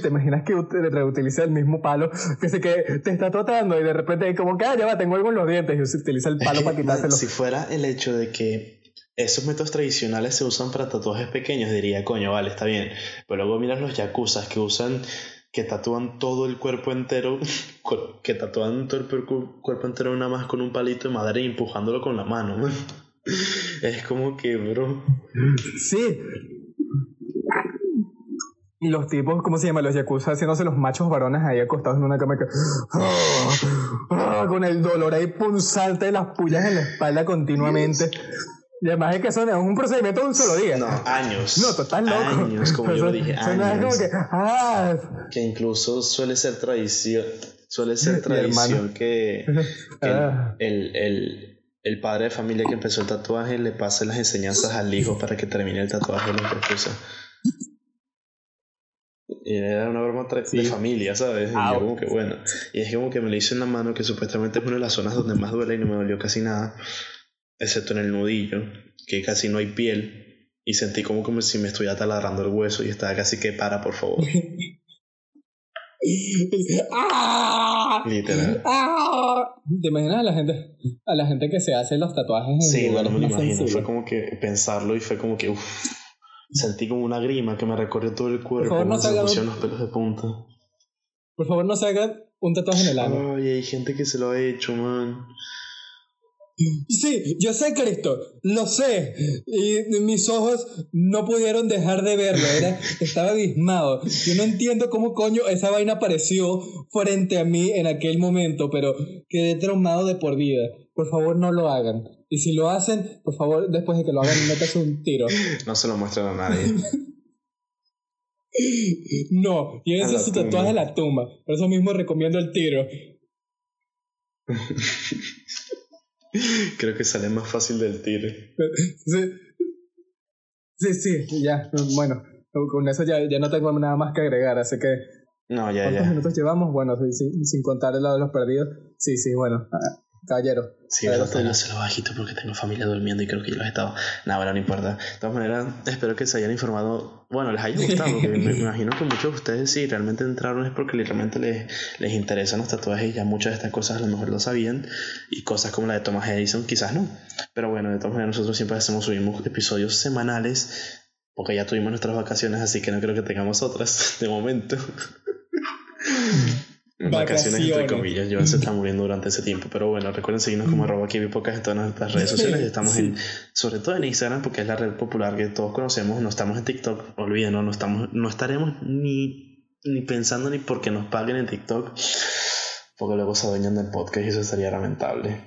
¿Te 0.00 0.08
imaginas 0.08 0.44
que 0.44 0.54
reutiliza 0.90 1.42
el 1.42 1.50
mismo 1.50 1.82
palo? 1.82 2.10
Que 2.40 2.48
sé 2.48 2.60
que 2.60 3.00
te 3.02 3.10
está 3.10 3.30
tratando 3.30 3.78
y 3.80 3.82
de 3.82 3.92
repente 3.92 4.32
como 4.36 4.56
que, 4.56 4.66
ah, 4.66 4.76
ya 4.78 4.86
va, 4.86 4.96
tengo 4.96 5.16
algo 5.16 5.30
en 5.30 5.34
los 5.34 5.48
dientes 5.48 5.76
y 5.76 5.96
utiliza 5.98 6.28
el 6.28 6.38
palo 6.38 6.62
para 6.62 6.76
quitárselo. 6.76 7.10
Si 7.10 7.26
fuera 7.26 7.66
el 7.70 7.84
hecho 7.84 8.16
de 8.16 8.30
que 8.30 8.78
esos 9.16 9.46
métodos 9.46 9.72
tradicionales 9.72 10.36
se 10.36 10.44
usan 10.44 10.70
para 10.70 10.88
tatuajes 10.88 11.26
pequeños, 11.26 11.72
diría, 11.72 12.04
coño, 12.04 12.30
vale, 12.30 12.50
está 12.50 12.66
bien. 12.66 12.90
Pero 13.26 13.44
luego 13.44 13.58
miras 13.58 13.80
los 13.80 13.96
yakuzas 13.96 14.46
que 14.46 14.60
usan 14.60 15.02
que 15.52 15.64
tatúan 15.64 16.18
todo 16.18 16.46
el 16.46 16.58
cuerpo 16.58 16.92
entero, 16.92 17.38
que 18.22 18.34
tatúan 18.34 18.88
todo 18.88 19.00
el 19.00 19.06
cuerpo 19.06 19.86
entero 19.86 20.14
nada 20.16 20.30
más 20.30 20.46
con 20.46 20.60
un 20.60 20.72
palito 20.72 21.08
de 21.08 21.14
madera 21.14 21.40
y 21.40 21.46
empujándolo 21.46 22.00
con 22.00 22.16
la 22.16 22.24
mano. 22.24 22.68
Es 23.82 24.06
como 24.06 24.38
que, 24.38 24.56
bro. 24.56 25.02
Sí. 25.76 26.18
Y 28.80 28.88
los 28.88 29.08
tipos, 29.08 29.42
¿cómo 29.42 29.58
se 29.58 29.66
llama? 29.66 29.82
Los 29.82 29.94
yakuza 29.94 30.32
haciéndose 30.32 30.64
los 30.64 30.76
machos 30.76 31.10
varones 31.10 31.42
ahí 31.42 31.60
acostados 31.60 31.98
en 31.98 32.04
una 32.04 32.16
cama 32.16 32.38
que. 32.38 32.46
con 34.48 34.64
el 34.64 34.80
dolor 34.80 35.12
ahí 35.12 35.26
punzante 35.26 36.06
de 36.06 36.12
las 36.12 36.28
pullas 36.28 36.64
en 36.64 36.76
la 36.76 36.80
espalda 36.80 37.24
continuamente. 37.26 38.10
Y 38.80 38.88
además 38.88 39.16
es 39.16 39.22
que 39.22 39.32
son, 39.32 39.48
es 39.48 39.54
un 39.54 39.74
procedimiento 39.74 40.20
de 40.20 40.26
un 40.28 40.34
solo 40.34 40.56
día. 40.56 40.76
No, 40.76 40.86
años. 41.04 41.58
No, 41.58 41.74
total 41.74 42.06
loco. 42.06 42.44
Años, 42.44 42.72
como 42.72 42.94
yo 42.94 43.10
dije, 43.10 43.34
años. 43.34 43.98
que, 43.98 44.08
ah. 44.12 44.96
que 45.30 45.40
incluso 45.40 46.00
suele 46.02 46.36
ser 46.36 46.56
tradición, 46.56 47.24
suele 47.68 47.96
ser 47.96 48.22
tradición 48.22 48.94
que, 48.94 49.44
ah. 50.02 50.54
el, 50.60 50.94
el, 50.94 51.60
el, 51.82 52.00
padre 52.00 52.24
de 52.24 52.30
familia 52.30 52.66
que 52.66 52.74
empezó 52.74 53.00
el 53.00 53.08
tatuaje 53.08 53.58
le 53.58 53.72
pase 53.72 54.04
las 54.04 54.16
enseñanzas 54.16 54.74
al 54.74 54.94
hijo 54.94 55.18
para 55.18 55.36
que 55.36 55.46
termine 55.46 55.80
el 55.80 55.90
tatuaje 55.90 56.32
de 56.32 56.40
la 56.40 56.48
esposa. 56.48 56.90
Y 59.44 59.56
era 59.56 59.90
una 59.90 60.02
broma 60.02 60.26
de 60.30 60.64
familia, 60.64 61.14
¿sabes? 61.14 61.50
Y 61.50 61.54
yo 61.54 61.80
como 61.80 61.96
que 61.96 62.06
bueno. 62.06 62.36
Y 62.72 62.82
es 62.82 62.94
como 62.94 63.10
que 63.10 63.20
me 63.20 63.28
lo 63.28 63.36
hice 63.36 63.54
en 63.54 63.60
la 63.60 63.66
mano, 63.66 63.92
que 63.92 64.04
supuestamente 64.04 64.60
es 64.60 64.64
una 64.64 64.74
de 64.74 64.80
las 64.80 64.92
zonas 64.92 65.14
donde 65.14 65.34
más 65.34 65.52
duele 65.52 65.74
y 65.74 65.78
no 65.78 65.86
me 65.86 65.96
dolió 65.96 66.18
casi 66.18 66.40
nada 66.40 66.76
excepto 67.58 67.92
en 67.92 68.00
el 68.00 68.12
nudillo, 68.12 68.62
que 69.06 69.22
casi 69.22 69.48
no 69.48 69.58
hay 69.58 69.66
piel, 69.66 70.28
y 70.64 70.74
sentí 70.74 71.02
como, 71.02 71.22
como 71.22 71.40
si 71.40 71.58
me 71.58 71.68
estuviera 71.68 71.96
taladrando 71.96 72.42
el 72.42 72.48
hueso 72.48 72.84
y 72.84 72.88
estaba 72.90 73.14
casi 73.16 73.40
que 73.40 73.52
para, 73.52 73.80
por 73.80 73.94
favor. 73.94 74.18
¡Ah! 76.92 78.04
Literal. 78.06 78.62
¡Ah! 78.64 79.54
¿Te 79.80 79.88
imaginas 79.88 80.18
a 80.18 80.22
la 80.22 80.34
gente, 80.34 80.76
a 81.06 81.14
la 81.14 81.26
gente 81.26 81.48
que 81.50 81.60
se 81.60 81.74
hace 81.74 81.98
los 81.98 82.14
tatuajes 82.14 82.54
en 82.54 82.62
Sí, 82.62 82.90
no, 82.90 83.02
me 83.10 83.18
lo 83.18 83.26
imagino. 83.26 83.66
Fue 83.66 83.82
como 83.82 84.04
que 84.04 84.38
pensarlo 84.40 84.94
y 84.94 85.00
fue 85.00 85.18
como 85.18 85.36
que 85.36 85.54
sentí 86.50 86.88
como 86.88 87.02
una 87.02 87.18
grima 87.18 87.56
que 87.56 87.66
me 87.66 87.76
recorrió 87.76 88.14
todo 88.14 88.28
el 88.28 88.42
cuerpo. 88.42 88.68
Por 88.68 88.78
favor, 88.78 88.86
no 88.86 88.98
se 88.98 89.08
hagan 89.08 89.24
los 89.24 89.56
pelos 89.56 89.80
de 89.80 89.86
punta. 89.86 90.22
Por 91.34 91.46
favor, 91.46 91.64
no 91.64 91.76
se 91.76 91.86
hagan 91.86 92.24
un 92.40 92.54
tatuaje 92.54 92.82
en 92.82 92.88
el 92.88 92.98
ano. 92.98 93.36
Ay, 93.36 93.48
hay 93.48 93.62
gente 93.62 93.94
que 93.94 94.04
se 94.04 94.18
lo 94.18 94.30
ha 94.30 94.40
hecho, 94.40 94.74
man. 94.74 95.26
Sí, 96.88 97.36
yo 97.38 97.54
sé 97.54 97.72
Cristo, 97.72 98.18
lo 98.42 98.66
sé. 98.66 99.14
Y 99.46 100.00
mis 100.00 100.28
ojos 100.28 100.88
no 100.92 101.24
pudieron 101.24 101.68
dejar 101.68 102.02
de 102.02 102.16
verlo, 102.16 102.44
era, 102.46 102.80
estaba 103.00 103.30
abismado. 103.30 104.02
Yo 104.26 104.34
no 104.34 104.42
entiendo 104.42 104.90
cómo 104.90 105.14
coño 105.14 105.46
esa 105.48 105.70
vaina 105.70 105.94
apareció 105.94 106.60
frente 106.90 107.38
a 107.38 107.44
mí 107.44 107.70
en 107.70 107.86
aquel 107.86 108.18
momento, 108.18 108.70
pero 108.70 108.94
quedé 109.28 109.54
traumado 109.54 110.04
de 110.04 110.16
por 110.16 110.36
vida. 110.36 110.66
Por 110.94 111.08
favor, 111.08 111.36
no 111.36 111.52
lo 111.52 111.68
hagan. 111.68 112.02
Y 112.28 112.38
si 112.38 112.52
lo 112.52 112.70
hacen, 112.70 113.20
por 113.22 113.36
favor, 113.36 113.70
después 113.70 113.98
de 113.98 114.04
que 114.04 114.12
lo 114.12 114.22
hagan, 114.22 114.48
métase 114.48 114.80
un 114.80 115.04
tiro. 115.04 115.26
No 115.64 115.76
se 115.76 115.86
lo 115.86 115.96
muestren 115.96 116.26
a 116.26 116.34
nadie. 116.34 116.74
no, 119.30 119.80
tienes 119.84 120.22
su 120.22 120.32
tatuaje 120.32 120.70
en 120.70 120.76
la 120.76 120.92
tumba. 120.92 121.28
Por 121.46 121.54
eso 121.54 121.68
mismo 121.68 121.92
recomiendo 121.92 122.38
el 122.38 122.50
tiro. 122.50 122.84
Creo 126.78 126.96
que 126.96 127.04
sale 127.04 127.28
más 127.28 127.48
fácil 127.48 127.78
del 127.78 128.02
tiro. 128.02 128.28
Sí, 130.78 130.94
sí, 130.94 130.94
sí 131.26 131.42
ya. 131.42 131.70
Bueno, 131.94 132.22
con 132.70 132.88
eso 132.88 133.04
ya, 133.04 133.18
ya 133.28 133.38
no 133.38 133.50
tengo 133.50 133.76
nada 133.78 133.96
más 133.96 134.14
que 134.14 134.22
agregar, 134.22 134.58
así 134.58 134.78
que. 134.78 134.96
No, 135.48 135.72
ya, 135.72 135.84
¿Cuántos 135.84 136.08
minutos 136.08 136.36
llevamos? 136.36 136.72
Bueno, 136.72 136.96
sin, 137.10 137.44
sin 137.44 137.62
contar 137.62 137.94
el 137.94 138.02
lado 138.02 138.16
de 138.16 138.20
los 138.20 138.30
perdidos. 138.30 138.68
Sí, 138.98 139.16
sí, 139.16 139.34
bueno. 139.34 139.68
Caballero. 140.28 140.76
Sí, 140.88 141.06
pero 141.08 141.26
se 141.26 141.68
lo 141.68 141.76
bajito 141.76 142.12
porque 142.16 142.34
tengo 142.34 142.54
familia 142.54 142.86
durmiendo 142.86 143.22
y 143.22 143.26
creo 143.26 143.42
que 143.42 143.50
yo 143.50 143.56
los 143.56 143.66
he 143.66 143.68
estado. 143.68 143.94
Nada, 144.24 144.38
bueno, 144.38 144.52
no 144.52 144.58
importa. 144.58 144.96
De 144.96 145.18
todas 145.20 145.34
maneras, 145.34 145.66
espero 145.86 146.14
que 146.14 146.26
se 146.26 146.38
hayan 146.38 146.52
informado. 146.52 147.26
Bueno, 147.30 147.52
les 147.52 147.62
haya 147.62 147.76
gustado, 147.76 148.12
porque 148.12 148.28
me, 148.28 148.52
imagino 148.58 148.90
que 148.96 149.04
muchos 149.04 149.22
de 149.22 149.28
ustedes, 149.28 149.70
si 149.70 149.86
realmente 149.86 150.24
entraron, 150.24 150.64
es 150.64 150.72
porque 150.72 150.96
realmente 151.02 151.38
les, 151.38 151.66
les 151.98 152.12
interesan 152.12 152.60
los 152.60 152.68
tatuajes 152.68 153.10
y 153.10 153.12
ya 153.14 153.24
muchas 153.24 153.52
de 153.52 153.56
estas 153.56 153.72
cosas 153.72 153.96
a 153.96 154.00
lo 154.00 154.06
mejor 154.06 154.28
lo 154.28 154.38
sabían. 154.38 154.86
Y 155.30 155.42
cosas 155.42 155.72
como 155.72 155.86
la 155.86 155.94
de 155.94 156.00
Thomas 156.00 156.28
Edison, 156.28 156.64
quizás 156.64 156.94
no. 156.94 157.08
Pero 157.54 157.70
bueno, 157.70 157.90
de 157.90 157.96
todas 157.96 158.12
maneras, 158.12 158.36
nosotros 158.36 158.56
siempre 158.56 158.76
hacemos, 158.76 159.04
subimos 159.04 159.44
episodios 159.44 159.96
semanales 159.96 161.04
porque 161.38 161.54
ya 161.54 161.66
tuvimos 161.66 161.90
nuestras 161.90 162.16
vacaciones, 162.16 162.60
así 162.60 162.82
que 162.82 162.90
no 162.90 162.98
creo 163.00 163.14
que 163.14 163.22
tengamos 163.22 163.62
otras 163.62 164.16
de 164.20 164.28
momento. 164.28 164.76
Vacaciones, 166.98 167.60
entre 167.60 167.86
comillas. 167.86 168.28
Joan 168.30 168.48
se 168.48 168.56
está 168.56 168.72
muriendo 168.72 169.04
durante 169.04 169.28
ese 169.28 169.42
tiempo. 169.42 169.68
Pero 169.70 169.88
bueno, 169.88 170.10
recuerden 170.10 170.40
seguirnos 170.40 170.68
como 170.68 170.84
arroba 170.84 171.06
Pocas 171.30 171.56
en 171.56 171.62
todas 171.62 171.76
nuestras 171.76 172.12
redes 172.12 172.30
sociales. 172.30 172.60
Estamos 172.60 172.96
en, 172.96 173.16
sobre 173.52 173.78
todo 173.78 173.96
en 173.96 174.04
Instagram, 174.04 174.42
porque 174.42 174.62
es 174.62 174.66
la 174.66 174.74
red 174.74 174.94
popular 174.94 175.36
que 175.36 175.46
todos 175.46 175.72
conocemos. 175.72 176.20
No 176.20 176.28
estamos 176.28 176.58
en 176.58 176.64
TikTok, 176.64 177.18
olvídenos, 177.18 177.64
no, 177.64 177.70
estamos, 177.70 178.08
no 178.12 178.28
estaremos 178.28 178.82
ni, 178.82 179.64
ni 179.84 180.00
pensando 180.02 180.50
ni 180.50 180.58
porque 180.58 180.90
nos 180.90 181.06
paguen 181.06 181.36
en 181.36 181.46
TikTok. 181.46 181.92
Porque 182.96 183.14
luego 183.14 183.36
se 183.36 183.46
adueñan 183.46 183.76
del 183.76 183.90
podcast 183.90 184.26
y 184.26 184.30
eso 184.30 184.42
sería 184.42 184.72
lamentable. 184.72 185.40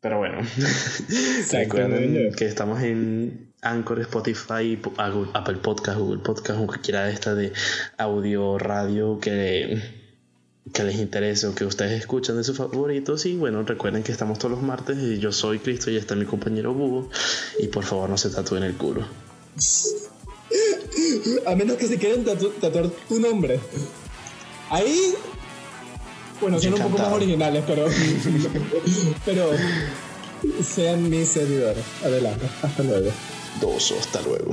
Pero 0.00 0.18
bueno, 0.18 0.38
recuerden 1.52 2.32
que 2.34 2.46
estamos 2.46 2.82
en 2.82 3.54
Anchor, 3.62 4.00
Spotify, 4.00 4.80
Apple 5.34 5.56
Podcast, 5.62 5.98
Google 5.98 6.22
Podcast, 6.22 6.58
o 6.58 6.66
cualquiera 6.66 7.04
de 7.04 7.12
estas 7.12 7.36
de 7.36 7.52
audio, 7.98 8.58
radio 8.58 9.20
que, 9.20 9.99
que 10.72 10.84
les 10.84 10.96
interese 10.96 11.46
o 11.46 11.54
que 11.54 11.64
ustedes 11.64 11.98
escuchan 11.98 12.36
de 12.36 12.44
sus 12.44 12.56
favoritos. 12.56 13.26
Y 13.26 13.36
bueno, 13.36 13.62
recuerden 13.62 14.02
que 14.02 14.12
estamos 14.12 14.38
todos 14.38 14.52
los 14.52 14.62
martes 14.62 14.98
y 14.98 15.18
yo 15.18 15.32
soy 15.32 15.58
Cristo 15.58 15.90
y 15.90 15.96
está 15.96 16.14
mi 16.14 16.24
compañero 16.24 16.74
Búho. 16.74 17.08
Y 17.58 17.68
por 17.68 17.84
favor 17.84 18.08
no 18.08 18.16
se 18.18 18.30
tatúen 18.30 18.62
el 18.62 18.74
culo. 18.74 19.06
A 21.46 21.54
menos 21.54 21.76
que 21.76 21.86
se 21.86 21.98
quieran 21.98 22.24
tatuar 22.24 22.88
tu 23.08 23.20
nombre. 23.20 23.60
Ahí 24.70 25.14
bueno, 26.40 26.58
son 26.58 26.74
un 26.74 26.80
poco 26.80 26.98
más 26.98 27.12
originales, 27.12 27.64
pero. 27.66 27.86
pero. 29.24 29.50
Sean 30.64 31.10
mis 31.10 31.28
seguidores. 31.28 31.84
Adelante. 32.02 32.46
Hasta 32.62 32.82
luego. 32.82 33.10
Dos, 33.60 33.92
hasta 33.92 34.22
luego. 34.22 34.52